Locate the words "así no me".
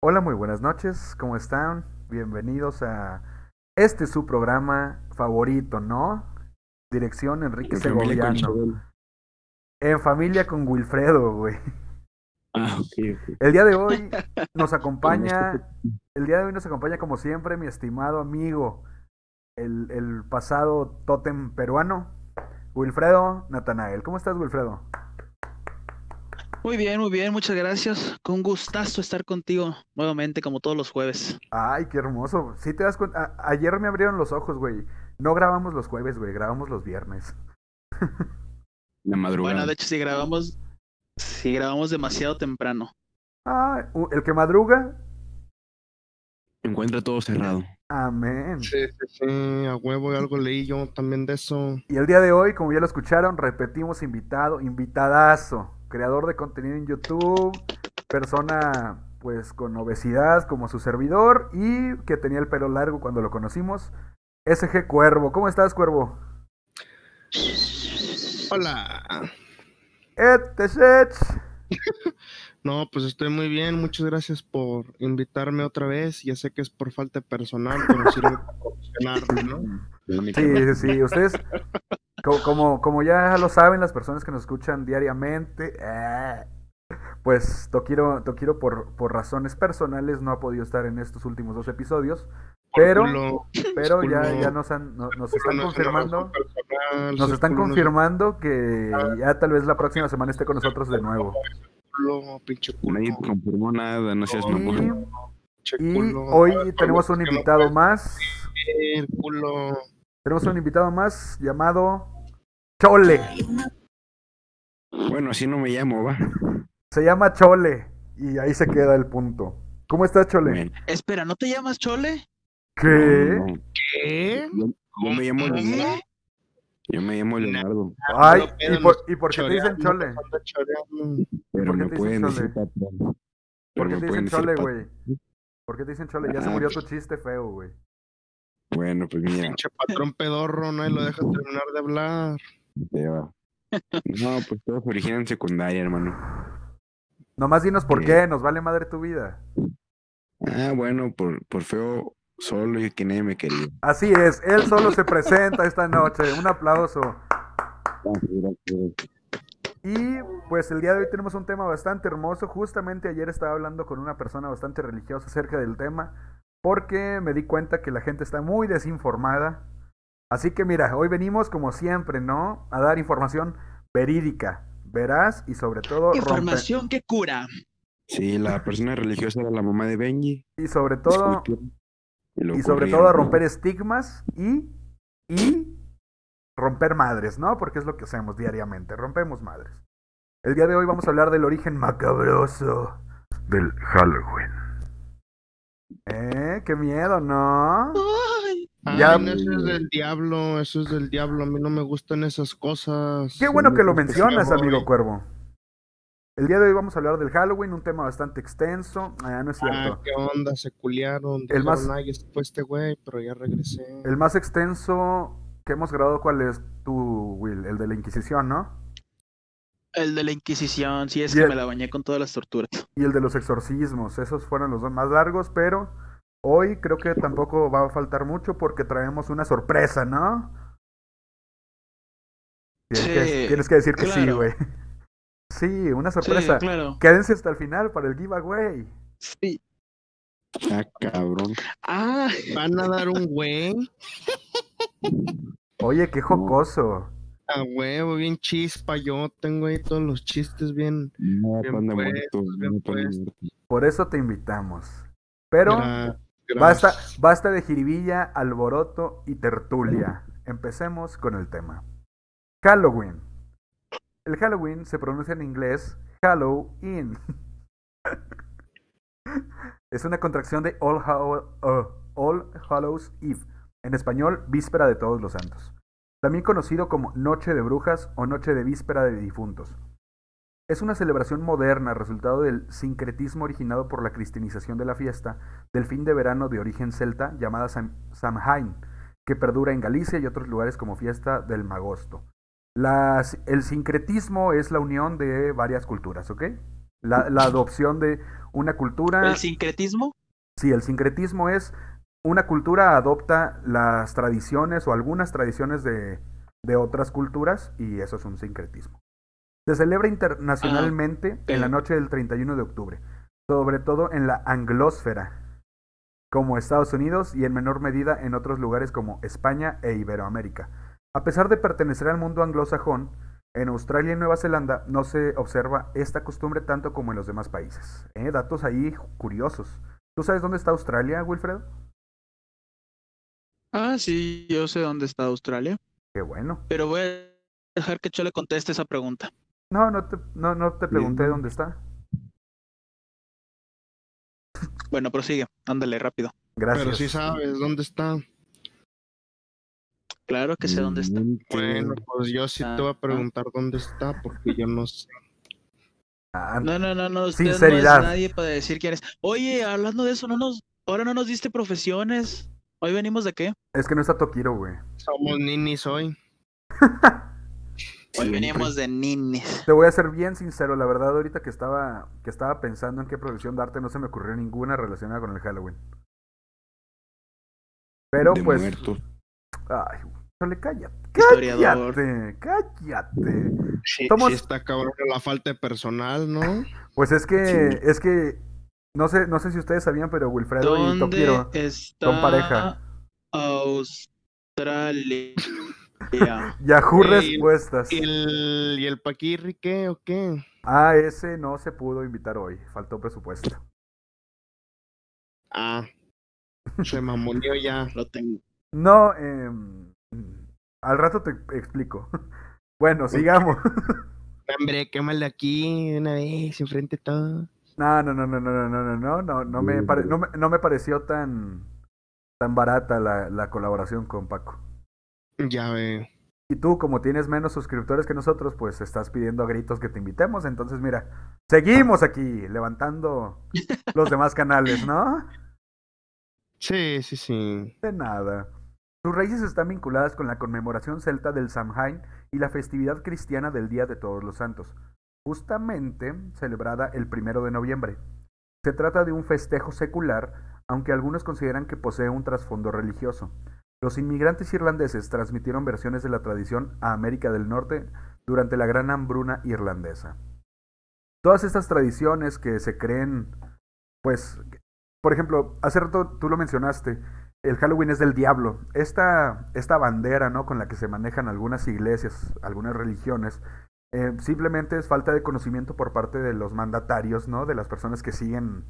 115.30-115.70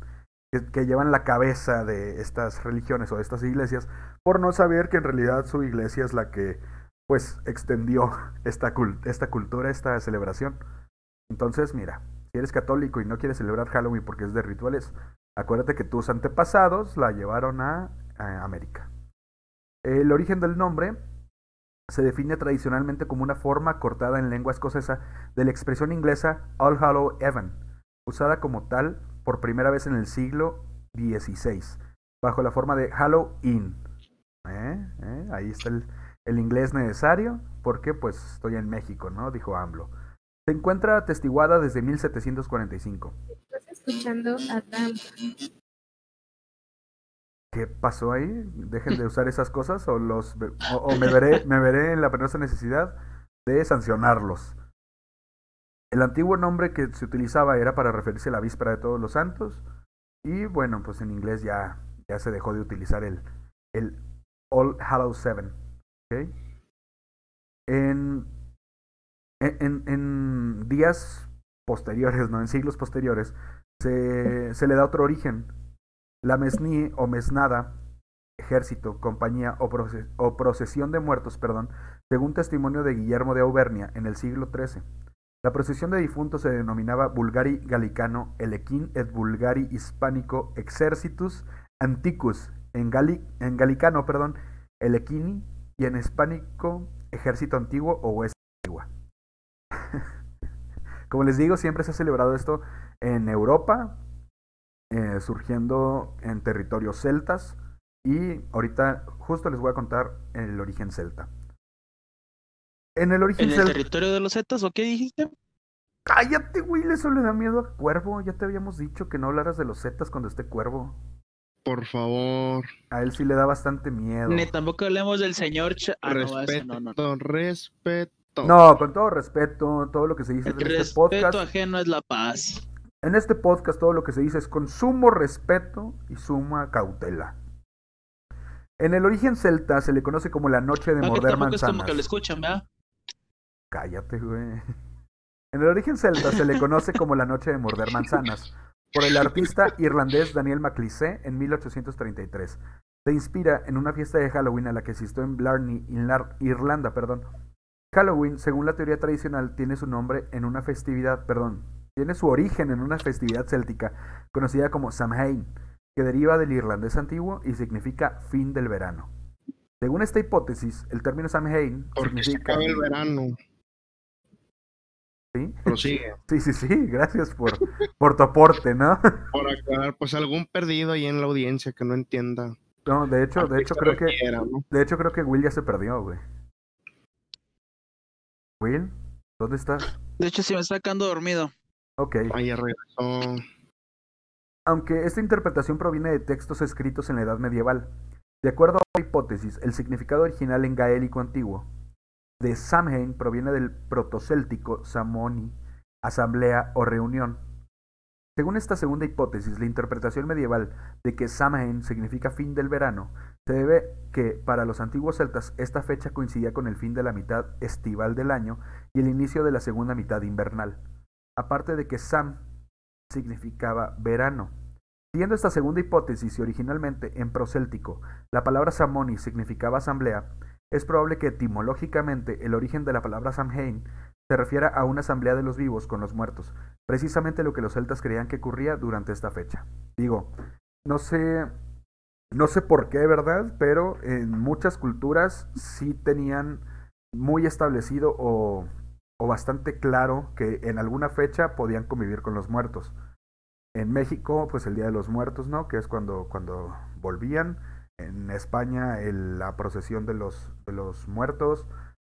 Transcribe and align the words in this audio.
que, 0.72 0.86
llevan 0.86 1.10
la 1.10 1.24
cabeza 1.24 1.84
de 1.84 2.20
estas 2.20 2.62
religiones 2.62 3.10
o 3.10 3.16
de 3.16 3.22
estas 3.22 3.42
iglesias, 3.42 3.88
por 4.22 4.38
no 4.38 4.52
saber 4.52 4.88
que 4.88 4.98
en 4.98 5.04
realidad 5.04 5.46
su 5.46 5.64
iglesia 5.64 6.04
es 6.04 6.14
la 6.14 6.30
que, 6.30 6.60
pues, 7.08 7.40
extendió 7.46 8.10
esta, 8.44 8.72
esta 9.04 9.30
cultura, 9.30 9.70
esta 9.70 9.98
celebración. 9.98 10.56
Entonces, 11.30 11.74
mira, 11.74 12.02
si 12.32 12.38
eres 12.38 12.52
católico 12.52 13.00
y 13.00 13.04
no 13.04 13.18
quieres 13.18 13.38
celebrar 13.38 13.68
Halloween 13.68 14.04
porque 14.04 14.24
es 14.24 14.34
de 14.34 14.42
rituales, 14.42 14.94
acuérdate 15.36 15.74
que 15.74 15.84
tus 15.84 16.08
antepasados 16.10 16.96
la 16.96 17.10
llevaron 17.10 17.60
a 17.60 17.90
América. 18.18 18.90
El 19.84 20.12
origen 20.12 20.40
del 20.40 20.56
nombre 20.56 20.96
se 21.90 22.02
define 22.02 22.36
tradicionalmente 22.36 23.06
como 23.06 23.22
una 23.22 23.34
forma 23.34 23.80
cortada 23.80 24.18
en 24.18 24.30
lengua 24.30 24.52
escocesa 24.52 25.00
de 25.34 25.44
la 25.44 25.50
expresión 25.50 25.92
inglesa 25.92 26.42
All 26.58 26.76
Hallow 26.78 27.16
Even, 27.20 27.52
usada 28.06 28.40
como 28.40 28.68
tal 28.68 29.00
por 29.24 29.40
primera 29.40 29.70
vez 29.70 29.86
en 29.86 29.94
el 29.94 30.06
siglo 30.06 30.64
XVI, 30.94 31.60
bajo 32.22 32.42
la 32.42 32.50
forma 32.50 32.76
de 32.76 32.90
Halloween. 32.90 33.76
¿Eh? 34.48 34.86
¿Eh? 35.02 35.28
Ahí 35.32 35.50
está 35.50 35.70
el, 35.70 36.38
inglés 36.38 36.74
necesario, 36.74 37.40
porque 37.62 37.94
pues 37.94 38.34
estoy 38.34 38.56
en 38.56 38.68
México, 38.68 39.08
¿no? 39.08 39.30
Dijo 39.30 39.56
AMLO. 39.56 39.90
Se 40.46 40.52
encuentra 40.52 40.98
atestiguada 40.98 41.58
desde 41.58 41.82
1745. 41.82 43.14
Estás 43.28 43.68
escuchando 43.68 44.36
a 44.50 44.60
Dan. 44.60 44.94
¿Qué 47.52 47.66
pasó 47.66 48.12
ahí? 48.12 48.26
Dejen 48.54 48.98
de 48.98 49.06
usar 49.06 49.28
esas 49.28 49.50
cosas 49.50 49.86
o 49.88 49.98
los 49.98 50.38
ve- 50.38 50.52
o, 50.72 50.76
o 50.76 50.96
me 50.98 51.12
veré 51.12 51.44
me 51.46 51.58
veré 51.58 51.92
en 51.92 52.00
la 52.00 52.10
penosa 52.10 52.38
necesidad 52.38 52.96
de 53.46 53.64
sancionarlos. 53.64 54.56
El 55.90 56.02
antiguo 56.02 56.36
nombre 56.36 56.72
que 56.74 56.92
se 56.92 57.04
utilizaba 57.06 57.56
era 57.58 57.74
para 57.74 57.92
referirse 57.92 58.28
a 58.28 58.32
la 58.32 58.40
víspera 58.40 58.72
de 58.72 58.76
todos 58.82 59.00
los 59.00 59.12
santos 59.12 59.62
y 60.24 60.44
bueno, 60.46 60.82
pues 60.82 61.00
en 61.00 61.10
inglés 61.10 61.42
ya 61.42 61.78
ya 62.08 62.18
se 62.18 62.30
dejó 62.30 62.52
de 62.52 62.60
utilizar 62.60 63.04
el 63.04 63.22
el 63.74 63.98
All 64.50 64.76
Hallows 64.80 65.18
Seven. 65.18 65.52
En 67.68 68.26
en, 69.40 69.84
en 69.86 70.68
días 70.68 71.28
posteriores, 71.66 72.28
no 72.30 72.40
en 72.40 72.48
siglos 72.48 72.76
posteriores, 72.76 73.34
se, 73.80 74.52
se 74.54 74.66
le 74.66 74.74
da 74.74 74.84
otro 74.84 75.04
origen. 75.04 75.46
La 76.22 76.36
mesní 76.36 76.90
o 76.96 77.06
mesnada, 77.06 77.74
ejército, 78.38 79.00
compañía 79.00 79.56
o, 79.58 79.68
proce- 79.68 80.08
o 80.16 80.36
procesión 80.36 80.90
de 80.90 81.00
muertos, 81.00 81.38
perdón, 81.38 81.68
según 82.10 82.34
testimonio 82.34 82.82
de 82.82 82.94
Guillermo 82.94 83.34
de 83.34 83.40
Auvernia 83.42 83.90
en 83.94 84.06
el 84.06 84.16
siglo 84.16 84.50
XIII. 84.50 84.82
La 85.44 85.52
procesión 85.52 85.90
de 85.90 85.98
difuntos 85.98 86.42
se 86.42 86.50
denominaba 86.50 87.06
Bulgari 87.08 87.58
Gallicano, 87.58 88.34
Elequín 88.38 88.90
et 88.94 89.10
Bulgari 89.12 89.68
Hispánico 89.70 90.52
Exercitus 90.56 91.44
Anticus, 91.80 92.50
en, 92.72 92.90
en 93.40 93.56
galicano, 93.56 94.04
perdón, 94.04 94.34
Elequini, 94.80 95.44
y 95.78 95.84
en 95.84 95.96
hispánico 95.96 96.88
Ejército 97.12 97.56
Antiguo 97.56 98.00
o 98.02 98.10
Huesta 98.10 98.34
Antigua. 98.64 98.88
Como 101.08 101.24
les 101.24 101.36
digo, 101.36 101.56
siempre 101.56 101.84
se 101.84 101.92
ha 101.92 101.94
celebrado 101.94 102.34
esto 102.34 102.60
en 103.00 103.28
Europa, 103.28 103.96
eh, 104.90 105.20
surgiendo 105.20 106.16
en 106.22 106.42
territorios 106.42 107.00
celtas. 107.00 107.56
Y 108.04 108.40
ahorita 108.52 109.04
justo 109.18 109.50
les 109.50 109.60
voy 109.60 109.70
a 109.70 109.74
contar 109.74 110.12
el 110.34 110.58
origen 110.60 110.90
celta. 110.92 111.28
En 112.96 113.12
el 113.12 113.22
origen 113.22 113.44
¿En 113.44 113.50
el 113.50 113.56
celta. 113.56 113.72
territorio 113.72 114.12
de 114.12 114.20
los 114.20 114.32
Zetas 114.32 114.62
o 114.64 114.70
qué 114.70 114.82
dijiste? 114.82 115.30
Cállate, 116.04 116.62
Will, 116.62 116.90
eso 116.90 117.10
le 117.10 117.20
da 117.20 117.32
miedo 117.32 117.60
a 117.60 117.76
Cuervo. 117.76 118.20
Ya 118.22 118.32
te 118.32 118.44
habíamos 118.44 118.78
dicho 118.78 119.08
que 119.08 119.18
no 119.18 119.26
hablaras 119.28 119.56
de 119.58 119.64
los 119.64 119.82
Zetas 119.82 120.10
cuando 120.10 120.28
esté 120.28 120.44
Cuervo. 120.46 120.94
Por 121.64 121.84
favor. 121.86 122.64
A 122.88 123.02
él 123.02 123.12
sí 123.12 123.24
le 123.24 123.34
da 123.34 123.44
bastante 123.44 123.90
miedo. 123.90 124.28
Ni 124.30 124.46
tampoco 124.46 124.86
hablemos 124.86 125.20
del 125.20 125.34
señor. 125.34 125.74
Ch- 125.74 125.96
ah, 126.00 126.14
no, 126.14 126.20
ese 126.22 126.34
respeto, 126.40 126.80
no, 126.80 126.80
no, 126.80 126.94
no. 126.96 127.16
respeto. 127.16 128.12
No, 128.46 128.78
con 128.78 128.92
todo 128.92 129.10
respeto, 129.10 129.90
todo 129.92 130.06
lo 130.06 130.16
que 130.16 130.24
se 130.24 130.32
dice 130.32 130.48
El 130.50 130.54
en 130.54 130.60
este 130.62 130.78
respeto 130.78 131.00
podcast. 131.00 131.34
ajeno 131.34 131.78
es 131.78 131.88
la 131.88 132.00
paz. 132.00 132.67
En 133.02 133.14
este 133.14 133.34
podcast 133.34 133.78
todo 133.78 133.92
lo 133.92 134.02
que 134.02 134.12
se 134.12 134.20
dice 134.20 134.38
es 134.38 134.48
con 134.48 134.66
sumo 134.66 135.10
respeto 135.10 135.94
y 136.08 136.16
suma 136.16 136.70
cautela. 136.70 137.36
En 138.80 138.94
el 138.94 139.04
origen 139.06 139.36
celta 139.36 139.80
se 139.80 139.92
le 139.92 140.02
conoce 140.02 140.30
como 140.30 140.48
la 140.48 140.60
noche 140.60 140.92
de 140.94 140.96
No, 141.00 141.02
que 141.02 141.08
morder 141.10 141.30
tampoco 141.32 141.54
es 141.54 141.60
como 141.60 141.72
manzanas. 141.72 141.86
que 141.86 141.94
lo 141.94 142.00
escuchan, 142.00 142.40
¿verdad? 142.40 142.68
Cállate, 143.70 144.18
güey. 144.18 144.62
En 145.52 145.62
el 145.62 145.68
origen 145.68 145.96
celta 145.96 146.30
se 146.32 146.44
le 146.44 146.58
conoce 146.58 146.92
como 146.92 147.14
la 147.14 147.24
noche 147.24 147.50
de 147.50 147.58
morder 147.58 147.92
manzanas 147.92 148.54
por 148.92 149.04
el 149.04 149.16
artista 149.16 149.74
irlandés 149.78 150.34
Daniel 150.34 150.60
Maclise 150.60 151.20
en 151.24 151.38
1833. 151.38 152.58
Se 153.06 153.12
inspira 153.12 153.62
en 153.66 153.76
una 153.76 153.92
fiesta 153.92 154.18
de 154.18 154.30
Halloween 154.30 154.66
a 154.66 154.72
la 154.72 154.82
que 154.82 154.90
asistió 154.90 155.22
en 155.22 155.36
Blarney, 155.36 155.86
Irlanda, 156.40 156.92
perdón. 156.92 157.24
Halloween, 157.94 158.38
según 158.38 158.66
la 158.66 158.76
teoría 158.76 158.98
tradicional, 158.98 159.54
tiene 159.56 159.76
su 159.76 159.86
nombre 159.86 160.28
en 160.32 160.44
una 160.44 160.62
festividad, 160.62 161.24
perdón, 161.26 161.64
tiene 161.98 162.14
su 162.14 162.28
origen 162.28 162.70
en 162.70 162.78
una 162.78 162.96
festividad 162.96 163.48
céltica 163.48 163.92
conocida 164.30 164.70
como 164.70 164.92
Samhain, 164.92 165.44
que 165.96 166.04
deriva 166.04 166.38
del 166.38 166.52
irlandés 166.52 166.96
antiguo 166.96 167.40
y 167.44 167.54
significa 167.54 168.20
fin 168.30 168.52
del 168.52 168.68
verano. 168.68 169.10
Según 169.80 170.02
esta 170.02 170.20
hipótesis, 170.20 170.86
el 170.92 171.02
término 171.02 171.28
Samhain 171.28 171.90
Porque 171.96 172.22
se 172.22 172.30
significa 172.30 172.52
acaba 172.52 172.64
el 172.66 172.76
verano. 172.76 173.22
¿Sí? 175.34 175.52
Prosigue. 175.64 176.14
Sí, 176.28 176.40
sí, 176.40 176.52
sí, 176.52 176.68
gracias 176.86 177.34
por, 177.34 177.58
por 177.98 178.16
tu 178.16 178.22
aporte, 178.22 178.76
¿no? 178.76 179.00
Por 179.32 179.50
aclarar, 179.50 179.96
pues 179.98 180.14
algún 180.14 180.46
perdido 180.46 180.92
ahí 180.92 181.06
en 181.06 181.20
la 181.20 181.26
audiencia 181.26 181.72
que 181.72 181.84
no 181.84 181.94
entienda. 181.94 182.56
No, 182.86 183.08
de 183.08 183.24
hecho, 183.24 183.48
de 183.48 183.60
hecho 183.60 183.74
se 183.74 183.80
creo 183.80 183.96
que, 183.96 184.06
de 184.70 184.82
hecho 184.82 184.96
creo 184.96 185.10
que 185.10 185.24
Will 185.24 185.42
ya 185.42 185.50
se 185.50 185.62
perdió, 185.62 186.00
güey. 186.00 186.18
Will, 188.60 188.88
¿dónde 189.40 189.56
estás? 189.56 189.98
De 190.18 190.28
hecho, 190.28 190.44
sí 190.44 190.54
me 190.54 190.60
está 190.60 190.76
sacando 190.76 191.06
dormido. 191.06 191.50
Ok. 191.98 192.14
Regresó. 192.14 193.34
Aunque 194.64 195.04
esta 195.04 195.20
interpretación 195.20 195.78
proviene 195.78 196.10
de 196.10 196.20
textos 196.20 196.62
escritos 196.62 197.10
en 197.10 197.16
la 197.16 197.22
Edad 197.22 197.38
Medieval, 197.38 197.88
de 198.42 198.50
acuerdo 198.50 198.78
a 198.78 198.82
la 198.98 199.04
hipótesis, 199.04 199.58
el 199.62 199.72
significado 199.72 200.22
original 200.22 200.64
en 200.64 200.76
gaélico 200.76 201.20
antiguo 201.20 201.66
de 202.40 202.54
Samhain 202.54 203.14
proviene 203.14 203.50
del 203.50 203.72
protocéltico 203.72 204.84
Samoni, 204.84 205.52
asamblea 206.04 206.70
o 206.74 206.84
reunión. 206.84 207.38
Según 208.36 208.56
esta 208.56 208.76
segunda 208.76 209.04
hipótesis, 209.04 209.58
la 209.58 209.66
interpretación 209.66 210.28
medieval 210.28 210.72
de 211.02 211.16
que 211.16 211.26
Samhain 211.26 211.82
significa 211.82 212.30
fin 212.30 212.54
del 212.54 212.68
verano 212.68 213.10
se 213.44 213.54
debe 213.54 213.92
que 214.12 214.40
para 214.44 214.64
los 214.64 214.80
antiguos 214.80 215.16
celtas 215.16 215.52
esta 215.56 215.82
fecha 215.82 216.10
coincidía 216.10 216.52
con 216.52 216.68
el 216.68 216.76
fin 216.76 216.94
de 216.94 217.02
la 217.02 217.12
mitad 217.12 217.46
estival 217.60 218.14
del 218.14 218.30
año 218.30 218.60
y 218.94 219.00
el 219.00 219.08
inicio 219.08 219.42
de 219.42 219.50
la 219.50 219.58
segunda 219.58 219.96
mitad 219.96 220.22
invernal. 220.22 220.78
Aparte 221.38 221.76
de 221.76 221.86
que 221.86 221.98
Sam 221.98 222.38
significaba 223.12 223.94
verano. 224.00 224.50
Siguiendo 225.14 225.36
esta 225.36 225.50
segunda 225.50 225.80
hipótesis 225.80 226.36
y 226.38 226.42
originalmente 226.42 227.20
en 227.20 227.32
proséltico 227.32 228.02
la 228.32 228.42
palabra 228.42 228.72
Samoni 228.72 229.18
significaba 229.18 229.78
asamblea, 229.78 230.34
es 230.72 230.84
probable 230.84 231.18
que 231.18 231.28
etimológicamente 231.28 232.44
el 232.44 232.54
origen 232.54 232.84
de 232.84 232.92
la 232.92 233.02
palabra 233.02 233.32
Samhain 233.32 233.84
se 234.28 234.36
refiera 234.36 234.68
a 234.68 234.84
una 234.84 235.00
asamblea 235.00 235.34
de 235.34 235.42
los 235.42 235.56
vivos 235.56 235.86
con 235.86 236.00
los 236.00 236.12
muertos, 236.12 236.52
precisamente 236.86 237.42
lo 237.42 237.54
que 237.54 237.62
los 237.62 237.72
celtas 237.72 238.02
creían 238.02 238.28
que 238.28 238.36
ocurría 238.36 238.76
durante 238.76 239.12
esta 239.12 239.30
fecha. 239.30 239.64
Digo, 239.96 240.32
no 240.86 240.98
sé, 240.98 241.46
no 242.34 242.46
sé 242.48 242.60
por 242.60 242.90
qué, 242.90 243.06
¿verdad? 243.06 243.54
Pero 243.58 243.96
en 244.02 244.30
muchas 244.30 244.76
culturas 244.76 245.48
sí 245.54 245.94
tenían 245.94 246.60
muy 247.14 247.46
establecido 247.46 248.14
o, 248.18 248.66
o 249.20 249.26
bastante 249.26 249.80
claro 249.80 250.32
que 250.36 250.60
en 250.62 250.78
alguna 250.78 251.08
fecha 251.08 251.56
podían 251.56 251.84
convivir 251.84 252.22
con 252.22 252.34
los 252.34 252.48
muertos. 252.48 252.92
En 253.74 253.92
México, 253.92 254.48
pues 254.50 254.66
el 254.66 254.74
Día 254.74 254.86
de 254.86 254.92
los 254.92 255.08
Muertos, 255.08 255.46
¿no? 255.48 255.68
Que 255.68 255.76
es 255.76 255.88
cuando, 255.88 256.28
cuando 256.28 256.74
volvían. 257.00 257.58
En 257.98 258.30
España, 258.30 258.96
la 259.00 259.56
procesión 259.56 260.06
de 260.06 260.14
los, 260.14 260.52
de 260.66 260.72
los 260.72 261.08
muertos. 261.08 261.66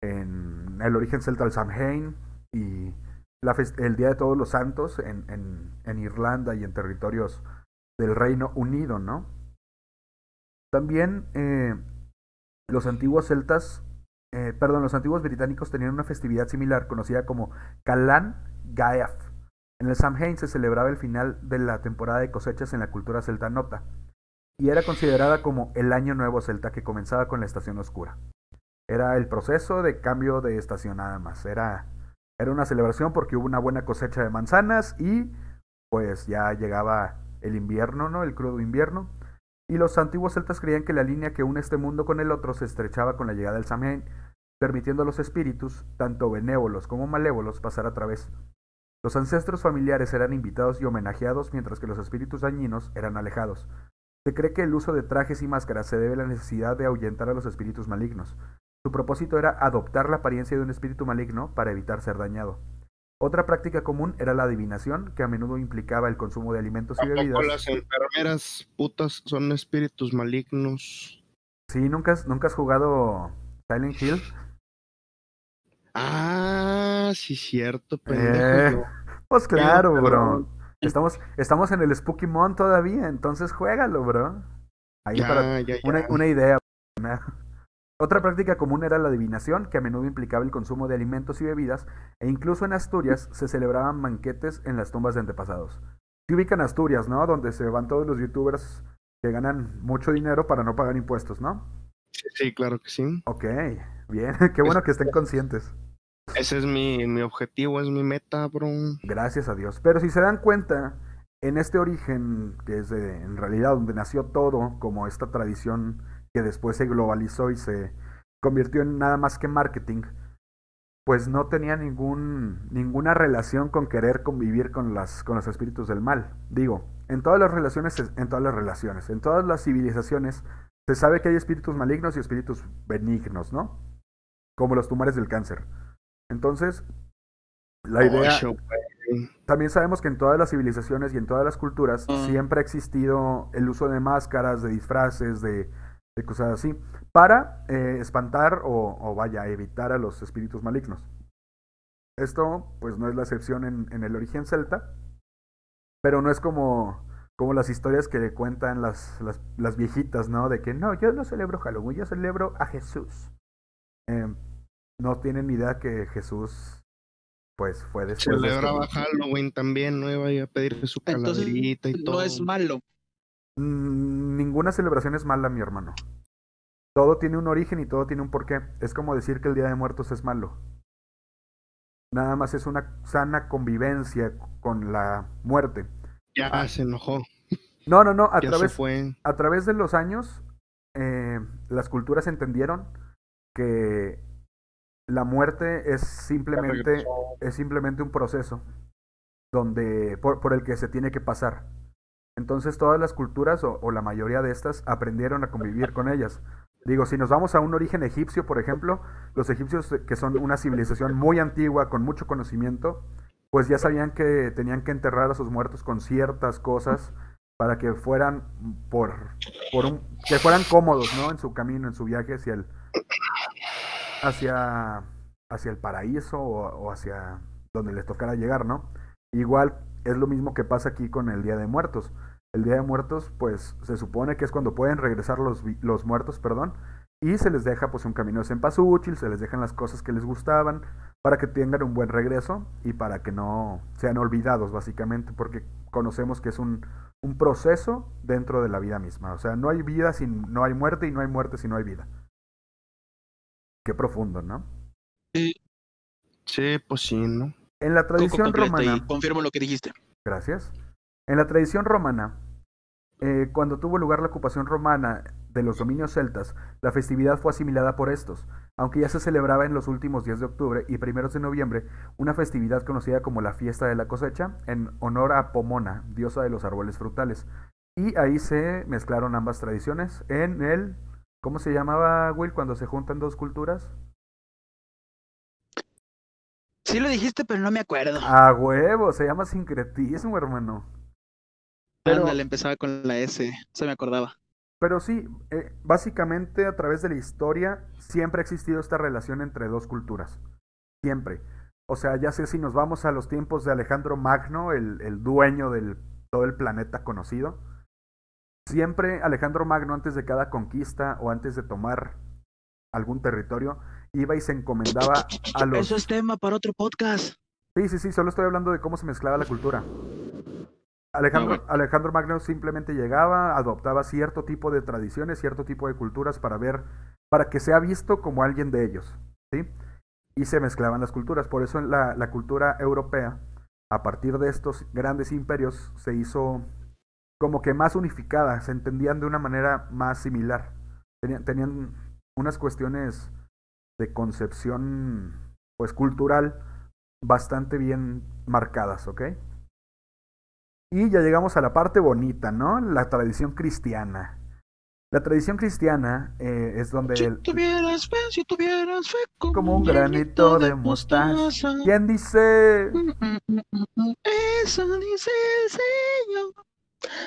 En 0.02 0.80
el 0.82 0.96
origen 0.96 1.23
celta, 1.23 1.44
el 1.44 1.52
Samhain. 1.52 2.16
Y 2.52 2.94
la 3.42 3.54
el 3.78 3.96
Día 3.96 4.08
de 4.08 4.14
Todos 4.14 4.37
los 4.37 4.50
Santos 4.50 4.99
en, 4.99 5.25
en, 5.28 5.70
en 5.84 5.99
Irlanda 5.99 6.54
y 6.54 6.64
en 6.64 6.73
territorios 6.73 7.42
del 7.99 8.14
Reino 8.14 8.52
Unido, 8.54 8.99
¿no? 8.99 9.26
También 10.73 11.26
eh, 11.34 11.76
los 12.68 12.87
antiguos 12.87 13.28
celtas, 13.28 13.84
eh, 14.35 14.53
perdón, 14.53 14.83
los 14.83 14.95
antiguos 14.95 15.23
británicos 15.23 15.71
tenían 15.71 15.95
una 15.95 16.03
festividad 16.03 16.49
similar 16.49 16.88
conocida 16.88 17.25
como 17.25 17.53
Calan 17.85 18.35
Gaeaf. 18.64 19.14
En 19.81 19.88
el 19.88 19.95
Samhain 19.95 20.37
se 20.37 20.49
celebraba 20.49 20.88
el 20.88 20.97
final 20.97 21.38
de 21.49 21.61
la 21.61 21.83
temporada 21.83 22.19
de 22.19 22.33
cosechas 22.33 22.73
en 22.75 22.81
la 22.81 22.91
cultura 22.91 23.23
celta 23.23 23.49
nota 23.49 23.85
y 24.59 24.71
era 24.71 24.83
considerada 24.83 25.41
como 25.41 25.73
el 25.76 25.93
año 25.93 26.17
nuevo 26.17 26.41
celta 26.41 26.73
que 26.73 26.83
comenzaba 26.83 27.29
con 27.29 27.38
la 27.41 27.47
estación 27.47 27.79
oscura. 27.79 28.19
Era 28.88 29.17
el 29.17 29.29
proceso 29.29 29.83
de 29.83 30.00
cambio 30.00 30.41
de 30.41 30.59
estación 30.59 30.97
nada 30.97 31.21
más. 31.21 31.47
Era, 31.47 31.87
era 32.38 32.50
una 32.50 32.64
celebración 32.64 33.12
porque 33.12 33.37
hubo 33.37 33.47
una 33.47 33.61
buena 33.61 33.85
cosecha 33.85 34.23
de 34.25 34.31
manzanas 34.31 34.97
y 34.99 35.33
pues 35.91 36.26
ya 36.26 36.53
llegaba 36.55 37.21
el 37.41 37.55
invierno, 37.55 38.09
¿no? 38.09 38.25
El 38.25 38.35
crudo 38.35 38.59
invierno. 38.59 39.09
Y 39.69 39.79
los 39.79 39.97
antiguos 39.97 40.35
celtas 40.35 40.61
creían 40.61 40.85
que 40.85 40.93
la 40.93 41.05
línea 41.05 41.33
que 41.33 41.43
une 41.43 41.61
este 41.61 41.76
mundo 41.76 42.05
con 42.05 42.21
el 42.21 42.31
otro 42.31 42.53
se 42.53 42.64
estrechaba 42.64 43.17
con 43.17 43.26
la 43.26 43.33
llegada 43.33 43.57
del 43.57 43.64
Samhain, 43.64 44.05
permitiendo 44.61 45.02
a 45.02 45.06
los 45.06 45.18
espíritus, 45.18 45.84
tanto 45.96 46.30
benévolos 46.30 46.87
como 46.87 47.06
malévolos, 47.06 47.61
pasar 47.61 47.87
a 47.87 47.94
través. 47.94 48.30
Los 49.04 49.16
ancestros 49.16 49.61
familiares 49.62 50.14
eran 50.14 50.32
invitados 50.32 50.80
y 50.80 50.84
homenajeados, 50.87 51.52
mientras 51.52 51.78
que 51.78 51.87
los 51.87 51.99
espíritus 51.99 52.40
dañinos 52.40 52.90
eran 52.94 53.16
alejados. 53.16 53.68
Se 54.26 54.32
cree 54.32 54.54
que 54.54 54.62
el 54.62 54.75
uso 54.75 54.94
de 54.94 55.02
trajes 55.02 55.42
y 55.42 55.49
máscaras 55.49 55.87
se 55.87 55.99
debe 55.99 56.14
a 56.14 56.16
la 56.16 56.26
necesidad 56.26 56.78
de 56.78 56.87
ahuyentar 56.87 57.28
a 57.28 57.34
los 57.34 57.44
espíritus 57.44 57.88
malignos. 57.88 58.37
Su 58.82 58.90
propósito 58.90 59.38
era 59.38 59.50
adoptar 59.61 60.08
la 60.08 60.16
apariencia 60.16 60.56
de 60.56 60.62
un 60.62 60.70
espíritu 60.70 61.04
maligno 61.04 61.54
para 61.54 61.73
evitar 61.73 62.00
ser 62.00 62.16
dañado. 62.16 62.58
Otra 63.20 63.46
práctica 63.46 63.84
común 63.84 64.14
era 64.18 64.34
la 64.34 64.44
adivinación, 64.44 65.14
que 65.14 65.23
a 65.23 65.28
menudo 65.28 65.58
implicaba 65.58 66.08
el 66.08 66.16
consumo 66.16 66.52
de 66.52 66.58
alimentos 66.58 66.99
y 67.02 67.08
bebidas. 67.08 67.46
las 67.46 67.68
enfermeras 67.68 68.68
putas 68.76 69.23
son 69.25 69.52
espíritus 69.52 70.12
malignos. 70.12 71.23
Sí, 71.68 71.88
¿nunca 71.88 72.12
has, 72.12 72.26
nunca 72.26 72.49
has 72.49 72.54
jugado 72.54 73.32
Silent 73.70 74.00
Hill. 74.02 74.23
Ah, 75.95 77.13
sí, 77.15 77.37
cierto, 77.37 77.99
pendejo. 77.99 78.81
Eh. 78.81 78.85
Pues 79.29 79.49
claro, 79.49 80.01
bro. 80.01 80.49
Estamos, 80.81 81.19
estamos 81.37 81.71
en 81.73 81.81
el 81.83 81.95
Spooky 81.95 82.27
Mon 82.27 82.57
todavía, 82.57 83.09
entonces 83.09 83.53
juégalo, 83.53 84.05
bro. 84.05 84.43
Ahí 85.07 85.19
Ya, 85.19 85.29
para 85.29 85.61
ya, 85.61 85.61
ya. 85.61 85.75
una, 85.85 86.05
una 86.09 86.27
idea. 86.27 86.59
Otra 88.01 88.21
práctica 88.21 88.57
común 88.59 88.83
era 88.85 88.99
la 88.99 89.09
adivinación, 89.09 89.67
que 89.71 89.79
a 89.79 89.81
menudo 89.81 90.05
implicaba 90.05 90.45
el 90.45 90.51
consumo 90.51 90.89
de 90.89 90.97
alimentos 90.97 91.41
y 91.41 91.45
bebidas, 91.45 91.87
e 92.21 92.29
incluso 92.29 92.65
en 92.65 92.73
Asturias 92.73 93.29
se 93.33 93.47
celebraban 93.49 94.03
banquetes 94.03 94.63
en 94.65 94.77
las 94.77 94.91
tumbas 94.91 95.15
de 95.15 95.21
antepasados. 95.21 95.81
Se 96.29 96.35
ubican 96.35 96.61
Asturias, 96.61 97.09
¿no? 97.09 97.25
Donde 97.27 97.53
se 97.53 97.65
van 97.69 97.87
todos 97.87 98.07
los 98.07 98.19
youtubers 98.19 98.83
que 99.23 99.31
ganan 99.31 99.81
mucho 99.83 100.13
dinero 100.13 100.47
para 100.47 100.65
no 100.65 100.75
pagar 100.75 100.97
impuestos, 100.97 101.41
¿no? 101.41 101.65
Sí, 102.14 102.28
sí, 102.35 102.54
claro 102.54 102.78
que 102.78 102.90
sí. 102.90 103.23
Ok, 103.26 103.44
bien, 104.09 104.35
qué 104.54 104.62
bueno 104.62 104.83
que 104.83 104.92
estén 104.92 105.11
conscientes. 105.11 105.73
Ese 106.37 106.59
es 106.59 106.66
mi, 106.66 107.06
mi 107.06 107.21
objetivo, 107.21 107.80
es 107.80 107.88
mi 107.90 108.02
meta, 108.02 108.47
bro. 108.49 108.68
Gracias 109.02 109.49
a 109.49 109.54
Dios. 109.54 109.80
Pero 109.83 110.00
si 110.00 110.11
se 110.11 110.21
dan 110.21 110.38
cuenta, 110.38 110.94
en 111.42 111.59
este 111.59 111.78
origen, 111.78 112.56
que 112.64 112.78
es 112.78 112.88
de- 112.88 113.16
en 113.23 113.37
realidad 113.37 113.73
donde 113.73 113.92
nació 113.94 114.25
todo, 114.26 114.78
como 114.78 115.06
esta 115.06 115.30
tradición 115.30 116.02
que 116.33 116.42
después 116.42 116.76
se 116.76 116.87
globalizó 116.87 117.50
y 117.50 117.56
se 117.56 117.92
convirtió 118.42 118.83
en 118.83 118.99
nada 118.99 119.16
más 119.16 119.38
que 119.38 119.49
marketing, 119.49 120.02
pues 121.04 121.28
no 121.28 121.49
tenía 121.49 121.76
ningún, 121.76 122.66
ninguna 122.71 123.12
relación 123.12 123.68
con 123.68 123.88
querer 123.88 124.23
convivir 124.23 124.71
con, 124.71 124.94
las, 124.94 125.23
con 125.23 125.37
los 125.37 125.47
espíritus 125.47 125.87
del 125.88 126.00
mal. 126.00 126.33
Digo, 126.49 126.88
en 127.09 127.23
todas 127.23 127.38
las 127.38 127.50
relaciones, 127.50 128.02
en 128.16 128.28
todas 128.28 128.42
las 128.42 128.54
relaciones, 128.54 129.11
en 129.11 129.21
todas 129.21 129.44
las 129.44 129.62
civilizaciones, 129.62 130.42
se 130.88 130.95
sabe 130.95 131.21
que 131.21 131.29
hay 131.31 131.37
espíritus 131.37 131.75
malignos 131.75 132.17
y 132.17 132.21
espíritus 132.21 132.64
benignos, 132.87 133.53
¿no? 133.53 133.81
Como 134.57 134.75
los 134.75 134.88
tumores 134.88 135.14
del 135.17 135.29
cáncer. 135.29 135.64
Entonces, 136.31 136.85
la 137.85 138.05
idea... 138.05 138.31
Ocho. 138.37 138.57
También 139.45 139.71
sabemos 139.71 140.00
que 140.00 140.09
en 140.09 140.17
todas 140.17 140.38
las 140.38 140.50
civilizaciones 140.50 141.12
y 141.12 141.19
en 141.19 141.26
todas 141.26 141.45
las 141.45 141.59
culturas 141.59 142.07
Ah. 142.09 142.25
siempre 142.26 142.59
ha 142.59 142.62
existido 142.62 143.50
el 143.53 143.69
uso 143.69 143.88
de 143.88 144.00
máscaras, 144.00 144.62
de 144.62 144.71
disfraces, 144.71 145.43
de, 145.43 145.71
de 146.17 146.25
cosas 146.25 146.53
así, 146.53 146.75
para 147.12 147.64
eh, 147.69 147.99
espantar 148.00 148.62
o, 148.64 148.97
o 148.99 149.14
vaya, 149.14 149.47
evitar 149.47 149.93
a 149.93 149.99
los 149.99 150.23
espíritus 150.23 150.62
malignos. 150.62 151.00
Esto, 152.19 152.75
pues, 152.81 152.97
no 152.97 153.09
es 153.09 153.14
la 153.14 153.23
excepción 153.23 153.64
en, 153.64 153.93
en 153.93 154.05
el 154.05 154.17
origen 154.17 154.47
celta, 154.47 154.95
pero 156.03 156.23
no 156.23 156.31
es 156.31 156.41
como, 156.41 157.07
como 157.37 157.53
las 157.53 157.69
historias 157.69 158.09
que 158.09 158.33
cuentan 158.33 158.81
las, 158.83 159.21
las, 159.21 159.41
las 159.57 159.76
viejitas, 159.76 160.29
¿no? 160.29 160.49
De 160.49 160.62
que 160.62 160.75
no, 160.75 160.99
yo 161.00 161.12
no 161.12 161.25
celebro 161.25 161.59
Halloween, 161.59 161.99
yo 161.99 162.07
celebro 162.07 162.55
a 162.59 162.67
Jesús. 162.67 163.31
Eh, 164.09 164.33
no 165.00 165.21
tienen 165.21 165.49
ni 165.49 165.55
idea 165.55 165.79
que 165.79 166.07
Jesús, 166.07 166.85
pues, 167.57 167.85
fue 167.85 168.07
después 168.07 168.07
de 168.07 168.12
esto. 168.14 168.31
Celebraba 168.31 168.87
Halloween 168.87 169.53
también, 169.53 170.00
¿no? 170.00 170.11
Iba 170.11 170.26
a 170.26 170.33
ir 170.33 170.43
a 170.43 170.47
pedirle 170.47 170.87
su 170.87 171.00
calaverita 171.00 171.88
y 171.88 172.05
todo. 172.05 172.17
no 172.17 172.23
es 172.23 172.41
malo. 172.41 172.81
Mm, 173.57 174.37
Ninguna 174.37 174.73
celebración 174.73 175.14
es 175.14 175.25
mala, 175.25 175.49
mi 175.49 175.61
hermano. 175.61 175.95
Todo 176.95 177.19
tiene 177.19 177.38
un 177.38 177.49
origen 177.49 177.81
y 177.81 177.87
todo 177.87 178.07
tiene 178.07 178.23
un 178.23 178.31
porqué. 178.31 178.61
Es 178.81 178.95
como 178.95 179.14
decir 179.17 179.41
que 179.41 179.49
el 179.49 179.55
Día 179.55 179.67
de 179.67 179.75
Muertos 179.75 180.12
es 180.12 180.23
malo. 180.23 180.57
Nada 182.12 182.37
más 182.37 182.55
es 182.55 182.67
una 182.67 183.00
sana 183.05 183.49
convivencia 183.49 184.38
con 184.61 184.93
la 184.93 185.26
muerte. 185.43 185.87
Ya 186.37 186.67
se 186.69 186.83
enojó. 186.83 187.23
No, 187.87 188.03
no, 188.05 188.14
no. 188.14 188.31
A 188.33 188.41
Ya 188.41 188.49
través, 188.50 188.73
fue. 188.75 189.14
a 189.25 189.37
través 189.37 189.67
de 189.67 189.75
los 189.75 189.95
años, 189.95 190.43
eh, 190.95 191.41
las 191.69 191.88
culturas 191.88 192.26
entendieron 192.26 192.87
que 193.55 194.19
la 195.09 195.25
muerte 195.25 195.93
es 195.93 196.00
simplemente, 196.00 197.05
es 197.41 197.55
simplemente 197.55 198.03
un 198.03 198.11
proceso 198.11 198.62
donde, 199.53 200.17
por, 200.19 200.41
por 200.41 200.53
el 200.55 200.62
que 200.64 200.76
se 200.76 200.88
tiene 200.88 201.11
que 201.11 201.21
pasar. 201.21 201.67
Entonces 202.37 202.79
todas 202.79 202.99
las 202.99 203.12
culturas, 203.12 203.62
o, 203.62 203.79
o 203.81 203.91
la 203.93 204.03
mayoría 204.03 204.43
de 204.43 204.50
estas, 204.50 204.83
aprendieron 204.87 205.45
a 205.45 205.50
convivir 205.50 205.93
con 205.93 206.09
ellas. 206.09 206.43
Digo, 206.85 207.07
si 207.07 207.17
nos 207.17 207.31
vamos 207.31 207.55
a 207.55 207.61
un 207.61 207.75
origen 207.75 208.03
egipcio, 208.03 208.45
por 208.45 208.59
ejemplo, 208.59 209.00
los 209.35 209.49
egipcios, 209.50 209.91
eh, 209.93 210.05
que 210.07 210.17
son 210.17 210.37
una 210.38 210.57
civilización 210.57 211.14
muy 211.14 211.38
antigua, 211.38 211.88
con 211.88 212.03
mucho 212.03 212.26
conocimiento, 212.26 213.05
pues 213.54 213.68
ya 213.68 213.78
sabían 213.78 214.11
que 214.11 214.50
tenían 214.50 214.82
que 214.82 214.90
enterrar 214.90 215.30
a 215.30 215.34
sus 215.37 215.49
muertos 215.49 215.84
con 215.84 216.00
ciertas 216.00 216.58
cosas 216.58 217.12
para 217.56 217.78
que 217.78 217.94
fueran 217.94 218.42
por, 218.90 219.14
por 219.70 219.84
un, 219.84 220.00
que 220.28 220.40
fueran 220.40 220.62
cómodos, 220.68 221.16
¿no? 221.16 221.30
En 221.30 221.38
su 221.38 221.54
camino, 221.54 221.87
en 221.87 221.94
su 221.94 222.02
viaje 222.02 222.34
hacia 222.34 222.54
el, 222.54 222.66
hacia, 224.25 225.04
hacia 225.49 225.70
el 225.70 225.78
paraíso 225.78 226.40
o, 226.40 226.66
o 226.66 226.90
hacia 226.90 227.42
donde 227.73 227.92
les 227.92 228.04
tocara 228.04 228.34
llegar, 228.34 228.66
¿no? 228.66 228.92
Igual 229.32 229.78
es 230.02 230.16
lo 230.16 230.26
mismo 230.26 230.52
que 230.52 230.64
pasa 230.64 230.88
aquí 230.88 231.08
con 231.08 231.28
el 231.28 231.44
Día 231.44 231.56
de 231.56 231.68
Muertos. 231.68 232.11
El 232.52 232.64
Día 232.64 232.75
de 232.75 232.82
Muertos, 232.82 233.32
pues 233.38 233.76
se 233.84 233.96
supone 233.96 234.37
que 234.37 234.46
es 234.46 234.50
cuando 234.50 234.75
pueden 234.75 234.99
regresar 234.99 235.38
los, 235.38 235.62
los 235.80 236.04
muertos, 236.04 236.40
perdón, 236.40 236.75
y 237.23 237.38
se 237.38 237.50
les 237.50 237.64
deja 237.64 237.90
pues 237.90 238.04
un 238.04 238.12
camino 238.12 238.40
de 238.40 238.47
cempasúchil, 238.47 239.16
se 239.16 239.28
les 239.28 239.40
dejan 239.40 239.61
las 239.61 239.73
cosas 239.73 240.02
que 240.02 240.12
les 240.12 240.25
gustaban 240.25 240.83
para 241.23 241.38
que 241.38 241.47
tengan 241.47 241.83
un 241.83 241.94
buen 241.94 242.09
regreso 242.09 242.66
y 242.83 242.92
para 242.92 243.23
que 243.23 243.33
no 243.33 243.80
sean 243.97 244.18
olvidados 244.18 244.73
básicamente, 244.73 245.33
porque 245.33 245.64
conocemos 245.90 246.40
que 246.40 246.50
es 246.50 246.59
un, 246.59 246.85
un 247.23 247.38
proceso 247.38 248.12
dentro 248.23 248.62
de 248.62 248.68
la 248.68 248.78
vida 248.78 248.99
misma. 248.99 249.33
O 249.33 249.38
sea, 249.38 249.56
no 249.56 249.71
hay 249.71 249.83
vida 249.83 250.12
sin 250.12 250.52
no 250.52 250.64
hay 250.64 250.75
muerte 250.75 251.06
y 251.09 251.11
no 251.11 251.21
hay 251.21 251.28
muerte 251.28 251.56
si 251.56 251.66
no 251.66 251.76
hay 251.76 251.85
vida. 251.85 252.06
Qué 253.85 253.94
profundo, 253.94 254.42
¿no? 254.42 254.64
Sí, 256.47 256.78
pues 256.87 257.00
sí, 257.00 257.16
¿no? 257.16 257.54
En 257.80 257.94
la 257.94 258.06
tradición 258.06 258.52
romana, 258.52 259.04
confirmo 259.06 259.40
lo 259.42 259.50
que 259.50 259.61
dijiste. 259.61 259.92
gracias. 260.25 260.73
En 261.26 261.37
la 261.38 261.47
tradición 261.47 261.85
romana, 261.85 262.38
eh, 263.21 263.49
cuando 263.52 263.78
tuvo 263.78 263.99
lugar 263.99 264.21
la 264.21 264.28
ocupación 264.28 264.66
romana 264.66 265.35
de 265.54 265.62
los 265.62 265.78
dominios 265.78 266.12
celtas, 266.12 266.54
la 266.82 266.92
festividad 266.92 267.38
fue 267.38 267.50
asimilada 267.50 267.96
por 267.96 268.11
estos, 268.11 268.46
aunque 268.76 269.00
ya 269.00 269.08
se 269.08 269.20
celebraba 269.20 269.64
en 269.64 269.73
los 269.73 269.88
últimos 269.88 270.25
días 270.25 270.40
de 270.40 270.46
octubre 270.46 270.84
y 270.88 270.99
primeros 270.99 271.32
de 271.32 271.40
noviembre 271.40 271.87
una 272.16 272.34
festividad 272.34 272.82
conocida 272.82 273.23
como 273.23 273.40
la 273.40 273.54
fiesta 273.54 273.87
de 273.87 273.94
la 273.94 274.08
cosecha, 274.08 274.58
en 274.66 274.90
honor 274.99 275.32
a 275.32 275.52
Pomona, 275.52 276.04
diosa 276.08 276.42
de 276.42 276.50
los 276.50 276.64
árboles 276.64 276.99
frutales. 276.99 277.46
Y 277.96 278.16
ahí 278.18 278.38
se 278.40 278.84
mezclaron 278.88 279.34
ambas 279.34 279.61
tradiciones 279.61 280.25
en 280.28 280.60
el... 280.62 280.97
¿Cómo 281.40 281.58
se 281.58 281.73
llamaba, 281.73 282.32
Will, 282.32 282.52
cuando 282.52 282.75
se 282.75 282.86
juntan 282.86 283.19
dos 283.21 283.36
culturas? 283.36 283.88
Sí 286.86 287.00
lo 287.00 287.08
dijiste, 287.08 287.45
pero 287.45 287.60
no 287.60 287.71
me 287.71 287.80
acuerdo. 287.80 288.19
A 288.23 288.52
huevo, 288.52 289.12
se 289.12 289.25
llama 289.25 289.45
sincretismo, 289.45 290.36
hermano. 290.36 290.84
pero- 292.04 292.21
Ándale, 292.23 292.43
empezaba 292.43 292.76
con 292.76 293.02
la 293.06 293.17
S, 293.19 293.52
se 293.73 293.86
me 293.86 293.93
acordaba. 293.93 294.34
Pero 294.80 295.00
sí, 295.00 295.28
eh, 295.50 295.73
básicamente 295.82 296.67
a 296.67 296.76
través 296.76 297.02
de 297.02 297.08
la 297.10 297.15
historia 297.15 297.87
siempre 297.99 298.41
ha 298.41 298.43
existido 298.43 298.80
esta 298.80 298.99
relación 298.99 299.41
entre 299.41 299.69
dos 299.69 299.87
culturas. 299.87 300.41
Siempre. 301.02 301.41
O 301.89 301.97
sea, 301.97 302.17
ya 302.17 302.32
sé 302.32 302.47
si 302.47 302.58
nos 302.58 302.73
vamos 302.73 303.04
a 303.04 303.13
los 303.13 303.28
tiempos 303.28 303.65
de 303.65 303.73
Alejandro 303.73 304.17
Magno, 304.17 304.73
el, 304.73 305.00
el 305.02 305.23
dueño 305.23 305.71
de 305.71 305.97
todo 306.30 306.45
el 306.45 306.54
planeta 306.54 307.04
conocido. 307.04 307.58
Siempre 308.69 309.23
Alejandro 309.23 309.65
Magno 309.67 309.95
antes 309.95 310.15
de 310.15 310.25
cada 310.25 310.49
conquista 310.49 311.19
o 311.21 311.30
antes 311.30 311.54
de 311.54 311.63
tomar 311.63 312.17
algún 312.95 313.21
territorio, 313.21 313.78
iba 314.13 314.37
y 314.37 314.41
se 314.41 314.52
encomendaba 314.52 315.26
a 315.54 315.67
los... 315.67 315.78
Eso 315.78 315.97
es 315.97 316.06
tema 316.06 316.37
para 316.37 316.56
otro 316.56 316.73
podcast. 316.73 317.34
Sí, 317.76 317.89
sí, 317.89 317.99
sí, 317.99 318.13
solo 318.13 318.28
estoy 318.28 318.45
hablando 318.45 318.71
de 318.71 318.80
cómo 318.80 318.97
se 318.97 319.04
mezclaba 319.04 319.37
la 319.37 319.45
cultura. 319.45 319.82
Alejandro. 321.15 321.63
Alejandro 321.69 322.13
Magno 322.13 322.41
simplemente 322.41 322.93
llegaba, 322.93 323.57
adoptaba 323.57 324.03
cierto 324.03 324.45
tipo 324.45 324.71
de 324.71 324.83
tradiciones, 324.83 325.39
cierto 325.39 325.65
tipo 325.65 325.89
de 325.89 325.95
culturas 325.95 326.39
para 326.39 326.59
ver, 326.59 326.83
para 327.31 327.49
que 327.49 327.61
sea 327.61 327.79
visto 327.79 328.21
como 328.21 328.43
alguien 328.43 328.71
de 328.71 328.85
ellos, 328.85 329.19
¿sí? 329.53 329.69
Y 330.37 330.45
se 330.45 330.61
mezclaban 330.61 331.00
las 331.00 331.13
culturas. 331.13 331.47
Por 331.47 331.63
eso 331.63 331.81
la, 331.81 332.15
la 332.17 332.31
cultura 332.31 332.77
europea, 332.81 333.39
a 333.91 334.03
partir 334.03 334.39
de 334.39 334.49
estos 334.49 334.87
grandes 334.93 335.31
imperios, 335.31 335.93
se 335.97 336.15
hizo 336.15 336.63
como 337.41 337.63
que 337.63 337.75
más 337.75 337.95
unificada, 337.95 338.61
se 338.61 338.73
entendían 338.73 339.21
de 339.21 339.27
una 339.27 339.39
manera 339.39 339.87
más 339.93 340.19
similar. 340.19 340.73
Tenían, 341.23 341.45
tenían 341.45 341.95
unas 342.37 342.59
cuestiones 342.59 343.31
de 344.00 344.13
concepción, 344.13 345.55
pues, 345.79 345.93
cultural 345.93 346.61
bastante 347.25 347.79
bien 347.79 348.25
marcadas, 348.47 349.07
¿ok? 349.07 349.23
Y 350.97 351.11
ya 351.11 351.19
llegamos 351.21 351.57
a 351.57 351.61
la 351.61 351.73
parte 351.73 351.99
bonita, 351.99 352.52
¿no? 352.52 352.80
La 352.80 353.09
tradición 353.11 353.50
cristiana. 353.50 354.39
La 355.11 355.25
tradición 355.25 355.57
cristiana 355.57 356.37
eh, 356.39 356.75
es 356.76 356.93
donde 356.93 357.17
Si 357.17 357.25
el- 357.25 357.41
tuvieras 357.41 358.09
fe, 358.09 358.17
si 358.30 358.45
tuvieras 358.45 359.09
fe, 359.09 359.19
como, 359.39 359.52
como 359.54 359.76
un 359.78 359.83
granito 359.83 360.57
de 360.61 360.73
mostaza. 360.76 361.73
¿Quién 361.83 362.07
dice? 362.07 362.91
Mm, 362.93 363.11
mm, 363.25 363.61
mm, 363.97 364.13
Eso 364.63 364.85
dice 365.00 365.30
el 365.65 365.71
Señor. 365.71 366.65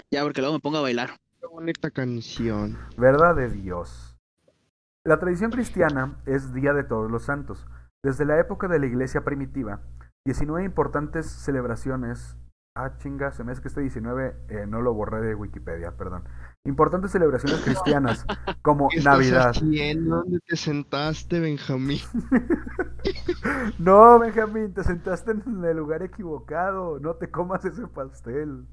Ya, 0.09 0.23
porque 0.23 0.39
luego 0.39 0.55
me 0.55 0.61
pongo 0.61 0.77
a 0.77 0.81
bailar. 0.81 1.09
Qué 1.41 1.47
bonita 1.47 1.91
canción. 1.91 2.77
Verdad 2.97 3.35
de 3.35 3.49
Dios. 3.49 4.17
La 5.03 5.19
tradición 5.19 5.51
cristiana 5.51 6.21
es 6.25 6.53
Día 6.53 6.71
de 6.73 6.85
Todos 6.85 7.11
los 7.11 7.23
Santos. 7.23 7.65
Desde 8.01 8.23
la 8.23 8.39
época 8.39 8.69
de 8.69 8.79
la 8.79 8.85
iglesia 8.85 9.25
primitiva, 9.25 9.81
19 10.25 10.63
importantes 10.65 11.25
celebraciones. 11.27 12.37
Ah, 12.79 12.95
chinga, 12.99 13.31
se 13.31 13.43
me 13.43 13.51
hace 13.51 13.61
que 13.63 13.69
este 13.69 13.81
19 13.81 14.35
eh, 14.49 14.65
no 14.67 14.81
lo 14.83 14.93
borré 14.93 15.19
de 15.21 15.33
Wikipedia, 15.33 15.97
perdón. 15.97 16.23
Importantes 16.63 17.09
celebraciones 17.11 17.61
cristianas, 17.63 18.23
como 18.61 18.87
¿Qué 18.89 18.97
estás 18.99 19.13
Navidad. 19.15 19.49
haciendo? 19.49 20.17
¿Dónde 20.17 20.39
te 20.47 20.55
sentaste, 20.55 21.39
Benjamín? 21.39 21.99
No, 23.79 24.19
Benjamín, 24.19 24.73
te 24.73 24.83
sentaste 24.83 25.31
en 25.31 25.63
el 25.63 25.77
lugar 25.77 26.03
equivocado. 26.03 26.99
No 26.99 27.15
te 27.15 27.31
comas 27.31 27.63
ese 27.63 27.87
pastel. 27.87 28.67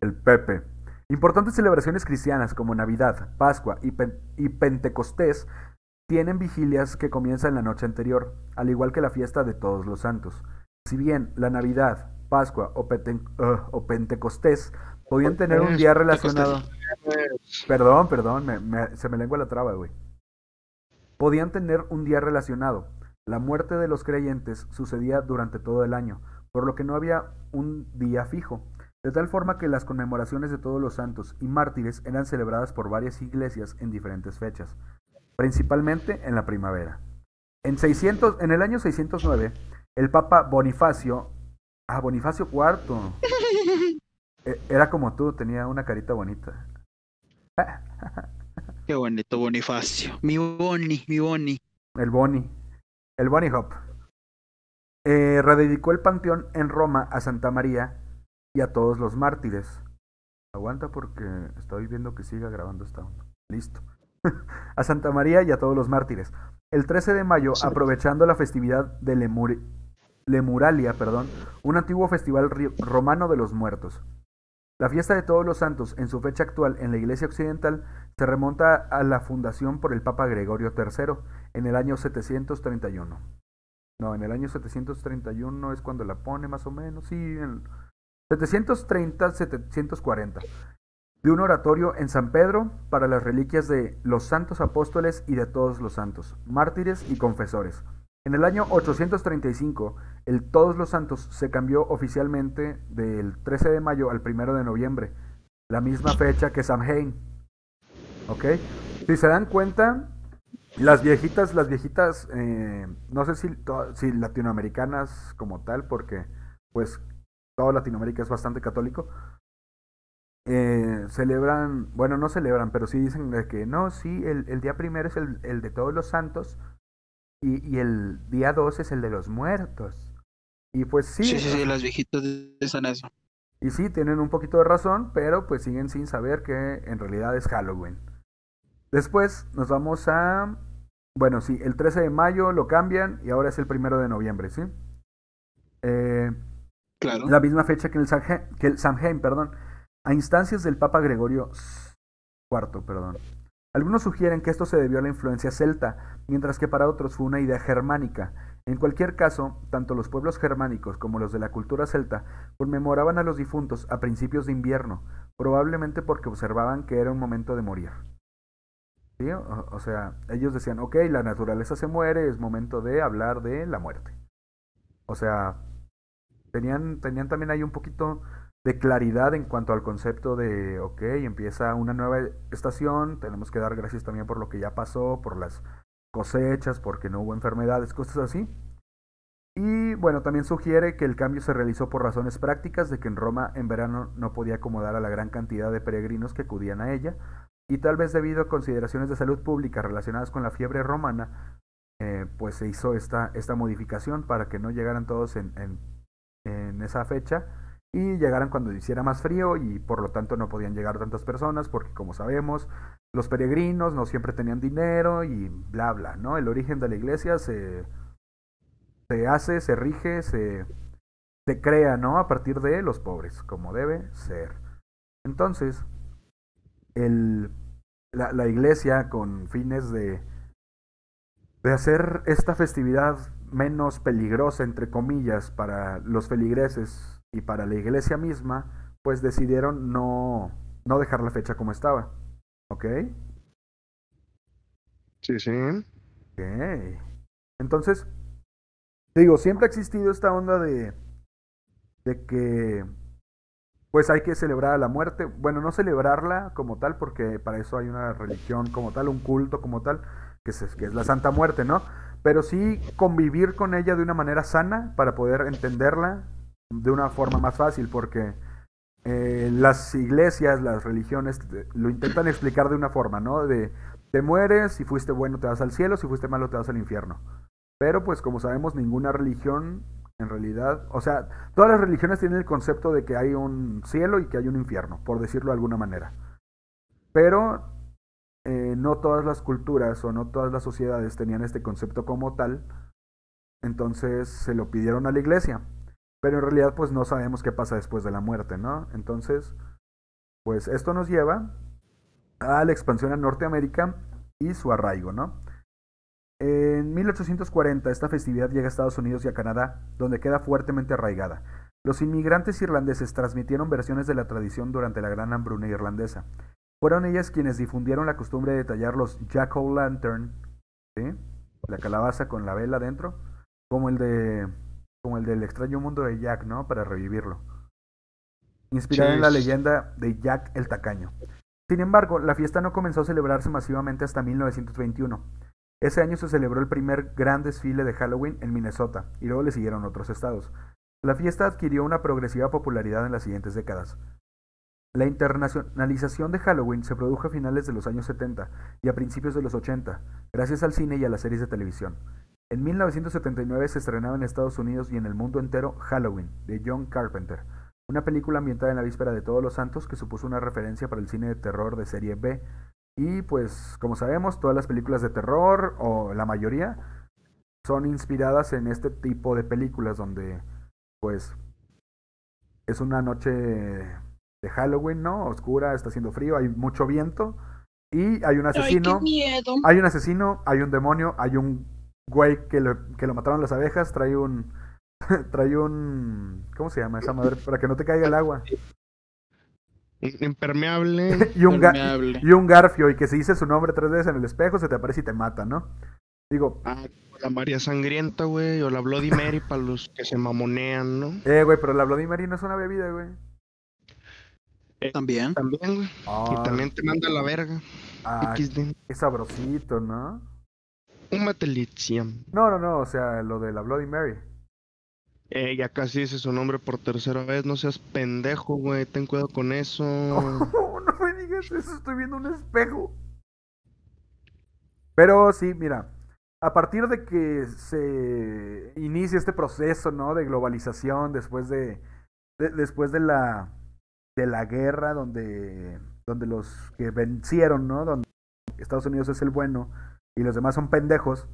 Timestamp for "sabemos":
212.14-212.68, 278.40-278.74, 297.04-297.42, 363.94-364.40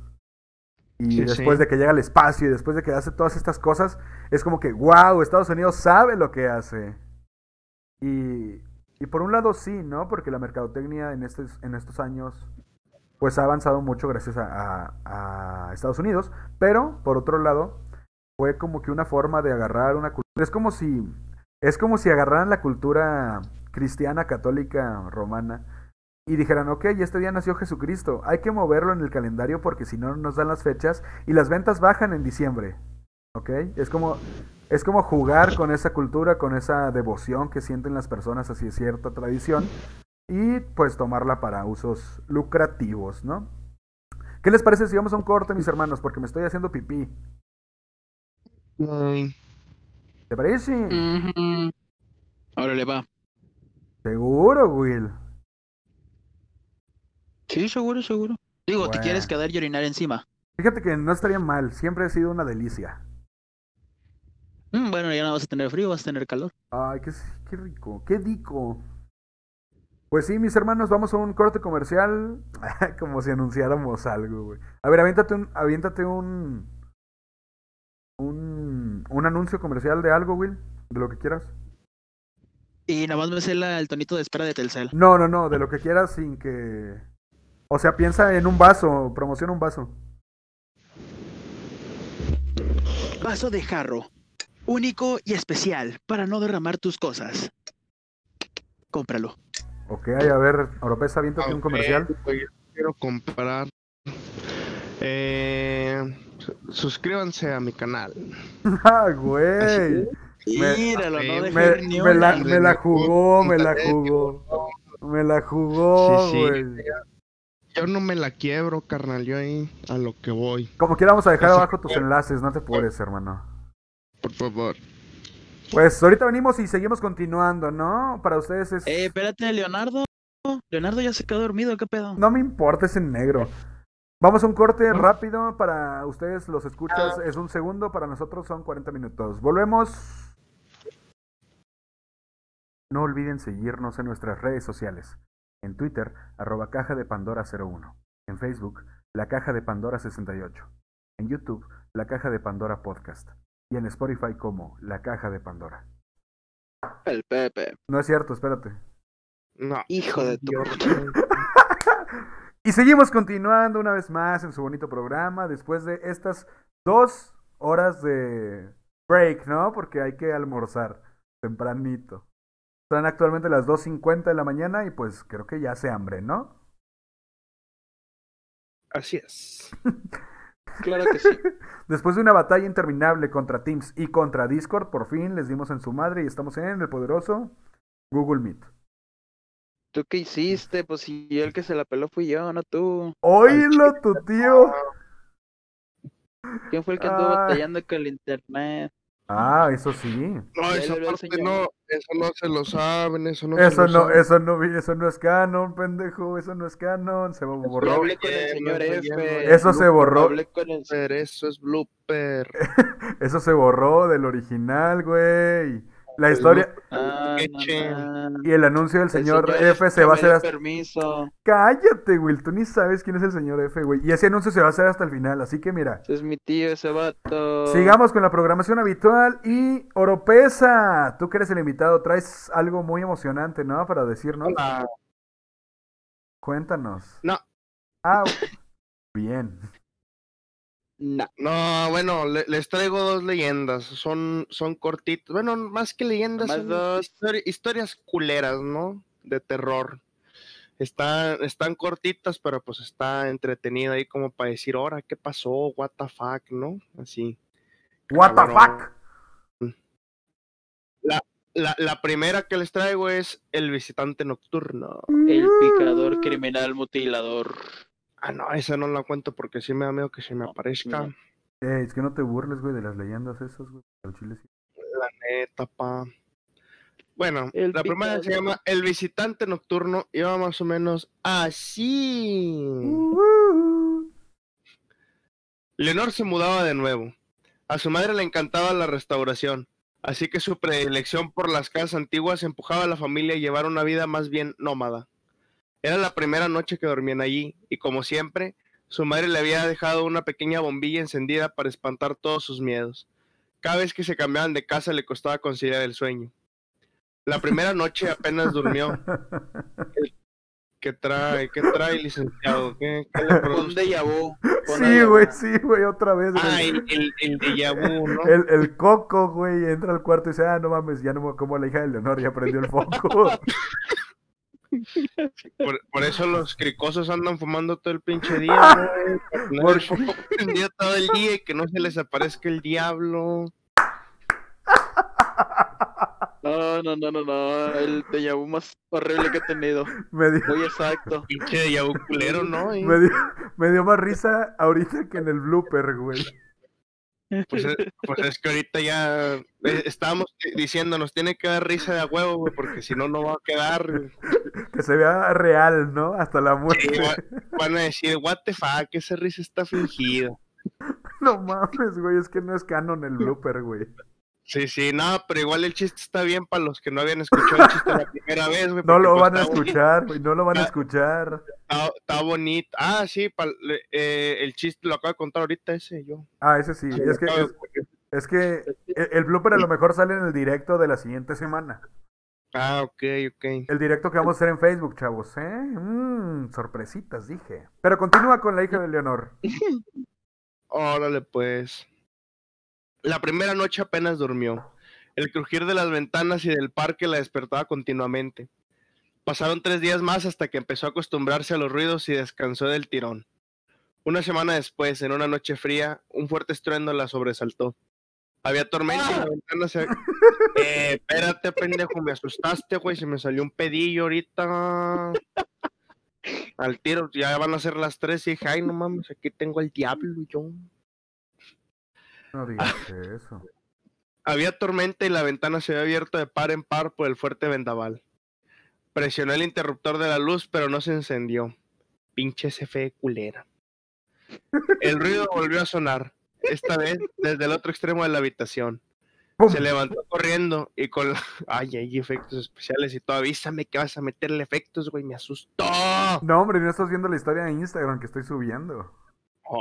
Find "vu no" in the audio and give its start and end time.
317.75-318.23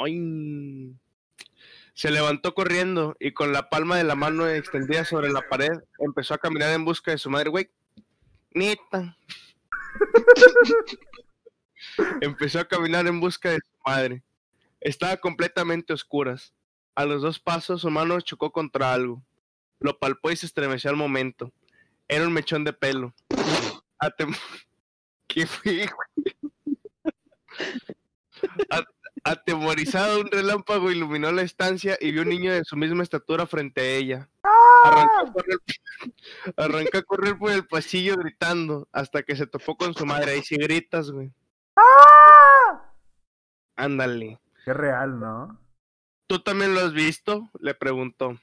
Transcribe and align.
Ay. 0.04 0.96
Se 1.96 2.12
levantó 2.12 2.54
corriendo 2.54 3.16
y 3.20 3.32
con 3.32 3.54
la 3.54 3.70
palma 3.70 3.98
de 3.98 4.04
la 4.04 4.16
mano 4.16 4.48
extendida 4.48 5.06
sobre 5.06 5.32
la 5.32 5.42
pared 5.48 5.72
empezó 6.00 6.34
a 6.34 6.38
caminar 6.38 6.74
en 6.74 6.86
busca 6.86 7.12
de 7.12 7.18
su 7.18 7.30
madre, 7.30 7.50
güey. 7.50 7.70
Neta. 8.52 9.18
empezó 12.22 12.60
a 12.60 12.68
caminar 12.68 13.08
en 13.08 13.20
busca 13.20 13.50
de 13.52 13.58
su 13.58 13.72
madre. 13.86 14.24
Estaba 14.82 15.18
completamente 15.18 15.94
a 15.94 15.96
oscuras. 15.96 16.54
A 16.96 17.06
los 17.06 17.22
dos 17.22 17.40
pasos 17.40 17.82
su 17.82 17.90
mano 17.90 18.20
chocó 18.22 18.52
contra 18.52 18.94
algo. 18.94 19.24
Lo 19.80 19.98
palpó 19.98 20.32
y 20.32 20.36
se 20.36 20.46
estremeció 20.46 20.90
al 20.90 20.96
momento. 20.98 21.52
Era 22.08 22.28
un 22.28 22.34
mechón 22.34 22.64
de 22.64 22.74
pelo. 22.74 23.14
Atem- 24.00 24.38
¿Qué 25.28 25.48
fue? 25.48 25.90
Atemorizado, 29.28 30.22
un 30.22 30.28
relámpago 30.28 30.92
iluminó 30.92 31.32
la 31.32 31.42
estancia 31.42 31.98
y 32.00 32.12
vio 32.12 32.22
un 32.22 32.30
niño 32.30 32.54
de 32.54 32.64
su 32.64 32.78
misma 32.78 33.02
estatura 33.02 33.48
frente 33.48 33.82
a 33.82 33.86
ella. 33.86 34.30
Arrancó 34.84 35.18
a 35.18 35.34
correr, 35.34 35.58
arrancó 36.58 36.98
a 37.00 37.02
correr 37.02 37.38
por 37.40 37.52
el 37.52 37.66
pasillo 37.66 38.18
gritando 38.18 38.88
hasta 38.92 39.24
que 39.24 39.36
se 39.36 39.48
topó 39.48 39.78
con 39.78 39.96
su 39.96 40.06
madre. 40.06 40.34
Ahí 40.34 40.44
sí 40.44 40.58
gritas, 40.58 41.10
güey. 41.10 41.34
Ándale. 43.76 44.40
Qué 44.64 44.74
real, 44.74 45.20
¿no? 45.20 45.60
¿Tú 46.28 46.44
también 46.44 46.76
lo 46.76 46.82
has 46.82 46.94
visto? 46.94 47.50
Le 47.60 47.74
preguntó. 47.74 48.40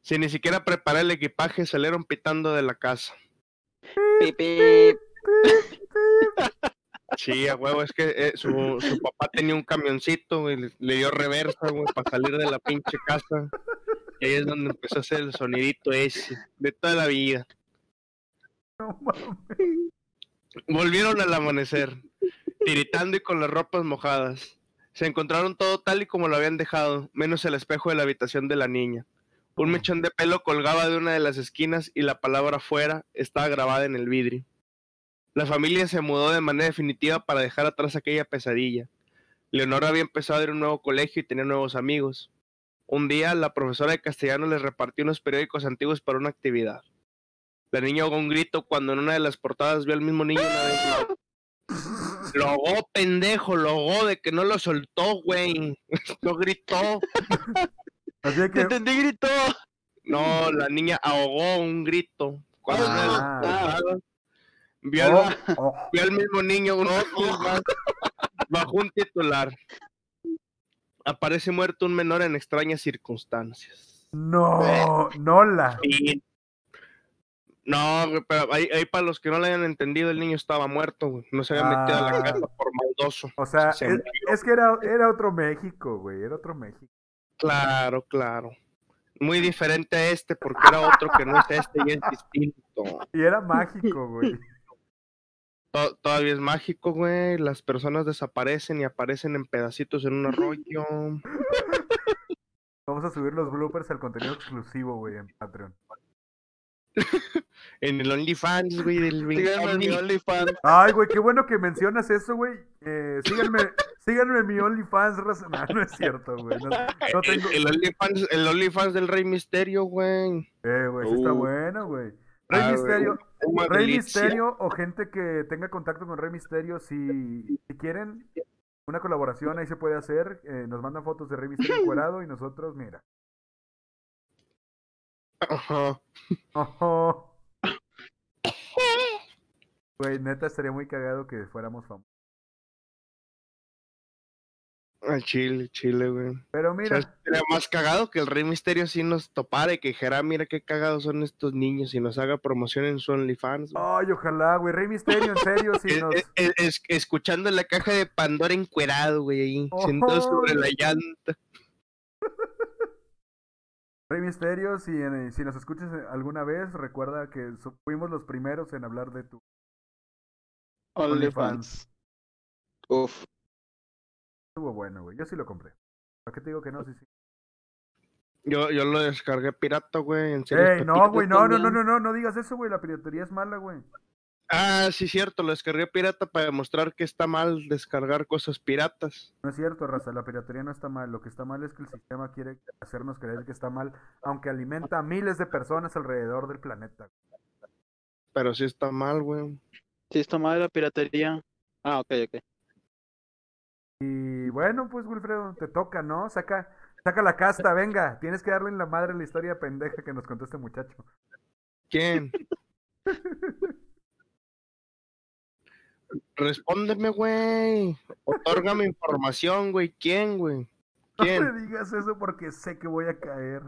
Sin 0.00 0.22
ni 0.22 0.30
siquiera 0.30 0.64
preparar 0.64 1.02
el 1.02 1.10
equipaje, 1.10 1.66
salieron 1.66 2.04
pitando 2.04 2.54
de 2.54 2.62
la 2.62 2.74
casa. 2.74 3.14
Pip, 4.20 4.34
pip. 4.34 4.98
Sí, 7.16 7.46
a 7.46 7.54
huevo, 7.54 7.82
es 7.82 7.92
que 7.92 8.14
eh, 8.16 8.32
su, 8.34 8.78
su 8.80 8.98
papá 8.98 9.28
tenía 9.28 9.54
un 9.54 9.62
camioncito 9.62 10.50
y 10.50 10.72
le, 10.78 10.96
dio 10.96 11.10
reversa, 11.10 11.68
güey, 11.68 11.84
para 11.94 12.10
salir 12.10 12.36
de 12.36 12.50
la 12.50 12.58
pinche 12.58 12.96
casa. 13.06 13.48
Y 14.20 14.26
ahí 14.26 14.34
es 14.34 14.46
donde 14.46 14.70
empezó 14.70 14.96
a 14.96 15.00
hacer 15.00 15.20
el 15.20 15.32
sonidito 15.32 15.92
ese, 15.92 16.36
de 16.58 16.72
toda 16.72 16.94
la 16.94 17.06
vida. 17.06 17.46
No 18.78 18.98
mames. 19.00 19.90
Volvieron 20.68 21.18
al 21.22 21.32
amanecer, 21.32 21.96
tiritando 22.64 23.16
y 23.16 23.20
con 23.20 23.40
las 23.40 23.48
ropas 23.48 23.84
mojadas. 23.84 24.58
Se 24.92 25.06
encontraron 25.06 25.56
todo 25.56 25.80
tal 25.80 26.02
y 26.02 26.06
como 26.06 26.28
lo 26.28 26.36
habían 26.36 26.58
dejado, 26.58 27.08
menos 27.14 27.44
el 27.46 27.54
espejo 27.54 27.88
de 27.88 27.96
la 27.96 28.02
habitación 28.02 28.48
de 28.48 28.56
la 28.56 28.68
niña. 28.68 29.06
Un 29.54 29.70
mechón 29.70 30.02
de 30.02 30.10
pelo 30.10 30.42
colgaba 30.42 30.88
de 30.88 30.98
una 30.98 31.12
de 31.12 31.20
las 31.20 31.38
esquinas 31.38 31.90
y 31.94 32.02
la 32.02 32.20
palabra 32.20 32.58
fuera 32.58 33.06
estaba 33.14 33.48
grabada 33.48 33.86
en 33.86 33.96
el 33.96 34.08
vidrio. 34.08 34.44
La 35.36 35.44
familia 35.44 35.86
se 35.86 36.00
mudó 36.00 36.32
de 36.32 36.40
manera 36.40 36.64
definitiva 36.64 37.20
para 37.20 37.42
dejar 37.42 37.66
atrás 37.66 37.94
aquella 37.94 38.24
pesadilla. 38.24 38.88
Leonora 39.50 39.88
había 39.88 40.00
empezado 40.00 40.40
a 40.40 40.42
ir 40.44 40.48
a 40.48 40.52
un 40.52 40.60
nuevo 40.60 40.80
colegio 40.80 41.20
y 41.20 41.26
tenía 41.26 41.44
nuevos 41.44 41.76
amigos. 41.76 42.30
Un 42.86 43.06
día, 43.06 43.34
la 43.34 43.52
profesora 43.52 43.90
de 43.92 44.00
castellano 44.00 44.46
les 44.46 44.62
repartió 44.62 45.04
unos 45.04 45.20
periódicos 45.20 45.66
antiguos 45.66 46.00
para 46.00 46.16
una 46.16 46.30
actividad. 46.30 46.80
La 47.70 47.82
niña 47.82 48.04
ahogó 48.04 48.16
un 48.16 48.30
grito 48.30 48.64
cuando 48.64 48.94
en 48.94 48.98
una 48.98 49.12
de 49.12 49.18
las 49.18 49.36
portadas 49.36 49.84
vio 49.84 49.92
al 49.92 50.00
mismo 50.00 50.24
niño 50.24 50.40
una 50.40 50.62
vez 50.62 50.80
más. 50.86 52.32
Lo 52.32 52.46
ahogó, 52.46 52.88
pendejo, 52.94 53.56
lo 53.56 53.68
ahogó 53.68 54.06
de 54.06 54.16
que 54.18 54.32
no 54.32 54.42
lo 54.42 54.58
soltó, 54.58 55.20
güey. 55.22 55.78
Lo 56.22 56.34
gritó. 56.36 56.98
Así 58.22 58.40
que. 58.54 58.62
entendí, 58.62 58.96
gritó. 59.02 59.28
No, 60.04 60.50
la 60.50 60.70
niña 60.70 60.98
ahogó 61.02 61.58
un 61.58 61.84
grito. 61.84 62.40
Cuando 62.62 62.86
en 62.86 62.90
una 62.92 63.02
de 63.02 63.08
las 63.08 63.20
Ah. 63.20 63.40
portadas 63.42 63.82
vio, 64.90 65.04
al, 65.04 65.36
Oh, 65.56 65.74
oh. 65.74 66.10
mismo 66.12 66.42
niño 66.42 66.76
más 66.76 67.04
bajo 68.48 68.72
un 68.72 68.90
titular. 68.90 69.54
Aparece 71.04 71.52
muerto 71.52 71.86
un 71.86 71.94
menor 71.94 72.22
en 72.22 72.34
extrañas 72.34 72.80
circunstancias. 72.80 74.08
No, 74.12 75.08
no 75.18 75.44
la. 75.44 75.78
Sí. 75.82 76.22
No, 77.64 78.04
pero 78.28 78.52
ahí, 78.52 78.68
ahí 78.72 78.84
para 78.84 79.04
los 79.04 79.18
que 79.18 79.28
no 79.30 79.38
lo 79.40 79.44
hayan 79.46 79.64
entendido, 79.64 80.10
el 80.10 80.20
niño 80.20 80.36
estaba 80.36 80.68
muerto, 80.68 81.08
güey. 81.08 81.26
No 81.32 81.42
se 81.42 81.58
había 81.58 81.76
metido 81.78 81.98
a 81.98 82.02
la 82.12 82.18
Ah. 82.18 82.22
casa 82.22 82.46
por 82.56 82.68
maldoso. 82.74 83.30
O 83.36 83.44
sea, 83.46 83.72
Se 83.72 83.86
es, 83.86 83.90
murió. 83.92 84.04
es 84.28 84.44
que 84.44 84.50
era, 84.52 84.78
era 84.82 85.10
otro 85.10 85.32
México, 85.32 85.98
güey. 85.98 86.22
Era 86.22 86.36
otro 86.36 86.54
México. 86.54 86.86
Claro, 87.36 88.02
claro. 88.02 88.50
Muy 89.18 89.40
diferente 89.40 89.96
a 89.96 90.10
este, 90.10 90.36
porque 90.36 90.60
era 90.68 90.80
otro 90.88 91.08
que 91.16 91.24
no 91.26 91.38
es 91.40 91.46
este 91.50 91.80
y 91.86 91.92
es 91.92 92.00
distinto. 92.10 93.00
Y 93.12 93.22
era 93.22 93.40
mágico, 93.40 94.08
güey. 94.08 94.38
To- 95.72 95.96
todavía 95.96 96.32
es 96.32 96.38
mágico, 96.40 96.92
güey. 96.92 97.38
Las 97.38 97.62
personas 97.62 98.06
desaparecen 98.06 98.80
y 98.80 98.84
aparecen 98.84 99.34
en 99.36 99.44
pedacitos 99.44 100.04
en 100.04 100.14
un 100.14 100.26
arroyo. 100.32 100.84
Vamos 102.86 103.04
a 103.04 103.10
subir 103.10 103.32
los 103.34 103.50
bloopers 103.50 103.90
al 103.90 103.98
contenido 103.98 104.34
exclusivo, 104.34 104.96
güey, 104.96 105.16
en 105.16 105.28
Patreon. 105.38 105.74
En 107.80 108.00
el 108.00 108.10
OnlyFans, 108.10 108.82
güey, 108.82 108.98
del 108.98 109.20
Síganme 109.28 109.72
en 109.72 109.78
mi 109.78 109.88
Omni. 109.88 109.98
OnlyFans. 109.98 110.52
Ay, 110.62 110.92
güey, 110.92 111.08
qué 111.08 111.18
bueno 111.18 111.44
que 111.46 111.58
mencionas 111.58 112.08
eso, 112.10 112.34
güey. 112.36 112.52
Eh, 112.80 113.20
síganme, 113.24 113.58
síganme 113.98 114.38
en 114.40 114.46
mi 114.46 114.58
OnlyFans. 114.60 115.18
No, 115.18 115.66
no 115.74 115.82
es 115.82 115.90
cierto, 115.92 116.36
güey. 116.36 116.58
No, 116.58 117.20
tengo. 117.22 117.48
el 117.50 117.66
OnlyFans, 117.66 118.28
el 118.30 118.46
OnlyFans 118.46 118.94
del 118.94 119.08
Rey 119.08 119.24
Misterio, 119.24 119.84
güey. 119.84 120.50
Eh, 120.62 120.88
güey, 120.90 121.08
sí 121.08 121.14
está 121.16 121.32
Uh. 121.32 121.36
bueno, 121.36 121.86
güey. 121.86 122.12
Rey 122.48 122.60
Ah, 122.62 122.72
Misterio, 122.72 123.18
Rey. 123.68 123.86
Misterio 123.96 124.56
o 124.60 124.70
gente 124.70 125.10
que 125.10 125.44
tenga 125.48 125.68
contacto 125.68 126.06
con 126.06 126.16
Rey 126.18 126.30
Misterio, 126.30 126.78
si, 126.78 127.58
si 127.66 127.76
quieren 127.76 128.28
una 128.86 129.00
colaboración, 129.00 129.58
ahí 129.58 129.66
se 129.66 129.76
puede 129.76 129.96
hacer. 129.96 130.40
Eh, 130.44 130.66
nos 130.68 130.80
mandan 130.80 131.04
fotos 131.04 131.28
de 131.28 131.36
Rey 131.36 131.48
Misterio 131.48 131.76
encuerado 131.82 132.22
y 132.22 132.26
nosotros, 132.26 132.76
mira. 132.76 133.02
Ajá. 135.40 136.00
Ojo. 136.54 137.32
Güey, 139.98 140.18
neta, 140.18 140.46
estaría 140.46 140.72
muy 140.72 140.86
cagado 140.86 141.26
que 141.26 141.46
fuéramos 141.46 141.86
famosos. 141.86 142.15
Al 145.08 145.22
Chile, 145.22 145.68
Chile, 145.68 146.08
güey. 146.10 146.34
Pero 146.50 146.70
¿Sabes 146.74 146.90
mira, 146.90 147.18
Sería 147.24 147.40
más 147.50 147.68
cagado 147.68 148.10
que 148.10 148.18
el 148.18 148.26
Rey 148.26 148.44
Misterio 148.44 148.86
sí 148.86 149.02
nos 149.02 149.30
topara 149.32 149.72
y 149.72 149.78
que 149.78 149.88
dijera, 149.88 150.18
"Ah, 150.18 150.22
mira 150.22 150.46
qué 150.46 150.60
cagados 150.62 151.04
son 151.04 151.22
estos 151.22 151.52
niños 151.54 151.94
y 151.94 152.00
nos 152.00 152.18
haga 152.18 152.38
promoción 152.38 152.84
en 152.86 152.98
su 152.98 153.12
OnlyFans. 153.12 153.72
güey. 153.72 153.84
ay, 153.86 154.10
ojalá, 154.12 154.56
güey. 154.56 154.72
Rey 154.74 154.88
Misterio, 154.88 155.30
en 155.32 155.36
serio, 155.38 155.72
si 155.78 155.88
Es- 155.92 156.02
nos. 156.02 156.14
es- 156.14 156.26
es- 156.36 156.54
es- 156.58 156.82
escuchando 156.88 157.50
la 157.50 157.64
caja 157.64 157.92
de 157.92 158.06
Pandora 158.06 158.54
encuerado, 158.54 159.22
güey, 159.22 159.40
ahí, 159.42 159.70
sentado 159.86 160.18
Ojo. 160.18 160.30
sobre 160.30 160.54
la 160.54 160.68
llanta. 160.76 161.38
Rey 164.10 164.20
Misterio, 164.20 164.78
si, 164.78 164.90
en- 164.92 165.32
si 165.32 165.44
nos 165.44 165.56
escuchas 165.56 165.90
alguna 166.10 166.44
vez, 166.44 166.72
recuerda 166.72 167.28
que 167.30 167.54
fuimos 167.84 168.08
los 168.10 168.22
primeros 168.24 168.72
en 168.72 168.84
hablar 168.84 169.10
de 169.12 169.24
tu 169.24 169.38
OnlyFans. 170.94 171.88
Uf. 172.88 173.24
Estuvo 174.56 174.72
bueno, 174.72 175.02
güey. 175.02 175.18
Yo 175.18 175.26
sí 175.26 175.36
lo 175.36 175.44
compré. 175.44 175.74
¿Para 176.24 176.34
qué 176.34 176.40
te 176.40 176.48
digo 176.48 176.62
que 176.62 176.72
no? 176.72 176.82
Sí, 176.82 176.94
sí. 176.98 177.06
Yo, 178.44 178.70
yo 178.70 178.86
lo 178.86 179.00
descargué 179.00 179.52
pirata, 179.52 179.98
güey, 179.98 180.32
en 180.32 180.46
serio. 180.46 180.66
Ey, 180.66 180.82
no, 180.82 181.10
güey, 181.10 181.28
no, 181.28 181.46
no, 181.46 181.58
no, 181.58 181.70
no, 181.70 181.84
no, 181.84 182.00
no 182.00 182.12
digas 182.14 182.38
eso, 182.38 182.56
güey. 182.56 182.70
La 182.70 182.80
piratería 182.80 183.24
es 183.24 183.30
mala, 183.30 183.58
güey. 183.58 183.82
Ah, 184.48 184.88
sí, 184.92 185.08
cierto, 185.08 185.42
lo 185.42 185.50
descargué 185.50 185.86
pirata 185.86 186.24
para 186.24 186.46
demostrar 186.46 186.94
que 186.94 187.04
está 187.04 187.26
mal 187.26 187.68
descargar 187.68 188.26
cosas 188.26 188.58
piratas. 188.58 189.34
No 189.42 189.50
es 189.50 189.56
cierto, 189.56 189.86
raza. 189.86 190.10
La 190.10 190.24
piratería 190.24 190.62
no 190.62 190.70
está 190.70 190.88
mal. 190.88 191.12
Lo 191.12 191.20
que 191.20 191.28
está 191.28 191.44
mal 191.44 191.62
es 191.62 191.74
que 191.74 191.82
el 191.82 191.88
sistema 191.88 192.32
quiere 192.32 192.56
hacernos 192.80 193.18
creer 193.18 193.44
que 193.44 193.52
está 193.52 193.68
mal, 193.68 193.92
aunque 194.22 194.48
alimenta 194.48 195.00
a 195.00 195.02
miles 195.02 195.36
de 195.36 195.44
personas 195.44 195.94
alrededor 195.96 196.48
del 196.48 196.60
planeta. 196.60 197.10
Pero 198.32 198.54
sí 198.54 198.64
está 198.64 198.90
mal, 198.90 199.22
güey. 199.22 199.60
Sí, 200.10 200.20
está 200.20 200.38
mal 200.38 200.58
la 200.58 200.70
piratería. 200.70 201.44
Ah, 201.82 202.00
ok, 202.00 202.12
ok. 202.24 202.42
Y 204.00 204.50
bueno, 204.50 204.88
pues, 204.88 205.06
Wilfredo, 205.06 205.54
te 205.58 205.68
toca, 205.68 206.02
¿no? 206.02 206.28
Saca, 206.28 206.68
saca 207.02 207.22
la 207.22 207.36
casta, 207.36 207.72
venga. 207.72 208.18
Tienes 208.20 208.42
que 208.42 208.50
darle 208.50 208.68
en 208.68 208.78
la 208.78 208.86
madre 208.86 209.14
la 209.14 209.24
historia 209.24 209.58
pendeja 209.58 210.02
que 210.02 210.12
nos 210.12 210.24
contó 210.24 210.44
este 210.44 210.58
muchacho. 210.58 211.04
¿Quién? 211.88 212.30
Respóndeme, 216.36 217.08
güey. 217.10 217.96
Otórgame 218.24 218.84
información, 218.84 219.72
güey. 219.72 219.94
¿Quién, 219.98 220.38
güey? 220.38 220.68
No 221.18 221.24
¿Quién? 221.24 221.44
me 221.44 221.60
digas 221.62 221.92
eso 221.92 222.18
porque 222.18 222.52
sé 222.52 222.78
que 222.78 222.86
voy 222.86 223.06
a 223.06 223.18
caer. 223.18 223.62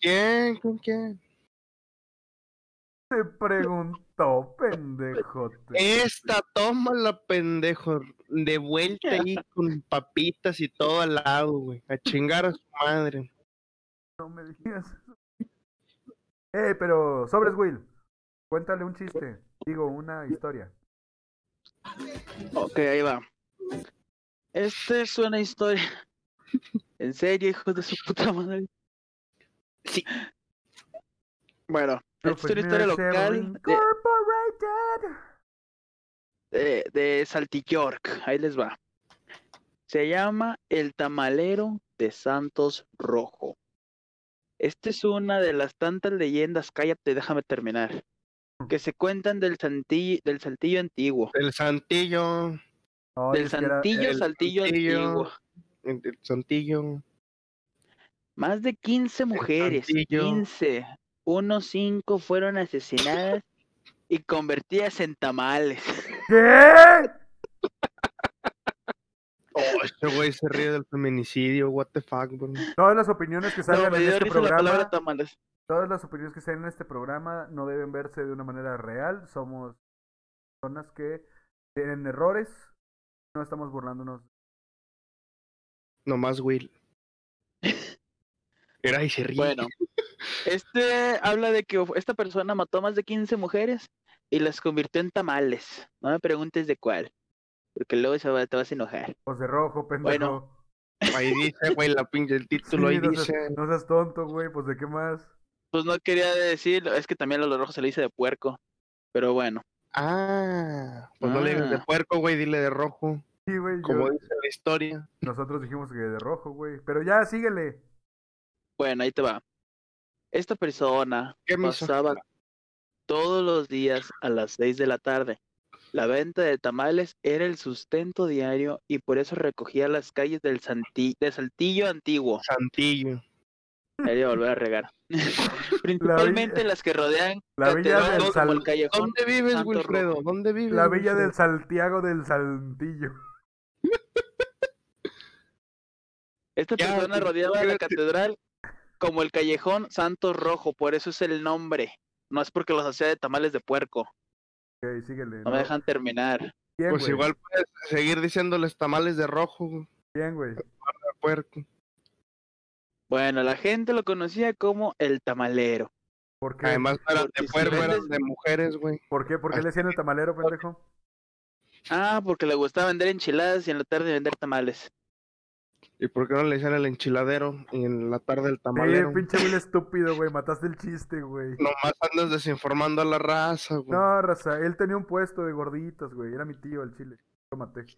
¿Quién? 0.00 0.56
¿Con 0.56 0.78
quién? 0.78 1.20
Te 3.10 3.24
preguntó, 3.24 4.54
pendejote. 4.56 5.56
Esta, 5.74 6.40
tómala, 6.54 7.20
pendejo. 7.26 8.00
De 8.28 8.56
vuelta 8.56 9.08
ahí 9.10 9.34
con 9.52 9.82
papitas 9.82 10.60
y 10.60 10.68
todo 10.68 11.00
al 11.00 11.16
lado, 11.16 11.58
güey. 11.58 11.82
A 11.88 11.98
chingar 11.98 12.46
a 12.46 12.52
su 12.52 12.62
madre. 12.80 13.32
No 14.16 14.28
me 14.28 14.44
digas 14.44 14.86
eso. 14.86 15.16
Eh, 16.52 16.76
pero, 16.78 17.26
sobres, 17.26 17.52
Will. 17.56 17.84
Cuéntale 18.48 18.84
un 18.84 18.94
chiste. 18.94 19.40
Digo, 19.66 19.86
una 19.86 20.24
historia. 20.26 20.72
Ok, 22.54 22.78
ahí 22.78 23.02
va. 23.02 23.20
Esta 24.52 25.00
es 25.00 25.18
una 25.18 25.40
historia. 25.40 25.82
¿En 27.00 27.12
serio, 27.12 27.48
hijos 27.48 27.74
de 27.74 27.82
su 27.82 27.96
puta 28.06 28.32
madre? 28.32 28.68
Sí. 29.84 30.04
Bueno, 31.66 32.00
Es 32.22 32.44
una 32.44 32.60
historia 32.60 32.86
local 32.86 33.52
de, 36.50 36.84
de. 36.92 37.26
Ahí 38.26 38.38
les 38.38 38.58
va. 38.58 38.78
Se 39.86 40.08
llama 40.08 40.58
El 40.68 40.94
Tamalero 40.94 41.80
de 41.98 42.10
Santos 42.10 42.86
Rojo. 42.98 43.56
Esta 44.58 44.90
es 44.90 45.04
una 45.04 45.40
de 45.40 45.54
las 45.54 45.74
tantas 45.74 46.12
leyendas, 46.12 46.70
cállate, 46.70 47.14
déjame 47.14 47.42
terminar, 47.42 48.04
que 48.68 48.78
se 48.78 48.92
cuentan 48.92 49.40
del 49.40 49.56
saltillo, 49.56 50.20
del 50.22 50.40
saltillo 50.40 50.80
antiguo. 50.80 51.30
El 51.32 51.52
santillo. 51.54 52.58
Del 53.32 53.48
santillo, 53.48 54.10
el 54.10 54.18
saltillo 54.18 54.64
antiguo. 54.64 55.30
El 55.82 56.18
santillo. 56.20 57.02
Más 58.34 58.62
de 58.62 58.74
15 58.74 59.24
mujeres, 59.24 59.86
Saltillo. 59.86 60.24
15. 60.24 60.86
Unos 61.24 61.66
5 61.66 62.18
fueron 62.18 62.58
asesinadas 62.58 63.42
y 64.08 64.18
convertidas 64.20 65.00
en 65.00 65.14
tamales. 65.14 65.82
¿Qué? 66.28 67.10
Oh, 69.52 69.84
este 69.84 70.06
güey 70.14 70.32
se 70.32 70.48
ríe 70.48 70.70
del 70.70 70.84
feminicidio. 70.84 71.70
What 71.70 71.88
the 71.92 72.00
fuck, 72.00 72.30
bro. 72.30 72.52
Todas 72.76 72.96
las 72.96 73.08
opiniones 73.08 73.54
que 73.54 73.62
salgan 73.62 73.92
me 73.92 73.98
en 73.98 74.08
este 74.08 74.26
la 74.26 74.30
programa 74.30 74.90
tamales. 74.90 75.38
Todas 75.66 75.88
las 75.88 76.04
opiniones 76.04 76.34
que 76.34 76.40
se 76.40 76.52
den 76.52 76.62
en 76.62 76.68
este 76.68 76.84
programa 76.84 77.48
no 77.50 77.66
deben 77.66 77.92
verse 77.92 78.24
de 78.24 78.32
una 78.32 78.44
manera 78.44 78.76
real. 78.76 79.26
Somos 79.28 79.76
personas 80.60 80.90
que 80.92 81.24
tienen 81.74 82.06
errores. 82.06 82.48
No 83.34 83.42
estamos 83.42 83.70
burlándonos. 83.70 84.22
Nomás 86.06 86.40
Will. 86.40 86.70
Era 88.82 89.04
y 89.04 89.10
se 89.10 89.24
ríe. 89.24 89.36
Bueno, 89.36 89.66
este 90.46 91.18
habla 91.22 91.50
de 91.52 91.64
que 91.64 91.84
esta 91.96 92.14
persona 92.14 92.54
mató 92.54 92.78
a 92.78 92.82
más 92.82 92.94
de 92.94 93.02
15 93.04 93.36
mujeres 93.36 93.90
y 94.30 94.38
las 94.40 94.60
convirtió 94.60 95.00
en 95.00 95.10
tamales. 95.10 95.88
No 96.00 96.10
me 96.10 96.20
preguntes 96.20 96.66
de 96.66 96.76
cuál, 96.76 97.12
porque 97.74 97.96
luego 97.96 98.18
se 98.18 98.30
va- 98.30 98.46
te 98.46 98.56
vas 98.56 98.70
a 98.70 98.74
enojar. 98.74 99.14
Pues 99.24 99.38
de 99.38 99.46
rojo, 99.46 99.88
pendejo. 99.88 100.08
Bueno. 100.18 100.56
Ahí 101.16 101.32
dice, 101.34 101.74
güey, 101.74 101.88
la 101.88 102.04
pinche 102.04 102.36
el 102.36 102.46
título 102.48 102.88
Sí, 102.88 102.94
ahí 102.94 103.00
no, 103.00 103.10
dice. 103.10 103.24
seas, 103.24 103.50
no 103.56 103.66
seas 103.66 103.86
tonto, 103.86 104.26
güey. 104.26 104.50
Pues 104.52 104.66
de 104.66 104.76
qué 104.76 104.86
más. 104.86 105.26
Pues 105.70 105.84
no 105.84 105.98
quería 105.98 106.34
decir, 106.34 106.86
es 106.88 107.06
que 107.06 107.14
también 107.14 107.42
a 107.42 107.46
los 107.46 107.58
rojos 107.58 107.74
se 107.74 107.80
le 107.80 107.86
dice 107.88 108.00
de 108.02 108.10
puerco. 108.10 108.58
Pero 109.12 109.32
bueno, 109.32 109.62
Ah, 109.92 111.10
pues 111.18 111.32
no 111.32 111.40
le 111.40 111.54
digas 111.54 111.70
de 111.70 111.76
Ah. 111.76 111.84
puerco, 111.86 112.18
güey, 112.18 112.36
dile 112.36 112.58
de 112.60 112.70
rojo. 112.70 113.22
Sí, 113.46 113.56
güey. 113.58 113.76
yo- 113.76 113.82
Como 113.82 114.10
dice 114.10 114.26
la 114.42 114.48
historia. 114.48 115.08
Nosotros 115.22 115.62
dijimos 115.62 115.90
que 115.90 115.98
de 115.98 116.18
rojo, 116.20 116.50
güey. 116.50 116.78
Pero 116.86 117.02
ya, 117.02 117.24
síguele. 117.24 117.80
bueno, 118.78 119.02
ahí 119.02 119.10
te 119.12 119.22
va. 119.22 119.42
Esta 120.32 120.54
persona 120.56 121.36
¿Qué 121.44 121.56
me 121.56 121.68
pasaba 121.68 122.14
todos 123.06 123.44
los 123.44 123.66
días 123.68 124.10
a 124.22 124.28
las 124.28 124.52
6 124.52 124.76
de 124.76 124.86
la 124.86 124.98
tarde. 124.98 125.40
La 125.92 126.06
venta 126.06 126.42
de 126.42 126.56
tamales 126.58 127.16
era 127.24 127.44
el 127.44 127.56
sustento 127.56 128.26
diario 128.28 128.80
y 128.86 128.98
por 129.00 129.18
eso 129.18 129.34
recogía 129.34 129.88
las 129.88 130.12
calles 130.12 130.40
del 130.42 130.60
Santi- 130.60 131.16
de 131.18 131.32
Saltillo 131.32 131.88
antiguo. 131.88 132.40
Santillo. 132.44 133.20
Ahí 133.98 134.20
iba 134.20 134.28
a 134.28 134.30
volver 134.30 134.50
a 134.50 134.54
regar. 134.54 134.90
Principalmente 135.82 136.62
las 136.62 136.82
que 136.84 136.92
rodean 136.92 137.40
La 137.56 137.74
villa 137.74 138.10
del 138.12 138.22
Sal- 138.32 138.50
el 138.50 138.62
callejón. 138.62 139.00
¿Dónde 139.00 139.24
vives, 139.24 139.52
Santo 139.54 139.68
Wilfredo? 139.68 140.10
Rojo. 140.10 140.22
¿Dónde 140.22 140.52
vives? 140.52 140.72
La 140.72 140.88
villa 140.88 141.14
del? 141.14 141.34
Santiago 141.34 142.00
del 142.00 142.24
Saltillo. 142.24 143.10
Esta 146.56 146.76
Ya, 146.76 146.94
persona 146.94 147.18
rodeaba 147.20 147.64
la 147.64 147.76
catedral 147.76 148.36
como 149.00 149.22
el 149.22 149.32
callejón 149.32 149.90
Santo 149.90 150.32
Rojo, 150.32 150.72
por 150.72 150.94
eso 150.94 151.10
es 151.10 151.20
el 151.22 151.42
nombre. 151.42 151.94
No 152.30 152.40
es 152.40 152.52
porque 152.52 152.72
los 152.74 152.86
hacía 152.86 153.08
de 153.08 153.16
tamales 153.16 153.50
de 153.50 153.58
puerco. 153.60 154.02
Ok, 154.82 155.04
síguele. 155.04 155.38
No 155.38 155.44
¿no? 155.44 155.50
me 155.50 155.58
dejan 155.58 155.82
terminar. 155.82 156.54
Bien, 156.78 156.90
Pues 156.90 157.02
güey. 157.02 157.12
igual 157.14 157.34
puedes 157.34 157.66
seguir 157.88 158.20
diciéndoles 158.20 158.76
tamales 158.76 159.16
de 159.16 159.26
rojo, 159.26 159.86
Bien, 160.14 160.34
güey. 160.36 160.54
de 160.54 160.64
puerco. 161.20 161.64
Bueno, 163.08 163.42
la 163.42 163.56
gente 163.56 163.92
lo 163.92 164.04
conocía 164.04 164.54
como 164.54 164.94
el 164.98 165.20
tamalero. 165.20 165.90
¿Por 166.38 166.56
qué? 166.56 166.66
Además, 166.68 166.98
no 167.08 167.14
eran 167.14 167.24
Porque 167.26 167.42
de 167.42 167.48
puerco, 167.48 167.76
eran 167.84 168.08
de 168.08 168.18
mujeres, 168.20 168.76
güey. 168.76 169.00
¿Por 169.08 169.26
qué? 169.26 169.38
¿Por 169.38 169.50
qué 169.52 169.58
le 169.58 169.64
decían 169.64 169.88
el 169.88 169.94
tamalero, 169.96 170.36
pendejo? 170.36 170.80
Ah, 171.90 172.20
porque 172.24 172.46
le 172.46 172.54
gustaba 172.54 172.86
vender 172.88 173.08
enchiladas 173.08 173.66
y 173.66 173.70
en 173.72 173.78
la 173.78 173.84
tarde 173.84 174.12
vender 174.12 174.36
tamales. 174.36 174.90
¿Y 176.02 176.08
por 176.08 176.26
qué 176.26 176.34
no 176.34 176.44
le 176.44 176.54
decían 176.56 176.72
el 176.72 176.86
enchiladero 176.86 177.66
y 177.72 177.84
en 177.84 178.10
la 178.10 178.18
tarde 178.20 178.48
el 178.48 178.58
tamalero? 178.60 179.12
pinche 179.12 179.36
Will 179.36 179.52
estúpido, 179.54 180.16
güey. 180.16 180.30
Mataste 180.30 180.66
el 180.66 180.76
chiste, 180.78 181.20
güey. 181.20 181.50
Nomás 181.58 181.92
andas 182.00 182.30
desinformando 182.30 183.02
a 183.02 183.04
la 183.04 183.18
raza, 183.18 183.76
güey. 183.76 183.90
No, 183.90 184.22
raza, 184.22 184.58
él 184.60 184.76
tenía 184.78 184.96
un 184.96 185.04
puesto 185.04 185.44
de 185.44 185.52
gorditos, 185.52 186.14
güey. 186.14 186.32
Era 186.32 186.46
mi 186.46 186.54
tío, 186.54 186.82
el 186.82 186.96
chile. 186.96 187.18
Lo 187.52 187.58
maté. 187.58 187.84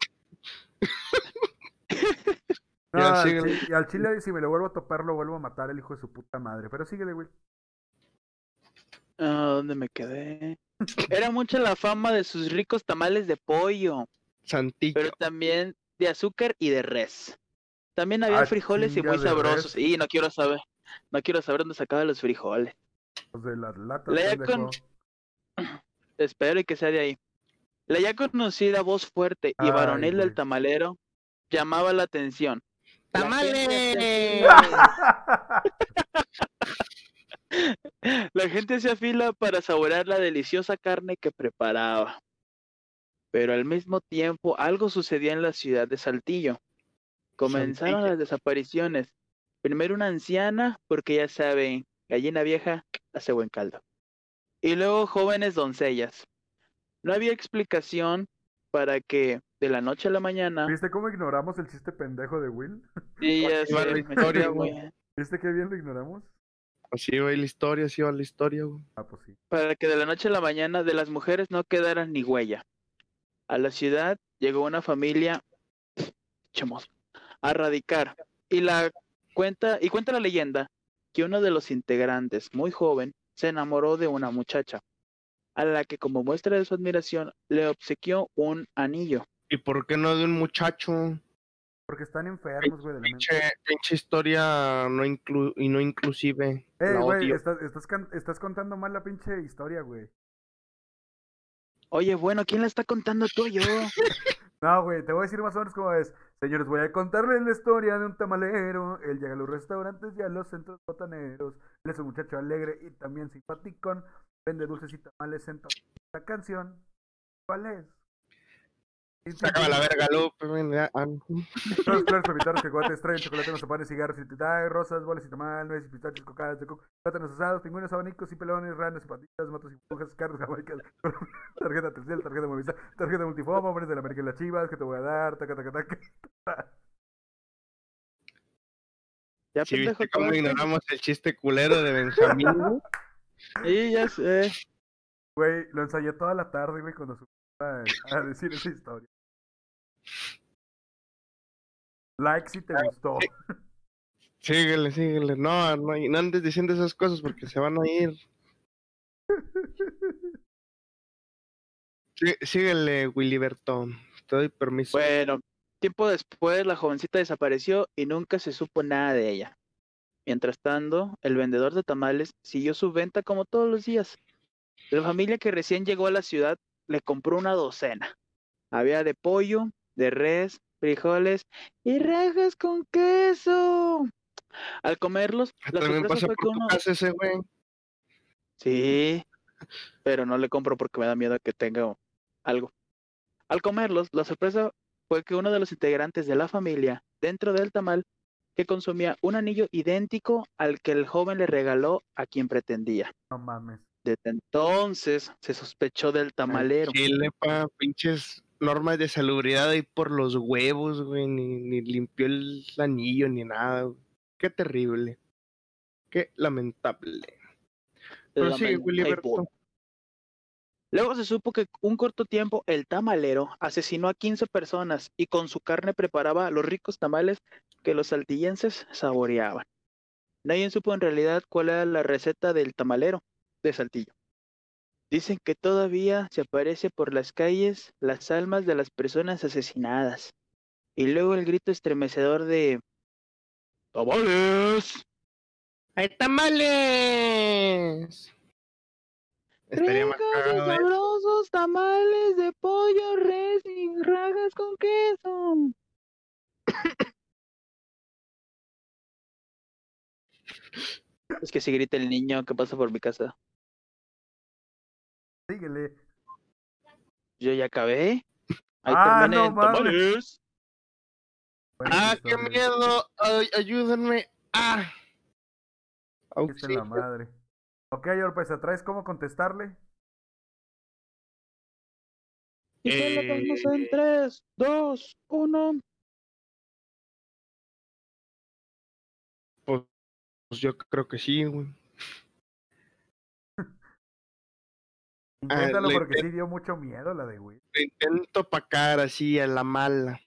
No, 2.95 3.01
Ya, 3.01 3.23
al, 3.23 3.27
síguele. 3.29 3.59
chi- 3.59 3.67
y 3.71 3.73
al 3.73 3.87
chile, 3.87 4.21
si 4.21 4.33
me 4.33 4.41
lo 4.43 4.51
vuelvo 4.51 4.67
a 4.67 4.73
topar, 4.75 5.03
lo 5.03 5.15
vuelvo 5.15 5.37
a 5.37 5.39
matar, 5.39 5.71
el 5.71 5.79
hijo 5.79 5.95
de 5.95 6.01
su 6.03 6.13
puta 6.13 6.39
madre. 6.39 6.69
Pero 6.69 6.85
síguele, 6.85 7.15
güey. 7.15 7.27
Ah, 9.19 9.55
¿dónde 9.57 9.75
me 9.75 9.89
quedé? 9.89 10.59
Era 11.09 11.31
mucha 11.31 11.59
la 11.59 11.75
fama 11.75 12.13
de 12.13 12.23
sus 12.23 12.53
ricos 12.53 12.85
tamales 12.85 13.27
de 13.27 13.39
pollo, 13.39 14.05
Santillo. 14.45 14.93
pero 14.95 15.11
también 15.19 15.75
de 15.99 16.09
azúcar 16.09 16.55
y 16.59 16.69
de 16.69 16.83
res. 16.83 17.39
También 17.95 18.25
había 18.25 18.41
Ah, 18.41 18.47
frijoles 18.47 18.97
y 18.97 19.03
muy 19.03 19.19
sabrosos. 19.19 19.77
Y 19.77 19.97
no 19.97 20.07
quiero 20.07 20.31
saber, 20.31 20.61
no 21.11 21.21
quiero 21.23 21.43
saber 21.43 21.61
dónde 21.61 21.75
sacaba 21.75 22.05
los 22.05 22.21
frijoles. 22.21 22.75
Los 23.33 23.45
de 23.45 23.57
las 23.57 23.77
latas, 23.77 24.15
La 24.15 24.23
ya 24.35 24.37
con- 24.45 24.71
Espero 26.19 26.61
y 26.61 26.65
que 26.65 26.77
sea 26.77 26.91
de 26.91 27.01
ahí. 27.01 27.19
La 27.87 27.99
ya 28.01 28.15
conocida 28.15 28.81
voz 28.83 29.07
fuerte 29.07 29.49
y 29.51 29.55
Ay, 29.59 29.71
varonil 29.71 30.17
del 30.17 30.35
tamalero 30.35 30.97
llamaba 31.51 31.93
la 31.93 32.05
atención. 32.05 32.63
La 33.13 33.21
gente 33.31 34.45
¡Tamales! 34.45 34.47
La 38.33 38.49
gente 38.49 38.77
hacía 38.77 38.97
fila 38.97 39.33
para 39.33 39.61
saborear 39.61 40.07
la 40.07 40.19
deliciosa 40.19 40.77
carne 40.77 41.17
que 41.19 41.31
preparaba. 41.31 42.21
Pero 43.31 43.53
al 43.53 43.65
mismo 43.65 44.01
tiempo 44.01 44.59
algo 44.59 44.89
sucedía 44.89 45.33
en 45.33 45.43
la 45.43 45.53
ciudad 45.53 45.87
de 45.89 45.97
Saltillo. 45.99 46.59
Comenzaron 47.43 48.05
las 48.05 48.19
desapariciones. 48.19 49.13
Primero 49.63 49.95
una 49.95 50.07
anciana, 50.07 50.79
porque 50.87 51.17
ya 51.17 51.27
saben, 51.27 51.87
gallina 52.09 52.45
vieja 52.45 52.87
hace 53.13 53.33
buen 53.33 53.49
caldo. 53.49 53.83
Y 54.61 54.77
luego 54.77 55.09
jóvenes 55.09 55.55
doncellas. 55.55 56.25
No 57.03 57.13
había 57.13 57.33
explicación 57.33 58.29
para 58.71 59.01
que 59.01 59.41
de 59.61 59.69
la 59.69 59.81
noche 59.81 60.09
a 60.09 60.11
la 60.11 60.21
mañana 60.21 60.67
¿Viste 60.67 60.91
cómo 60.91 61.09
ignoramos 61.09 61.59
el 61.59 61.69
chiste 61.69 61.93
pendejo 61.93 62.41
de 62.41 62.49
Will? 62.49 62.83
Sí, 63.19 63.43
ya 63.43 63.65
la 63.87 63.99
historia, 63.99 64.49
güey. 64.49 64.93
¿Viste 65.17 65.39
qué 65.41 65.49
bien 65.49 65.69
lo 65.69 65.77
ignoramos? 65.77 66.23
Así 66.93 67.19
va 67.19 67.31
la 67.31 67.45
historia, 67.45 67.87
así 67.87 68.03
va 68.03 68.13
la 68.13 68.23
historia, 68.23 68.65
güey. 68.65 68.81
Ah, 68.95 69.05
pues 69.05 69.23
sí. 69.27 69.37
para 69.49 69.75
que 69.75 69.89
de 69.89 69.97
la 69.97 70.07
noche 70.07 70.29
a 70.29 70.31
la 70.31 70.41
mañana 70.41 70.85
de 70.85 70.95
las 70.95 71.11
mujeres 71.11 71.51
no 71.51 71.65
quedara 71.65 72.07
ni 72.07 72.23
huella. 72.23 72.65
A 73.49 73.59
la 73.59 73.73
ciudad 73.73 74.19
llegó 74.39 74.65
una 74.65 74.81
familia 74.81 75.43
chamos, 76.53 76.91
a 77.43 77.53
radicar 77.53 78.17
y 78.49 78.61
la 78.61 78.91
cuenta 79.35 79.79
y 79.81 79.89
cuenta 79.89 80.13
la 80.13 80.21
leyenda 80.21 80.71
que 81.13 81.25
uno 81.25 81.41
de 81.43 81.51
los 81.51 81.71
integrantes, 81.71 82.55
muy 82.55 82.71
joven, 82.71 83.13
se 83.35 83.49
enamoró 83.49 83.97
de 83.97 84.07
una 84.07 84.31
muchacha, 84.31 84.81
a 85.55 85.65
la 85.65 85.85
que 85.85 85.99
como 85.99 86.25
muestra 86.25 86.57
de 86.57 86.65
su 86.65 86.75
admiración 86.75 87.33
le 87.49 87.67
obsequió 87.67 88.31
un 88.35 88.67
anillo. 88.75 89.25
¿Y 89.51 89.59
por 89.59 89.87
qué 89.87 89.99
no 89.99 90.17
de 90.17 90.25
un 90.25 90.33
muchacho? 90.33 91.19
Porque 91.85 92.05
están 92.05 92.27
enfermos, 92.27 92.81
güey, 92.81 92.95
de 92.95 93.01
la 93.01 93.03
mente. 93.03 93.27
Pinche, 93.29 93.51
pinche 93.65 93.95
historia 93.95 94.87
no 94.89 95.05
inclu 95.05 95.53
y 95.57 95.69
no 95.69 95.81
inclusive. 95.81 96.67
Eh, 96.79 96.93
la 96.95 97.01
güey, 97.01 97.31
estás, 97.33 97.61
estás, 97.61 97.87
estás 98.13 98.39
contando 98.39 98.77
mal 98.79 98.93
la 98.95 99.03
pinche 99.03 99.43
historia, 99.43 99.83
güey. 99.83 100.09
Oye, 101.91 102.15
bueno, 102.15 102.47
¿quién 102.47 102.63
la 102.63 102.69
está 102.69 102.85
contando 102.85 103.27
tú 103.35 103.45
o 103.45 103.49
yo? 103.49 103.61
No, 104.63 104.85
güey, 104.85 105.05
te 105.05 105.13
voy 105.13 105.23
a 105.23 105.23
decir 105.25 105.41
más 105.43 105.57
o 105.57 105.59
menos 105.59 105.75
cómo 105.75 105.93
es. 105.93 106.15
Señores, 106.41 106.67
voy 106.69 106.81
a 106.81 106.93
contarles 106.93 107.43
la 107.43 107.51
historia 107.51 107.99
de 107.99 108.07
un 108.07 108.17
tamalero. 108.17 109.01
Él 109.03 109.19
llega 109.19 109.33
a 109.33 109.37
los 109.37 109.49
restaurantes 109.49 110.17
y 110.17 110.23
a 110.23 110.29
los 110.29 110.49
centros 110.49 110.79
botaneros. 110.87 111.57
Él 111.85 111.91
es 111.91 111.99
un 111.99 112.07
muchacho 112.07 112.39
alegre 112.39 112.79
y 112.81 112.91
también 112.93 113.29
simpaticón. 113.31 114.05
Vende 114.47 114.67
dulces 114.67 114.93
y 114.93 114.99
tamales 114.99 115.49
en 115.49 115.61
toda 115.61 115.75
la 116.15 116.25
canción. 116.25 116.81
¿Cuál 117.47 117.67
es? 117.67 118.02
Sácame 119.37 119.69
la 119.69 119.79
verga, 119.79 120.09
Lupe. 120.11 120.47
Flores, 120.47 122.05
flores, 122.07 122.25
pepitones, 122.25 122.63
cacahuates, 122.63 123.01
traen 123.01 123.19
chocolate, 123.19 123.53
mazapanes, 123.53 123.87
cigarros 123.87 124.19
y 124.19 124.27
titay, 124.27 124.69
rosas, 124.69 125.05
bolas 125.05 125.25
y 125.25 125.29
tamal, 125.29 125.69
nueces, 125.69 125.89
pistachos, 125.91 126.25
cocadas 126.25 126.59
de 126.59 126.67
coco, 126.67 126.85
plátanos 127.05 127.31
asados, 127.31 127.63
pingüinos, 127.63 127.93
abanicos 127.93 128.33
y 128.33 128.37
pelones, 128.37 128.77
ranas, 128.77 129.07
patitas, 129.07 129.47
matos 129.47 129.73
y 129.73 129.77
pujas, 129.87 130.09
carros, 130.17 130.41
jamaicas, 130.41 130.79
tarjeta 131.57 131.95
Telcel, 131.95 132.21
tarjeta 132.21 132.47
Movistar, 132.49 132.77
tarjeta 132.99 133.25
Multifoma, 133.25 133.69
hombres 133.69 133.89
de 133.89 133.95
la 133.95 134.01
América 134.01 134.23
y 134.23 134.25
las 134.25 134.39
Chivas, 134.39 134.69
que 134.69 134.77
te 134.77 134.83
voy 134.83 134.99
a 134.99 135.03
dar, 135.03 135.37
taca, 135.37 135.55
taca, 135.55 135.71
taca. 135.71 135.99
Ya 139.55 139.65
¿Sí 139.65 139.77
pendejo, 139.77 140.03
cómo 140.13 140.35
ignoramos 140.35 140.81
el 140.91 141.01
chiste 141.01 141.37
culero 141.37 141.81
de 141.81 141.93
Benjamín? 141.93 142.83
Sí, 143.63 143.93
ya 143.93 144.09
sé. 144.09 144.51
Güey, 145.37 145.69
lo 145.73 145.83
ensayé 145.83 146.13
toda 146.13 146.35
la 146.35 146.51
tarde, 146.51 146.81
güey, 146.81 146.93
cuando 146.93 147.17
a, 147.61 147.85
a 148.11 148.21
decir 148.23 148.53
esa 148.53 148.69
historia. 148.69 149.09
Like 152.19 152.49
si 152.49 152.63
te 152.63 152.75
gustó. 152.85 153.19
síguele, 154.41 154.91
síguele. 154.91 155.37
No, 155.37 155.77
no, 155.77 155.95
no 155.97 156.19
andes 156.19 156.43
diciendo 156.43 156.73
esas 156.73 156.95
cosas 156.95 157.21
porque 157.21 157.47
se 157.47 157.59
van 157.59 157.77
a 157.79 157.89
ir. 157.89 158.17
Sí, 162.15 162.35
síguele, 162.43 163.09
Willyberto. 163.09 163.89
Te 164.27 164.37
doy 164.37 164.49
permiso. 164.49 164.97
Bueno, 164.97 165.41
tiempo 165.81 166.09
después 166.09 166.65
la 166.65 166.77
jovencita 166.77 167.19
desapareció 167.19 167.89
y 167.97 168.07
nunca 168.07 168.39
se 168.39 168.53
supo 168.53 168.83
nada 168.83 169.13
de 169.15 169.31
ella. 169.31 169.59
Mientras 170.25 170.61
tanto, 170.61 171.19
el 171.23 171.37
vendedor 171.37 171.75
de 171.75 171.83
tamales 171.83 172.35
siguió 172.43 172.75
su 172.75 172.93
venta 172.93 173.23
como 173.23 173.45
todos 173.45 173.69
los 173.69 173.85
días. 173.85 174.19
La 174.91 175.03
familia 175.03 175.39
que 175.39 175.51
recién 175.51 175.85
llegó 175.85 176.07
a 176.07 176.13
la 176.13 176.23
ciudad 176.23 176.59
le 176.87 177.01
compró 177.01 177.39
una 177.39 177.53
docena. 177.53 178.17
Había 178.71 179.03
de 179.03 179.15
pollo, 179.15 179.71
de 179.97 180.11
res, 180.11 180.61
frijoles 180.81 181.47
y 181.85 181.99
rajas 181.99 182.57
con 182.57 182.85
queso. 182.91 184.07
Al 184.83 184.99
comerlos, 184.99 185.55
la 185.73 185.81
También 185.81 186.01
sorpresa 186.01 186.15
pasa 186.15 186.27
fue 186.27 186.35
por 186.35 186.37
que 186.37 186.43
tu 186.45 186.51
uno... 186.51 186.67
casa 186.69 186.93
ese 186.93 187.11
güey. 187.11 187.41
Sí, 188.57 189.23
pero 190.03 190.27
no 190.27 190.39
le 190.39 190.49
compro 190.49 190.77
porque 190.77 191.01
me 191.01 191.07
da 191.07 191.17
miedo 191.17 191.37
que 191.43 191.53
tenga 191.53 191.95
algo. 192.43 192.73
Al 193.49 193.63
comerlos, 193.63 194.09
la 194.13 194.25
sorpresa 194.25 194.73
fue 195.09 195.25
que 195.25 195.35
uno 195.35 195.51
de 195.51 195.59
los 195.59 195.73
integrantes 195.73 196.27
de 196.27 196.37
la 196.37 196.49
familia, 196.49 197.05
dentro 197.21 197.53
del 197.53 197.71
tamal, 197.71 198.05
que 198.57 198.67
consumía 198.67 199.17
un 199.23 199.35
anillo 199.35 199.67
idéntico 199.71 200.47
al 200.59 200.81
que 200.81 200.93
el 200.93 201.07
joven 201.07 201.39
le 201.39 201.47
regaló 201.47 202.03
a 202.15 202.27
quien 202.27 202.49
pretendía. 202.49 203.13
No 203.31 203.39
mames. 203.39 203.81
Desde 204.05 204.31
entonces 204.31 205.33
se 205.41 205.55
sospechó 205.55 206.13
del 206.13 206.35
tamalero. 206.35 206.93
Chile, 206.93 207.31
pa, 207.39 207.67
pinches 207.79 208.43
normas 208.63 208.99
de 208.99 209.09
salubridad 209.09 209.71
ahí 209.71 209.83
por 209.83 210.11
los 210.11 210.37
huevos, 210.37 211.03
güey, 211.03 211.27
ni, 211.27 211.47
ni 211.47 211.81
limpió 211.83 212.27
el 212.27 212.65
anillo 212.79 213.29
ni 213.29 213.45
nada. 213.45 213.83
güey. 213.83 213.99
Qué 214.39 214.51
terrible. 214.51 215.19
Qué 216.09 216.33
lamentable. 216.37 217.39
Pero. 218.35 218.57
Luego 220.91 221.15
se 221.15 221.25
supo 221.25 221.53
que 221.53 221.67
un 221.81 221.97
corto 221.97 222.27
tiempo 222.27 222.65
el 222.67 222.87
tamalero 222.87 223.49
asesinó 223.61 224.09
a 224.09 224.15
15 224.15 224.47
personas 224.47 225.11
y 225.17 225.27
con 225.27 225.49
su 225.49 225.61
carne 225.61 225.95
preparaba 225.95 226.51
los 226.51 226.67
ricos 226.67 226.99
tamales 226.99 227.39
que 227.83 227.95
los 227.95 228.09
saltillenses 228.09 228.87
saboreaban. 228.93 229.65
Nadie 230.45 230.71
supo 230.71 230.93
en 230.93 231.01
realidad 231.01 231.43
cuál 231.49 231.71
era 231.71 231.87
la 231.87 232.03
receta 232.03 232.53
del 232.53 232.75
tamalero 232.75 233.21
de 233.63 233.73
Saltillo. 233.73 234.13
Dicen 235.13 235.37
que 235.45 235.55
todavía 235.55 236.27
se 236.31 236.41
aparece 236.41 236.89
por 236.89 237.13
las 237.13 237.35
calles 237.35 237.93
las 238.01 238.31
almas 238.31 238.65
de 238.65 238.75
las 238.75 238.89
personas 238.89 239.45
asesinadas. 239.45 240.33
Y 240.97 241.09
luego 241.09 241.35
el 241.35 241.45
grito 241.45 241.71
estremecedor 241.71 242.47
de 242.47 242.81
¡Tamales! 243.93 245.05
¡Hay 245.97 246.09
tamales! 246.17 248.33
Estaría 249.67 250.07
más 250.07 250.17
y 250.19 250.23
¿eh? 250.23 250.57
sabrosos 250.57 251.51
tamales 251.51 252.39
de 252.39 252.55
pollo, 252.55 253.17
res 253.17 253.67
y 253.67 253.91
rajas 254.03 254.55
con 254.55 254.75
queso. 254.79 255.75
es 261.43 261.53
que 261.53 261.61
si 261.61 261.71
grita 261.71 261.99
el 261.99 262.09
niño 262.09 262.47
que 262.47 262.55
pasa 262.55 262.79
por 262.79 262.91
mi 262.91 262.99
casa. 262.99 263.37
Síguele. 265.53 265.95
Yo 267.41 267.53
ya 267.53 267.67
acabé. 267.67 268.25
Ahí 268.85 268.95
Ah, 268.97 269.29
no 269.31 269.51
mames. 269.51 270.41
¡Ah, 271.81 272.17
qué 272.23 272.29
historia. 272.31 272.49
miedo! 272.49 273.07
Ay, 273.19 273.49
ayúdenme! 273.57 274.31
¡Ah! 274.53 274.83
Es 274.83 276.37
la 276.37 276.43
Auxilio. 276.43 276.85
madre. 276.85 277.29
Ok, 277.91 278.07
Orpesa, 278.25 278.61
¿traes 278.61 278.83
cómo 278.83 279.05
contestarle? 279.05 279.77
Y 282.85 282.91
solo 282.93 283.05
Eh, 283.21 283.29
vamos 283.29 283.65
en 283.81 283.89
3, 283.91 284.43
2, 284.57 285.17
1. 285.29 285.81
Pues 289.65 290.61
yo 290.61 290.77
creo 290.77 291.07
que 291.09 291.19
sí, 291.19 291.45
güey. 291.45 291.67
Inténtalo 295.43 295.89
le 295.89 295.95
porque 295.95 296.21
sí 296.21 296.29
dio 296.29 296.47
mucho 296.47 296.77
miedo 296.77 297.13
la 297.15 297.27
de 297.27 297.39
güey. 297.39 297.61
Lo 297.75 297.83
intento 297.83 298.49
pacar 298.49 299.01
así 299.01 299.41
a 299.41 299.47
la 299.49 299.65
mala. 299.65 300.21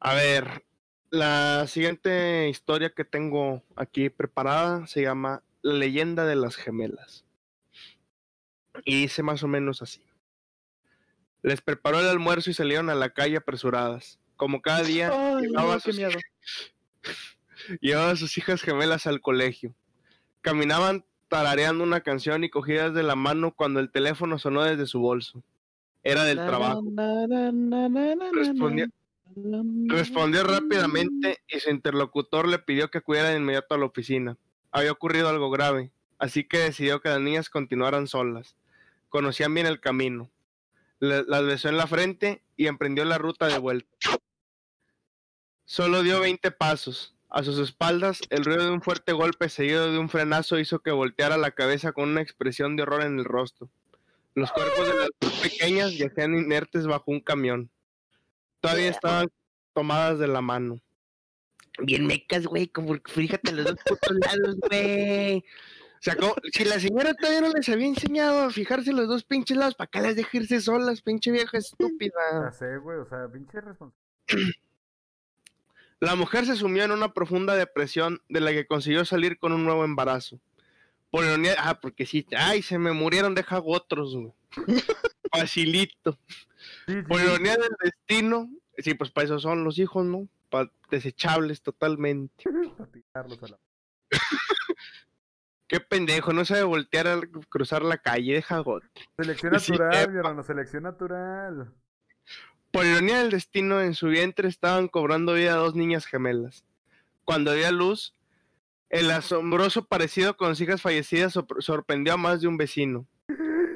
A 0.00 0.14
ver, 0.14 0.64
la 1.10 1.66
siguiente 1.68 2.48
historia 2.48 2.90
que 2.90 3.04
tengo 3.04 3.62
aquí 3.76 4.10
preparada 4.10 4.86
se 4.88 5.02
llama 5.02 5.42
La 5.62 5.74
leyenda 5.74 6.26
de 6.26 6.34
las 6.34 6.56
gemelas. 6.56 7.24
Y 8.84 9.02
dice 9.02 9.22
más 9.22 9.42
o 9.42 9.48
menos 9.48 9.82
así. 9.82 10.04
Les 11.42 11.60
preparó 11.60 12.00
el 12.00 12.08
almuerzo 12.08 12.50
y 12.50 12.54
salieron 12.54 12.90
a 12.90 12.96
la 12.96 13.10
calle 13.10 13.36
apresuradas. 13.36 14.18
Como 14.34 14.60
cada 14.60 14.82
día, 14.82 15.10
Ay, 15.12 15.46
llevaba, 15.46 15.68
no, 15.68 15.72
a 15.72 15.76
qué 15.76 15.80
sus, 15.80 15.96
miedo. 15.96 16.18
llevaba 17.80 18.10
a 18.10 18.16
sus 18.16 18.36
hijas 18.36 18.62
gemelas 18.62 19.06
al 19.06 19.20
colegio. 19.20 19.74
Caminaban 20.42 21.04
tarareando 21.28 21.82
una 21.84 22.00
canción 22.00 22.44
y 22.44 22.50
cogidas 22.50 22.94
de 22.94 23.02
la 23.02 23.16
mano 23.16 23.52
cuando 23.52 23.80
el 23.80 23.90
teléfono 23.90 24.38
sonó 24.38 24.62
desde 24.64 24.86
su 24.86 25.00
bolso. 25.00 25.42
Era 26.02 26.24
del 26.24 26.38
trabajo. 26.46 26.82
Respondió- 28.32 28.86
rápidamente 30.44 31.40
y 31.48 31.58
su 31.60 31.70
interlocutor 31.70 32.46
le 32.48 32.58
pidió 32.60 32.90
que 32.90 32.98
acudiera 32.98 33.30
de 33.30 33.38
inmediato 33.38 33.74
a 33.74 33.78
la 33.78 33.86
oficina. 33.86 34.36
Había 34.70 34.92
ocurrido 34.92 35.28
algo 35.28 35.50
grave, 35.50 35.90
así 36.18 36.44
que 36.44 36.58
decidió 36.58 37.00
que 37.00 37.08
las 37.08 37.20
niñas 37.20 37.50
continuaran 37.50 38.06
solas. 38.06 38.56
Conocían 39.08 39.52
bien 39.52 39.66
el 39.66 39.80
camino. 39.80 40.30
Las 41.00 41.44
besó 41.44 41.68
en 41.68 41.76
la 41.76 41.86
frente 41.88 42.42
y 42.56 42.68
emprendió 42.68 43.04
la 43.04 43.18
ruta 43.18 43.48
de 43.48 43.58
vuelta. 43.58 43.88
Solo 45.64 46.02
dio 46.02 46.20
20 46.20 46.50
pasos. 46.52 47.15
A 47.36 47.42
sus 47.42 47.58
espaldas, 47.58 48.20
el 48.30 48.46
ruido 48.46 48.64
de 48.64 48.70
un 48.70 48.80
fuerte 48.80 49.12
golpe 49.12 49.50
seguido 49.50 49.92
de 49.92 49.98
un 49.98 50.08
frenazo 50.08 50.58
hizo 50.58 50.78
que 50.78 50.90
volteara 50.90 51.36
la 51.36 51.50
cabeza 51.50 51.92
con 51.92 52.08
una 52.08 52.22
expresión 52.22 52.76
de 52.76 52.84
horror 52.84 53.02
en 53.02 53.18
el 53.18 53.26
rostro. 53.26 53.68
Los 54.34 54.50
cuerpos 54.52 54.88
de 54.88 54.94
las 54.94 55.08
dos 55.20 55.32
pequeñas 55.42 55.92
yacían 55.98 56.34
inertes 56.34 56.86
bajo 56.86 57.10
un 57.10 57.20
camión. 57.20 57.70
Todavía 58.60 58.88
estaban 58.88 59.28
tomadas 59.74 60.18
de 60.18 60.28
la 60.28 60.40
mano. 60.40 60.80
Bien 61.78 62.06
mecas, 62.06 62.46
güey, 62.46 62.68
como 62.68 62.96
fíjate 63.04 63.52
los 63.52 63.66
dos 63.66 63.76
putos 63.84 64.16
lados, 64.18 64.56
güey. 64.70 65.38
O 65.40 66.00
sea, 66.00 66.16
como- 66.16 66.36
si 66.54 66.64
la 66.64 66.80
señora 66.80 67.12
todavía 67.12 67.42
no 67.42 67.50
les 67.52 67.68
había 67.68 67.86
enseñado 67.86 68.44
a 68.44 68.50
fijarse 68.50 68.94
los 68.94 69.08
dos 69.08 69.24
pinches 69.24 69.58
lados, 69.58 69.74
¿para 69.74 69.90
qué 69.90 70.00
las 70.00 70.16
deja 70.16 70.38
irse 70.38 70.62
solas, 70.62 71.02
pinche 71.02 71.30
vieja 71.30 71.50
Ya 71.52 71.58
estúpida? 71.58 72.50
sé, 72.52 72.78
güey, 72.78 72.96
o 72.96 73.04
sea, 73.06 73.28
pinche 73.30 73.60
responsable. 73.60 74.00
La 76.00 76.14
mujer 76.14 76.44
se 76.44 76.56
sumió 76.56 76.84
en 76.84 76.92
una 76.92 77.12
profunda 77.14 77.54
depresión 77.54 78.20
de 78.28 78.40
la 78.40 78.52
que 78.52 78.66
consiguió 78.66 79.04
salir 79.04 79.38
con 79.38 79.52
un 79.52 79.64
nuevo 79.64 79.84
embarazo. 79.84 80.38
Por 81.10 81.24
ironía, 81.24 81.54
ah, 81.58 81.80
porque 81.80 82.04
sí, 82.04 82.26
ay, 82.36 82.62
se 82.62 82.78
me 82.78 82.92
murieron, 82.92 83.34
deja 83.34 83.60
otros, 83.64 84.14
güey. 84.14 84.32
Facilito. 85.32 86.18
Ironía 86.86 87.56
del 87.56 87.74
destino, 87.82 88.50
sí, 88.78 88.94
pues 88.94 89.10
para 89.10 89.24
eso 89.26 89.38
son 89.38 89.64
los 89.64 89.78
hijos, 89.78 90.04
¿no? 90.04 90.28
Para 90.50 90.70
desechables 90.90 91.62
totalmente. 91.62 92.44
para 93.12 93.26
a 93.26 93.48
la- 93.48 93.58
Qué 95.68 95.80
pendejo, 95.80 96.32
no 96.32 96.44
sabe 96.44 96.62
voltear 96.62 97.08
al 97.08 97.28
cruzar 97.28 97.82
la 97.82 97.98
calle, 97.98 98.34
deja 98.34 98.60
otro. 98.60 98.88
Selección 99.16 99.52
natural, 99.52 100.12
mi 100.12 100.18
hermano, 100.18 100.42
selección 100.42 100.82
natural. 100.84 101.72
Por 102.76 102.84
ironía 102.84 103.20
del 103.20 103.30
destino, 103.30 103.80
en 103.80 103.94
su 103.94 104.08
vientre 104.08 104.48
estaban 104.48 104.88
cobrando 104.88 105.32
vida 105.32 105.54
dos 105.54 105.74
niñas 105.74 106.04
gemelas. 106.04 106.66
Cuando 107.24 107.54
dio 107.54 107.66
a 107.66 107.70
luz, 107.70 108.12
el 108.90 109.10
asombroso 109.10 109.86
parecido 109.86 110.36
con 110.36 110.50
sus 110.50 110.60
hijas 110.60 110.82
fallecidas 110.82 111.32
sor- 111.32 111.46
sorprendió 111.60 112.12
a 112.12 112.16
más 112.18 112.42
de 112.42 112.48
un 112.48 112.58
vecino. 112.58 113.06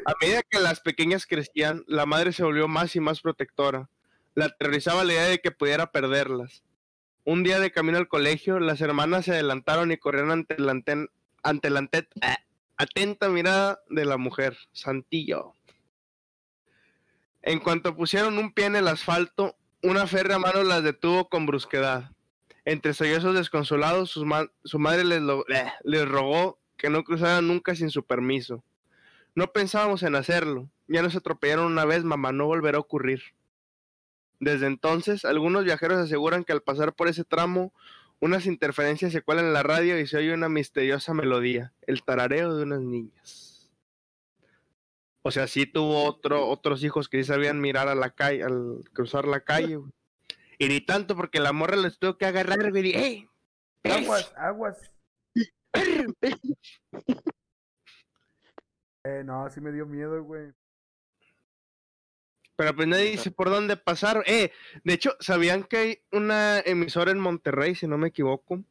A 0.05 0.13
medida 0.21 0.43
que 0.43 0.61
las 0.61 0.81
pequeñas 0.81 1.25
crecían, 1.25 1.83
la 1.87 2.05
madre 2.05 2.35
se 2.35 2.43
volvió 2.45 2.69
más 2.69 2.95
y 2.95 3.01
más 3.01 3.23
protectora. 3.23 3.89
La 4.35 4.45
aterrorizaba 4.45 5.03
la 5.03 5.15
idea 5.15 5.25
de 5.29 5.39
que 5.39 5.51
pudiera 5.51 5.91
perderlas. 5.93 6.63
Un 7.25 7.43
día 7.43 7.59
de 7.59 7.71
camino 7.73 7.97
al 7.97 8.07
colegio, 8.07 8.61
las 8.61 8.83
hermanas 8.83 9.25
se 9.25 9.31
adelantaron 9.31 9.93
y 9.93 9.97
corrieron 9.97 10.31
ante 10.31 10.59
la, 11.71 11.89
ah, 12.21 12.37
atenta 12.77 13.31
mirada 13.31 13.81
de 13.89 14.05
la 14.05 14.19
mujer. 14.19 14.59
Santillo. 14.73 15.55
En 17.43 17.59
cuanto 17.59 17.97
pusieron 17.97 18.39
un 18.39 18.53
pie 18.53 18.67
en 18.67 18.77
el 18.77 18.89
asfalto, 18.89 19.57
una 19.83 20.07
férrea 20.07 20.39
mano 20.39 20.63
las 20.63 20.83
detuvo 20.83 21.29
con 21.29 21.47
brusquedad. 21.47 22.11
Entre 22.65 22.93
sollozos 22.93 23.35
desconsolados, 23.35 24.11
su 24.11 24.79
madre 24.79 25.05
les, 25.05 25.23
les 25.85 26.09
rogó 26.09 26.59
que 26.77 26.91
no 26.91 27.03
cruzaran 27.05 27.49
nunca 27.49 27.75
sin 27.75 27.91
su 27.91 28.05
permiso. 28.05 28.63
No 29.35 29.53
pensábamos 29.53 30.03
en 30.03 30.17
hacerlo. 30.17 30.71
Ya 30.89 31.03
nos 31.03 31.17
atropellaron 31.17 31.67
una 31.67 31.85
vez, 31.85 32.05
mamá, 32.05 32.33
no 32.33 32.47
volverá 32.47 32.79
a 32.79 32.81
ocurrir. 32.81 33.23
Desde 34.41 34.67
entonces, 34.67 35.25
algunos 35.25 35.65
viajeros 35.65 35.99
aseguran 35.99 36.45
que 36.45 36.53
al 36.53 36.63
pasar 36.63 36.95
por 36.95 37.09
ese 37.09 37.25
tramo, 37.25 37.73
unas 38.21 38.47
interferencias 38.47 39.13
se 39.13 39.23
cuelan 39.23 39.47
en 39.47 39.53
la 39.53 39.63
radio 39.63 39.99
y 39.99 40.07
se 40.07 40.19
oye 40.19 40.35
una 40.35 40.49
misteriosa 40.49 41.15
melodía, 41.15 41.73
el 41.87 42.03
tarareo 42.03 42.55
de 42.57 42.65
unas 42.65 42.81
niñas. 42.81 43.50
O 45.23 45.31
sea, 45.31 45.47
sí 45.47 45.67
tuvo 45.67 46.05
otro, 46.05 46.49
otros 46.49 46.83
hijos 46.83 47.09
que 47.09 47.19
sí 47.19 47.25
sabían 47.25 47.61
mirar 47.61 47.89
a 47.89 47.95
la 47.95 48.11
calle, 48.11 48.43
al 48.43 48.83
cruzar 48.93 49.27
la 49.27 49.41
calle, 49.41 49.77
güey. 49.77 49.93
Y 50.59 50.69
ni 50.69 50.81
tanto 50.81 51.15
porque 51.17 51.41
la 51.41 51.53
morra 51.53 51.77
les 51.77 51.99
tuvo 51.99 52.17
que 52.19 52.27
agarrar, 52.27 52.71
güey. 52.71 52.89
y. 52.91 53.29
¡Pez! 53.83 53.97
Aguas, 54.03 54.33
aguas. 54.37 54.91
Eh, 59.05 59.23
no, 59.25 59.49
sí 59.51 59.61
me 59.61 59.73
dio 59.73 59.87
miedo, 59.87 60.23
güey. 60.23 60.53
Pero 62.57 62.77
pues 62.77 62.87
nadie 62.89 63.11
dice 63.13 63.31
por 63.31 63.49
dónde 63.49 63.77
pasar. 63.79 64.23
Eh, 64.27 64.53
de 64.85 64.93
hecho, 64.93 65.17
¿sabían 65.21 65.65
que 65.65 65.77
hay 65.79 65.99
una 66.13 66.61
emisora 66.61 67.11
en 67.11 67.19
Monterrey, 67.19 67.75
si 67.75 67.87
no 67.87 67.97
me 67.97 68.09
equivoco? 68.09 68.63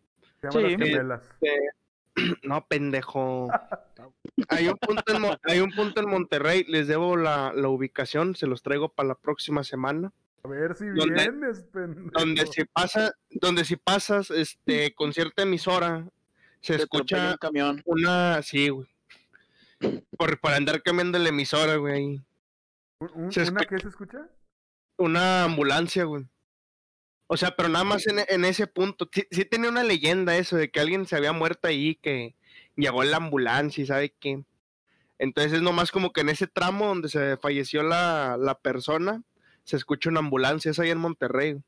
Se 0.42 0.48
llaman 0.48 0.70
Sí. 0.70 0.78
las 0.78 0.90
gemelas. 0.90 1.22
No, 2.44 2.66
pendejo. 2.68 3.50
Hay 4.50 4.68
un 4.68 4.78
punto 4.78 5.14
en, 5.14 5.22
Mo- 5.22 5.38
hay 5.44 5.60
un 5.60 5.72
punto 5.72 6.02
en 6.02 6.10
Monterrey, 6.10 6.66
les 6.68 6.88
debo 6.88 7.16
la, 7.18 7.54
la 7.54 7.68
ubicación, 7.70 8.36
se 8.36 8.48
los 8.48 8.62
traigo 8.62 8.90
para 8.90 9.10
la 9.10 9.16
próxima 9.16 9.64
semana. 9.64 10.12
A 10.44 10.48
ver 10.48 10.76
si 10.76 10.86
vienes, 10.90 11.62
pendejo. 11.72 12.10
Donde 12.18 12.46
si 12.48 12.64
pasa, 12.66 13.14
donde 13.30 13.66
si 13.66 13.76
pasas, 13.76 14.32
este, 14.32 14.94
con 14.94 15.12
cierta 15.14 15.44
emisora, 15.44 16.08
se 16.62 16.78
Te 16.78 16.84
escucha 16.84 17.32
un 17.32 17.38
camión. 17.38 17.82
una, 17.86 18.42
sí, 18.42 18.70
güey. 18.70 18.88
Por, 20.18 20.40
para 20.40 20.58
andar 20.58 20.82
cambiando 20.82 21.20
la 21.20 21.30
emisora, 21.30 21.76
güey. 21.76 21.94
ahí. 21.94 22.22
¿Un- 23.00 23.12
un- 23.26 23.32
se 23.32 23.44
¿Una 23.50 23.62
qué 23.66 23.80
se 23.80 23.88
escucha? 23.90 24.28
Una 24.98 25.44
ambulancia, 25.46 26.04
güey. 26.06 26.26
O 27.32 27.38
sea, 27.38 27.56
pero 27.56 27.70
nada 27.70 27.86
más 27.86 28.08
en, 28.08 28.18
en 28.28 28.44
ese 28.44 28.66
punto. 28.66 29.08
Sí, 29.14 29.24
sí 29.30 29.46
tenía 29.46 29.70
una 29.70 29.84
leyenda 29.84 30.36
eso 30.36 30.58
de 30.58 30.72
que 30.72 30.80
alguien 30.80 31.06
se 31.06 31.16
había 31.16 31.32
muerto 31.32 31.68
ahí, 31.68 31.94
que 31.96 32.34
llegó 32.76 33.04
la 33.04 33.18
ambulancia 33.18 33.84
y 33.84 33.86
sabe 33.86 34.16
qué. 34.20 34.44
Entonces 35.20 35.54
es 35.54 35.62
nomás 35.62 35.92
como 35.92 36.12
que 36.12 36.22
en 36.22 36.30
ese 36.30 36.48
tramo 36.48 36.88
donde 36.88 37.08
se 37.08 37.38
falleció 37.38 37.84
la, 37.84 38.36
la 38.40 38.56
persona, 38.56 39.22
se 39.64 39.76
escucha 39.76 40.10
una 40.10 40.22
ambulancia, 40.22 40.72
es 40.72 40.80
ahí 40.80 40.90
en 40.90 40.98
Monterrey. 40.98 41.62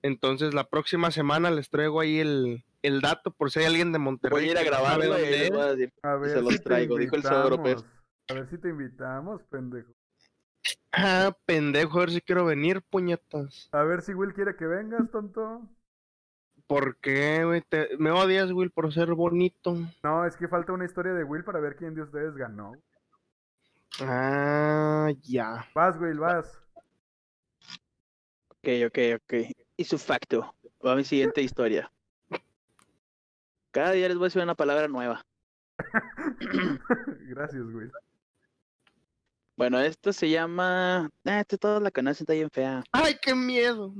Entonces 0.00 0.54
la 0.54 0.64
próxima 0.68 1.10
semana 1.10 1.50
les 1.50 1.68
traigo 1.68 2.00
ahí 2.00 2.18
el, 2.20 2.64
el 2.80 3.00
dato 3.02 3.32
por 3.32 3.50
si 3.50 3.58
hay 3.58 3.66
alguien 3.66 3.92
de 3.92 3.98
Monterrey. 3.98 4.46
Voy 4.46 4.48
a 4.48 4.52
ir 4.52 4.58
a 4.58 4.62
grabarlo 4.62 5.04
y 5.04 5.08
dónde 5.08 5.30
les 5.30 5.40
es. 5.42 5.50
voy 5.50 5.60
a 5.60 5.74
decir. 5.74 5.92
A 6.02 6.14
ver 6.16 6.30
se 6.30 6.40
los 6.40 6.52
si 6.54 6.58
traigo, 6.60 6.96
dijo 6.96 7.16
el 7.16 7.22
López. 7.22 7.84
invitamos. 7.84 7.84
A 8.28 8.34
ver 8.34 8.48
si 8.48 8.58
te 8.58 8.68
invitamos, 8.68 9.42
pendejo. 9.50 9.95
Ah, 10.92 11.36
pendejo, 11.44 11.98
a 11.98 12.00
ver 12.00 12.10
si 12.10 12.20
quiero 12.20 12.44
venir, 12.44 12.82
puñetas. 12.82 13.68
A 13.72 13.82
ver 13.82 14.02
si 14.02 14.14
Will 14.14 14.32
quiere 14.34 14.56
que 14.56 14.66
vengas, 14.66 15.10
tonto. 15.10 15.62
¿Por 16.66 16.96
qué, 16.96 17.44
güey? 17.44 17.62
Te- 17.62 17.96
Me 17.98 18.10
odias, 18.10 18.50
Will, 18.50 18.70
por 18.70 18.92
ser 18.92 19.14
bonito. 19.14 19.76
No, 20.02 20.24
es 20.26 20.36
que 20.36 20.48
falta 20.48 20.72
una 20.72 20.84
historia 20.84 21.12
de 21.12 21.22
Will 21.24 21.44
para 21.44 21.60
ver 21.60 21.76
quién 21.76 21.94
de 21.94 22.02
ustedes 22.02 22.34
ganó. 22.34 22.72
Ah, 24.00 25.10
ya. 25.22 25.66
Vas, 25.74 25.98
Will, 26.00 26.18
vas. 26.18 26.60
Ok, 28.48 28.68
ok, 28.86 28.98
ok. 29.16 29.34
Y 29.76 29.84
su 29.84 29.98
facto. 29.98 30.54
Va 30.84 30.96
mi 30.96 31.04
siguiente 31.04 31.40
historia. 31.42 31.90
Cada 33.70 33.92
día 33.92 34.08
les 34.08 34.16
voy 34.16 34.24
a 34.24 34.28
decir 34.28 34.42
una 34.42 34.54
palabra 34.54 34.88
nueva. 34.88 35.24
Gracias, 37.20 37.62
Will. 37.62 37.92
Bueno, 39.56 39.80
esto 39.80 40.12
se 40.12 40.28
llama. 40.28 41.10
Ah, 41.24 41.40
esto 41.40 41.56
toda 41.56 41.80
la 41.80 41.90
conocen, 41.90 42.24
está 42.24 42.34
bien 42.34 42.50
fea. 42.50 42.84
¡Ay, 42.92 43.16
qué 43.22 43.34
miedo! 43.34 43.94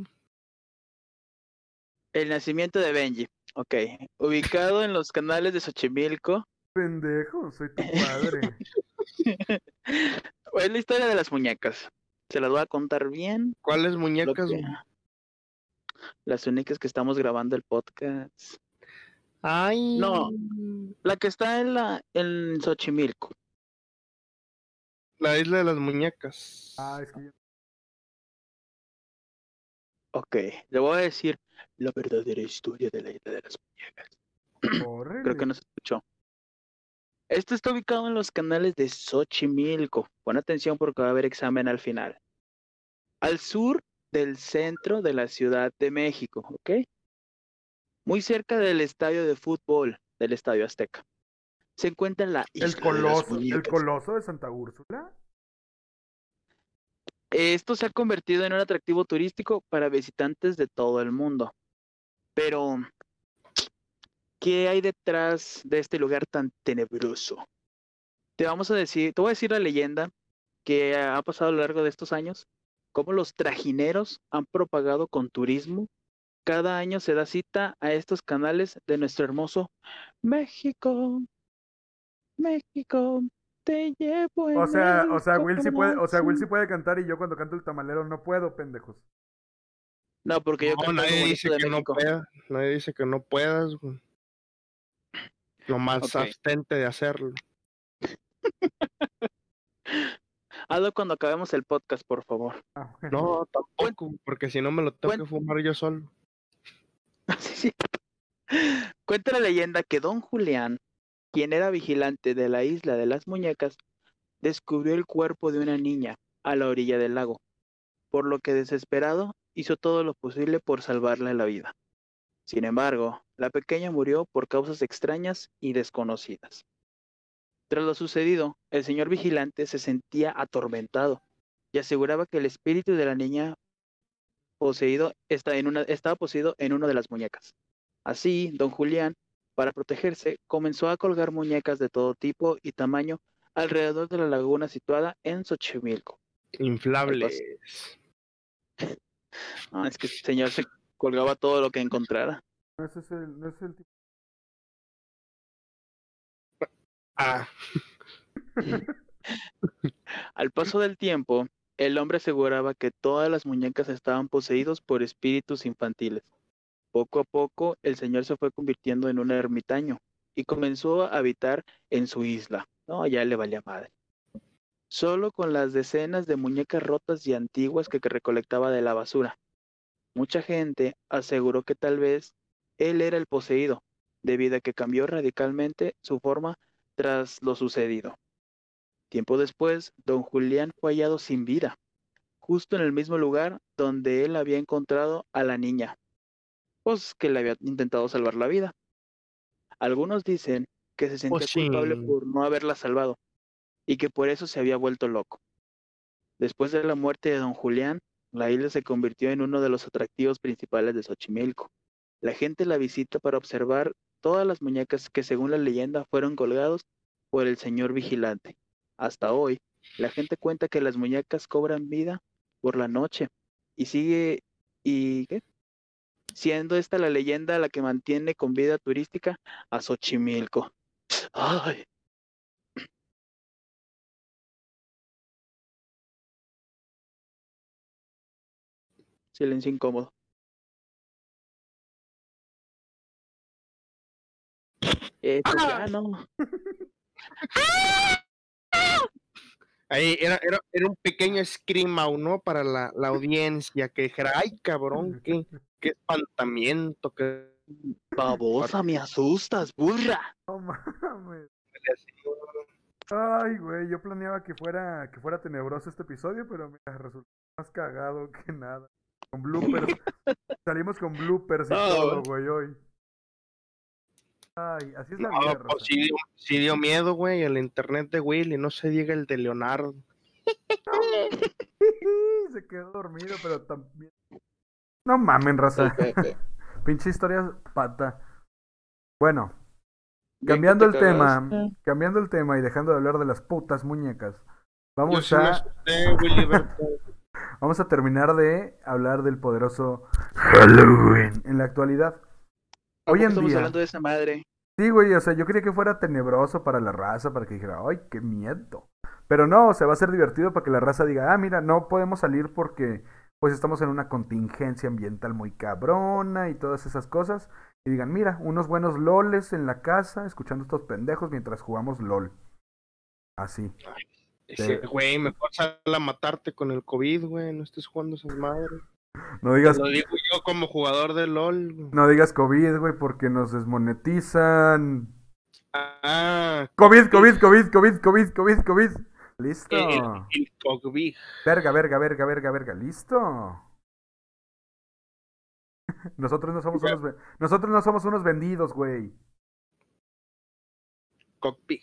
El 2.13 2.29
nacimiento 2.29 2.79
de 2.79 2.93
Benji. 2.93 3.27
Ok. 3.55 3.75
Ubicado 4.19 4.85
en 4.85 4.93
los 4.93 5.13
canales 5.13 5.55
de 5.55 5.61
Xochimilco. 5.61 6.47
Pendejo, 6.75 7.51
soy 7.53 7.69
tu 7.75 7.83
padre. 7.83 8.57
Es 10.57 10.71
la 10.71 10.79
historia 10.79 11.07
de 11.07 11.15
las 11.15 11.31
muñecas. 11.31 11.91
Se 12.31 12.41
las 12.41 12.51
voy 12.51 12.61
a 12.61 12.67
contar 12.67 13.11
bien. 13.11 13.55
¿Cuáles 13.61 13.97
muñecas? 13.97 14.49
que-? 14.49 14.63
Las 16.25 16.47
únicas 16.47 16.79
que 16.79 16.87
estamos 16.87 17.19
grabando 17.19 17.57
el 17.57 17.63
podcast. 17.63 18.57
Ay. 19.43 19.99
No. 19.99 20.31
La 21.03 21.17
que 21.17 21.29
está 21.29 21.61
en 21.61 21.75
la 21.75 22.03
en 22.15 22.61
Xochimilco. 22.61 23.33
La 25.19 25.39
isla 25.39 25.59
de 25.59 25.65
las 25.65 25.77
muñecas. 25.77 26.75
Ah, 26.79 27.01
es 27.03 27.13
que 27.13 27.31
Ok. 30.13 30.37
Le 30.71 30.79
voy 30.79 30.97
a 30.97 31.01
decir 31.01 31.39
la 31.77 31.93
verdadera 31.95 32.41
historia 32.41 32.89
de 32.91 33.03
la 33.03 33.11
isla 33.11 33.33
de 33.33 33.41
las 33.43 33.57
muñecas. 33.59 34.83
Córrele. 34.83 35.23
Creo 35.23 35.37
que 35.37 35.47
no 35.47 35.55
se 35.55 35.61
escuchó. 35.61 36.03
Esto 37.29 37.55
está 37.55 37.73
ubicado 37.73 38.07
en 38.07 38.15
los 38.15 38.31
canales 38.31 38.75
de 38.77 38.89
Xochimilco. 38.89 40.09
Pon 40.25 40.37
atención 40.37 40.79
porque 40.79 41.03
va 41.03 41.09
a 41.09 41.11
haber 41.11 41.27
examen 41.27 41.69
al 41.69 41.79
final. 41.79 42.19
Al 43.21 43.39
sur 43.39 43.83
del 44.13 44.37
centro 44.37 45.03
de 45.03 45.13
la 45.13 45.29
Ciudad 45.29 45.73
de 45.79 45.91
México, 45.91 46.41
¿ok? 46.49 46.87
Muy 48.07 48.23
cerca 48.23 48.59
del 48.59 48.81
estadio 48.81 49.27
de 49.27 49.37
fútbol 49.37 49.99
del 50.19 50.33
Estadio 50.33 50.65
Azteca. 50.65 51.05
Se 51.77 51.89
encuentra 51.89 52.27
la 52.27 52.45
isla 52.53 52.67
El 52.67 52.73
de 52.75 52.81
coloso, 52.81 53.27
el 53.29 53.35
muñecas. 53.35 53.69
coloso 53.69 54.15
de 54.15 54.23
Santa 54.23 54.51
Úrsula. 54.51 55.13
Esto 57.31 57.77
se 57.77 57.87
ha 57.87 57.91
convertido 57.91 58.45
en 58.45 58.53
un 58.55 58.61
atractivo 58.61 59.05
turístico 59.05 59.63
para 59.69 59.89
visitantes 59.89 60.57
de 60.57 60.69
todo 60.69 61.03
el 61.03 61.13
mundo. 61.13 61.55
Pero, 62.35 62.79
¿qué 64.41 64.69
hay 64.69 64.81
detrás 64.81 65.61
de 65.65 65.81
este 65.81 65.99
lugar 65.99 66.25
tan 66.27 66.51
tenebroso? 66.63 67.47
Te 68.37 68.47
vamos 68.47 68.71
a 68.71 68.75
decir, 68.75 69.13
te 69.13 69.21
voy 69.21 69.31
a 69.31 69.33
decir 69.33 69.51
la 69.51 69.59
leyenda 69.59 70.11
que 70.65 70.97
ha 70.97 71.21
pasado 71.23 71.51
a 71.51 71.53
lo 71.53 71.61
largo 71.61 71.83
de 71.83 71.91
estos 71.91 72.13
años, 72.13 72.47
cómo 72.93 73.13
los 73.13 73.35
trajineros 73.35 74.21
han 74.31 74.47
propagado 74.47 75.09
con 75.09 75.29
turismo. 75.29 75.89
Cada 76.45 76.79
año 76.79 77.01
se 77.01 77.15
da 77.15 77.27
cita 77.27 77.77
a 77.81 77.93
estos 77.93 78.23
canales 78.23 78.79
de 78.87 78.99
nuestro 78.99 79.25
hermoso 79.25 79.71
México. 80.23 81.21
México, 82.37 83.23
te 83.65 83.95
llevo 83.99 84.51
en 84.51 84.57
O 84.59 84.67
sea, 84.67 85.03
el 85.03 85.11
o 85.11 85.21
sea, 85.21 85.39
Will 85.39 85.61
sí 85.61 85.71
puede, 85.71 85.97
o 85.97 86.07
sea, 86.07 86.23
Will 86.23 86.39
sí 86.39 86.47
puede 86.47 86.67
cantar 86.69 86.99
y 86.99 87.07
yo 87.07 87.17
cuando 87.19 87.37
canto 87.37 87.57
el 87.57 87.65
tamalero 87.65 88.05
no 88.05 88.23
puedo, 88.23 88.55
pendejos. 88.55 88.97
No, 90.25 90.41
porque 90.43 90.67
yo 90.67 90.75
No, 90.75 90.83
canto 90.83 90.93
nadie 90.95 91.25
dice 91.27 91.51
de 91.51 91.57
que 91.59 91.69
no 91.71 91.83
pueda. 91.83 92.29
Nadie 92.49 92.71
dice 92.71 92.93
que 92.93 93.07
no 93.07 93.23
puedas, 93.23 93.75
güey. 93.77 94.01
Nomás 95.69 96.15
Ok. 96.15 96.23
abstente 96.23 96.75
de 96.75 96.87
hacerlo. 96.87 97.33
Hazlo 100.69 100.93
cuando 100.93 101.15
acabemos 101.15 101.53
el 101.55 101.65
podcast, 101.65 102.03
por 102.07 102.25
favor. 102.25 102.65
Ah, 102.75 102.93
bueno. 103.01 103.21
No, 103.21 103.47
tampoco, 103.47 104.15
porque 104.25 104.51
si 104.51 104.61
no 104.61 104.73
me 104.73 104.83
lo 104.83 104.93
tengo 104.93 105.17
que 105.17 105.25
fumar 105.25 105.63
yo 105.63 105.75
solo. 105.75 106.11
Sí, 107.39 107.55
sí. 107.57 107.73
Cuenta 109.05 109.33
la 109.33 109.41
leyenda 109.41 109.83
que 109.83 109.99
don 109.99 110.21
Julián, 110.21 110.79
quien 111.37 111.53
era 111.53 111.69
vigilante 111.69 112.35
de 112.35 112.49
la 112.49 112.65
isla 112.65 112.97
de 112.97 113.05
las 113.05 113.27
muñecas, 113.27 113.77
descubrió 114.41 114.95
el 114.95 115.05
cuerpo 115.05 115.53
de 115.53 115.59
una 115.59 115.77
niña 115.77 116.17
a 116.43 116.57
la 116.57 116.67
orilla 116.67 116.97
del 116.97 117.15
lago, 117.15 117.43
por 118.09 118.25
lo 118.25 118.39
que 118.39 118.55
desesperado 118.55 119.37
hizo 119.53 119.77
todo 119.77 120.03
lo 120.03 120.15
posible 120.15 120.61
por 120.61 120.81
salvarle 120.81 121.35
la 121.35 121.45
vida. 121.45 121.75
Sin 122.47 122.65
embargo, 122.65 123.23
la 123.37 123.51
pequeña 123.51 123.91
murió 123.91 124.25
por 124.33 124.49
causas 124.49 124.81
extrañas 124.81 125.51
y 125.61 125.75
desconocidas. 125.75 126.65
Tras 127.69 127.85
lo 127.85 127.95
sucedido, 127.95 128.57
el 128.71 128.85
señor 128.85 129.11
vigilante 129.11 129.67
se 129.67 129.79
sentía 129.79 130.33
atormentado 130.35 131.21
y 131.71 131.81
aseguraba 131.81 132.25
que 132.25 132.39
el 132.39 132.47
espíritu 132.47 132.93
de 132.93 133.05
la 133.05 133.15
niña 133.15 133.57
poseído 134.57 135.13
está 135.29 135.55
en 135.59 135.67
una, 135.67 135.83
estaba 135.83 136.17
poseído 136.17 136.55
en 136.57 136.73
una 136.73 136.87
de 136.87 136.95
las 136.95 137.11
muñecas. 137.11 137.55
Así, 138.05 138.53
don 138.55 138.71
Julián, 138.71 139.17
para 139.57 139.73
protegerse, 139.73 140.39
comenzó 140.47 140.89
a 140.89 140.97
colgar 140.97 141.33
muñecas 141.33 141.81
de 141.81 141.89
todo 141.89 142.15
tipo 142.15 142.57
y 142.63 142.73
tamaño 142.73 143.19
alrededor 143.55 144.09
de 144.09 144.19
la 144.19 144.29
laguna 144.29 144.69
situada 144.69 145.17
en 145.25 145.45
Xochimilco. 145.45 146.21
Inflables. 146.53 147.43
Ah, 149.71 149.87
es 149.87 149.99
que 149.99 150.07
el 150.07 150.13
señor 150.15 150.51
se 150.51 150.65
colgaba 150.97 151.35
todo 151.35 151.61
lo 151.61 151.71
que 151.71 151.81
encontrara. 151.81 152.43
No, 152.79 152.87
ese 152.87 153.01
es 153.01 153.11
el, 153.11 153.39
no 153.39 153.49
es 153.49 153.61
el 153.61 153.75
tipo. 153.75 153.91
Ah, 157.17 157.47
Al 160.35 160.51
paso 160.53 160.81
del 160.81 160.97
tiempo, 160.97 161.47
el 161.77 161.99
hombre 161.99 162.17
aseguraba 162.17 162.73
que 162.73 162.91
todas 162.91 163.31
las 163.31 163.45
muñecas 163.45 163.91
estaban 163.91 164.29
poseídos 164.29 164.81
por 164.81 165.03
espíritus 165.03 165.67
infantiles. 165.67 166.23
Poco 166.97 167.21
a 167.21 167.25
poco, 167.25 167.77
el 167.83 167.97
señor 167.97 168.25
se 168.25 168.39
fue 168.39 168.51
convirtiendo 168.51 169.11
en 169.11 169.19
un 169.19 169.31
ermitaño 169.31 169.99
y 170.35 170.45
comenzó 170.45 171.03
a 171.03 171.19
habitar 171.19 171.63
en 171.91 172.07
su 172.07 172.25
isla. 172.25 172.71
No, 172.87 173.07
ya 173.07 173.23
le 173.27 173.37
valía 173.37 173.61
madre. 173.67 173.93
Solo 174.89 175.31
con 175.31 175.53
las 175.53 175.75
decenas 175.75 176.25
de 176.25 176.37
muñecas 176.37 176.83
rotas 176.83 177.27
y 177.27 177.35
antiguas 177.35 177.91
que 177.91 177.99
recolectaba 178.03 178.71
de 178.71 178.81
la 178.81 178.95
basura. 178.95 179.37
Mucha 180.15 180.41
gente 180.41 180.97
aseguró 181.11 181.65
que 181.65 181.75
tal 181.75 181.99
vez 181.99 182.33
él 182.79 183.03
era 183.03 183.19
el 183.19 183.27
poseído, 183.27 183.83
debido 184.23 184.57
a 184.57 184.61
que 184.61 184.73
cambió 184.73 185.07
radicalmente 185.07 185.97
su 186.01 186.19
forma 186.19 186.59
tras 186.95 187.43
lo 187.43 187.57
sucedido. 187.57 188.15
Tiempo 189.11 189.37
después, 189.37 189.93
don 190.07 190.23
Julián 190.23 190.73
fue 190.81 190.93
hallado 190.93 191.19
sin 191.19 191.45
vida, 191.45 191.77
justo 192.39 192.75
en 192.75 192.81
el 192.81 192.93
mismo 192.93 193.19
lugar 193.19 193.59
donde 193.77 194.25
él 194.25 194.35
había 194.35 194.57
encontrado 194.57 195.27
a 195.35 195.45
la 195.45 195.59
niña, 195.59 195.99
pues 196.87 197.17
que 197.17 197.29
le 197.29 197.41
había 197.41 197.57
intentado 197.59 198.07
salvar 198.09 198.37
la 198.37 198.47
vida. 198.47 198.73
Algunos 199.81 200.23
dicen 200.23 200.67
que 200.95 201.09
se 201.09 201.19
sentía 201.19 201.45
culpable 201.53 201.97
sí. 201.97 202.01
por 202.07 202.29
no 202.29 202.45
haberla 202.45 202.77
salvado 202.77 203.19
y 203.87 203.97
que 203.97 204.09
por 204.09 204.29
eso 204.29 204.47
se 204.47 204.61
había 204.61 204.77
vuelto 204.77 205.09
loco. 205.09 205.41
Después 206.39 206.71
de 206.71 206.85
la 206.85 206.95
muerte 206.95 207.31
de 207.31 207.39
don 207.39 207.55
Julián, 207.55 207.99
la 208.31 208.53
isla 208.53 208.71
se 208.71 208.85
convirtió 208.85 209.33
en 209.33 209.41
uno 209.41 209.61
de 209.61 209.69
los 209.69 209.85
atractivos 209.85 210.39
principales 210.39 210.95
de 210.95 211.03
Xochimilco. 211.03 211.73
La 212.21 212.35
gente 212.35 212.65
la 212.67 212.79
visita 212.79 213.19
para 213.19 213.37
observar 213.37 213.91
todas 214.21 214.47
las 214.47 214.63
muñecas 214.63 215.11
que 215.11 215.25
según 215.25 215.51
la 215.51 215.59
leyenda 215.59 216.05
fueron 216.05 216.37
colgados 216.37 216.83
por 217.31 217.49
el 217.49 217.57
señor 217.57 217.95
vigilante. 217.95 218.55
Hasta 218.97 219.33
hoy, 219.33 219.59
la 219.99 220.09
gente 220.09 220.37
cuenta 220.37 220.69
que 220.69 220.81
las 220.81 220.97
muñecas 220.97 221.49
cobran 221.49 221.89
vida 221.89 222.23
por 222.61 222.77
la 222.77 222.87
noche 222.87 223.27
y 223.75 223.87
sigue 223.87 224.45
y 224.85 225.27
¿qué? 225.27 225.43
Siendo 226.37 226.77
esta 226.77 226.99
la 226.99 227.09
leyenda 227.09 227.59
la 227.59 227.71
que 227.71 227.81
mantiene 227.83 228.35
con 228.35 228.53
vida 228.53 228.77
turística 228.79 229.41
a 229.71 229.81
Xochimilco. 229.81 230.71
Ay, 231.33 231.85
silencio 239.33 239.71
incómodo. 239.71 240.13
No. 245.89 246.29
Ahí 249.89 250.17
era, 250.21 250.39
era, 250.43 250.59
era 250.73 250.89
un 250.89 250.97
pequeño 251.01 251.45
scream 251.45 251.99
out, 251.99 252.19
¿no? 252.19 252.41
Para 252.41 252.65
la, 252.65 252.93
la 252.97 253.09
audiencia 253.09 253.89
que 253.89 254.03
dijera, 254.03 254.33
ay 254.35 254.59
cabrón, 254.63 255.21
qué, 255.23 255.47
qué 255.81 255.91
espantamiento, 255.91 257.11
que 257.11 257.57
Babosa, 258.17 258.83
me 258.83 258.97
asustas, 258.97 259.73
burra. 259.77 260.37
No 260.47 260.61
mames. 260.61 261.49
Ay, 263.11 263.59
güey, 263.59 263.89
yo 263.89 264.01
planeaba 264.01 264.43
que 264.43 264.55
fuera, 264.55 265.11
que 265.13 265.21
fuera 265.21 265.41
tenebroso 265.41 265.91
este 265.91 266.03
episodio, 266.03 266.47
pero 266.49 266.69
mira, 266.69 266.99
resultó 266.99 267.29
más 267.59 267.71
cagado 267.71 268.31
que 268.33 268.53
nada. 268.53 268.89
Con 269.31 269.43
bloopers. 269.43 269.87
Salimos 270.65 270.99
con 270.99 271.13
bloopers 271.13 271.67
y 271.67 271.75
todo, 271.75 272.23
güey, 272.23 272.49
hoy. 272.49 272.77
Ay, 274.57 274.95
así 274.97 275.15
es 275.15 275.21
la 275.21 275.31
No, 275.31 275.41
vida, 275.41 275.59
pues 275.59 275.85
sí 275.85 276.03
dio, 276.03 276.17
sí 276.35 276.59
dio 276.59 276.77
miedo, 276.77 277.13
güey, 277.13 277.43
el 277.43 277.59
internet 277.59 278.11
de 278.11 278.21
Willy, 278.21 278.57
no 278.57 278.71
se 278.71 278.89
diga 278.89 279.13
el 279.13 279.27
de 279.27 279.37
Leonardo. 279.37 279.95
Se 282.53 282.67
quedó 282.67 282.93
dormido, 282.93 283.37
pero 283.43 283.63
también. 283.63 284.11
No 285.05 285.19
mamen, 285.19 285.59
raza. 285.59 285.95
Pinche 286.85 287.11
historia 287.11 287.53
pata. 287.75 288.21
Bueno, 289.21 289.53
Bien 290.41 290.57
cambiando 290.57 290.87
el 290.87 290.93
te 290.93 291.01
tema, 291.01 291.49
cambiando 291.83 292.19
el 292.19 292.29
tema 292.29 292.59
y 292.59 292.63
dejando 292.63 292.93
de 292.93 292.99
hablar 292.99 293.19
de 293.19 293.25
las 293.25 293.41
putas 293.41 293.85
muñecas, 293.85 294.35
vamos 294.97 295.33
a, 295.33 295.51
asusté, 295.51 296.17
vamos 297.61 297.81
a 297.81 297.89
terminar 297.89 298.37
de 298.37 298.79
hablar 298.85 299.23
del 299.23 299.39
poderoso 299.39 300.05
Halloween 300.35 301.43
en 301.45 301.59
la 301.59 301.65
actualidad. 301.65 302.21
¿A 303.07 303.13
Hoy 303.13 303.23
en 303.23 303.29
estamos 303.29 303.51
día, 303.51 303.59
hablando 303.59 303.79
de 303.79 303.85
esa 303.85 304.01
madre. 304.01 304.43
sí, 304.77 304.91
güey, 304.91 305.15
o 305.15 305.21
sea, 305.21 305.33
yo 305.35 305.47
quería 305.47 305.63
que 305.63 305.73
fuera 305.73 306.01
tenebroso 306.01 306.65
para 306.65 306.81
la 306.81 306.91
raza, 306.91 307.33
para 307.33 307.47
que 307.47 307.55
dijera, 307.55 307.79
ay, 307.89 308.01
qué 308.11 308.21
miedo. 308.21 308.89
Pero 309.29 309.47
no, 309.47 309.69
o 309.69 309.75
sea, 309.75 309.87
va 309.87 309.93
a 309.93 309.97
ser 309.97 310.11
divertido 310.11 310.53
para 310.53 310.65
que 310.65 310.71
la 310.71 310.81
raza 310.81 311.05
diga, 311.05 311.33
ah, 311.33 311.39
mira, 311.39 311.61
no 311.61 311.89
podemos 311.89 312.21
salir 312.21 312.53
porque 312.53 313.05
pues 313.39 313.53
estamos 313.53 313.81
en 313.83 313.89
una 313.89 314.09
contingencia 314.09 314.89
ambiental 314.89 315.35
muy 315.35 315.53
cabrona 315.53 316.49
y 316.49 316.55
todas 316.55 316.87
esas 316.87 317.07
cosas. 317.07 317.49
Y 317.87 317.91
digan, 317.91 318.13
mira, 318.13 318.39
unos 318.41 318.67
buenos 318.67 318.99
loles 318.99 319.53
en 319.53 319.67
la 319.67 319.83
casa, 319.83 320.27
escuchando 320.27 320.65
estos 320.65 320.83
pendejos 320.83 321.31
mientras 321.31 321.61
jugamos 321.61 322.01
LOL. 322.01 322.33
Así. 323.39 323.71
Ese, 324.49 324.79
Güey, 324.79 325.19
mejor 325.19 325.51
sal 325.53 325.79
a 325.85 325.99
matarte 325.99 326.53
con 326.53 326.71
el 326.73 326.85
COVID, 326.85 327.27
güey, 327.27 327.53
no 327.53 327.63
estés 327.63 327.87
jugando 327.87 328.17
esas 328.17 328.37
madres. 328.37 328.81
No 329.43 329.53
Te 329.53 329.59
digas, 329.59 329.79
lo 329.79 329.89
digo 329.89 330.09
yo 330.37 330.43
como 330.43 330.67
jugador 330.67 331.15
de 331.15 331.27
LOL. 331.27 331.91
no 331.93 332.09
digas 332.09 332.33
COVID, 332.33 332.79
güey, 332.79 332.93
porque 332.99 333.31
nos 333.31 333.53
desmonetizan. 333.53 335.13
Ah, 335.73 336.69
COVID, 336.77 337.09
COVID, 337.11 337.39
COVID, 337.39 337.71
COVID, 337.71 338.01
COVID, 338.01 338.33
COVID, 338.33 338.65
COVID. 338.65 338.91
Listo. 339.39 339.77
el, 339.77 340.03
el 340.31 340.53
COVID. 340.59 341.15
Verga, 341.45 341.73
verga, 341.73 341.99
verga, 341.99 342.25
verga, 342.25 342.51
verga. 342.51 342.75
Listo. 342.75 343.63
Nosotros 346.17 346.55
no 346.55 346.63
somos 346.63 346.83
unos, 346.83 347.15
nosotros 347.39 347.71
no 347.71 347.83
somos 347.83 348.05
unos 348.05 348.23
vendidos, 348.23 348.73
güey. 348.73 349.13
Cockpit. 351.41 351.83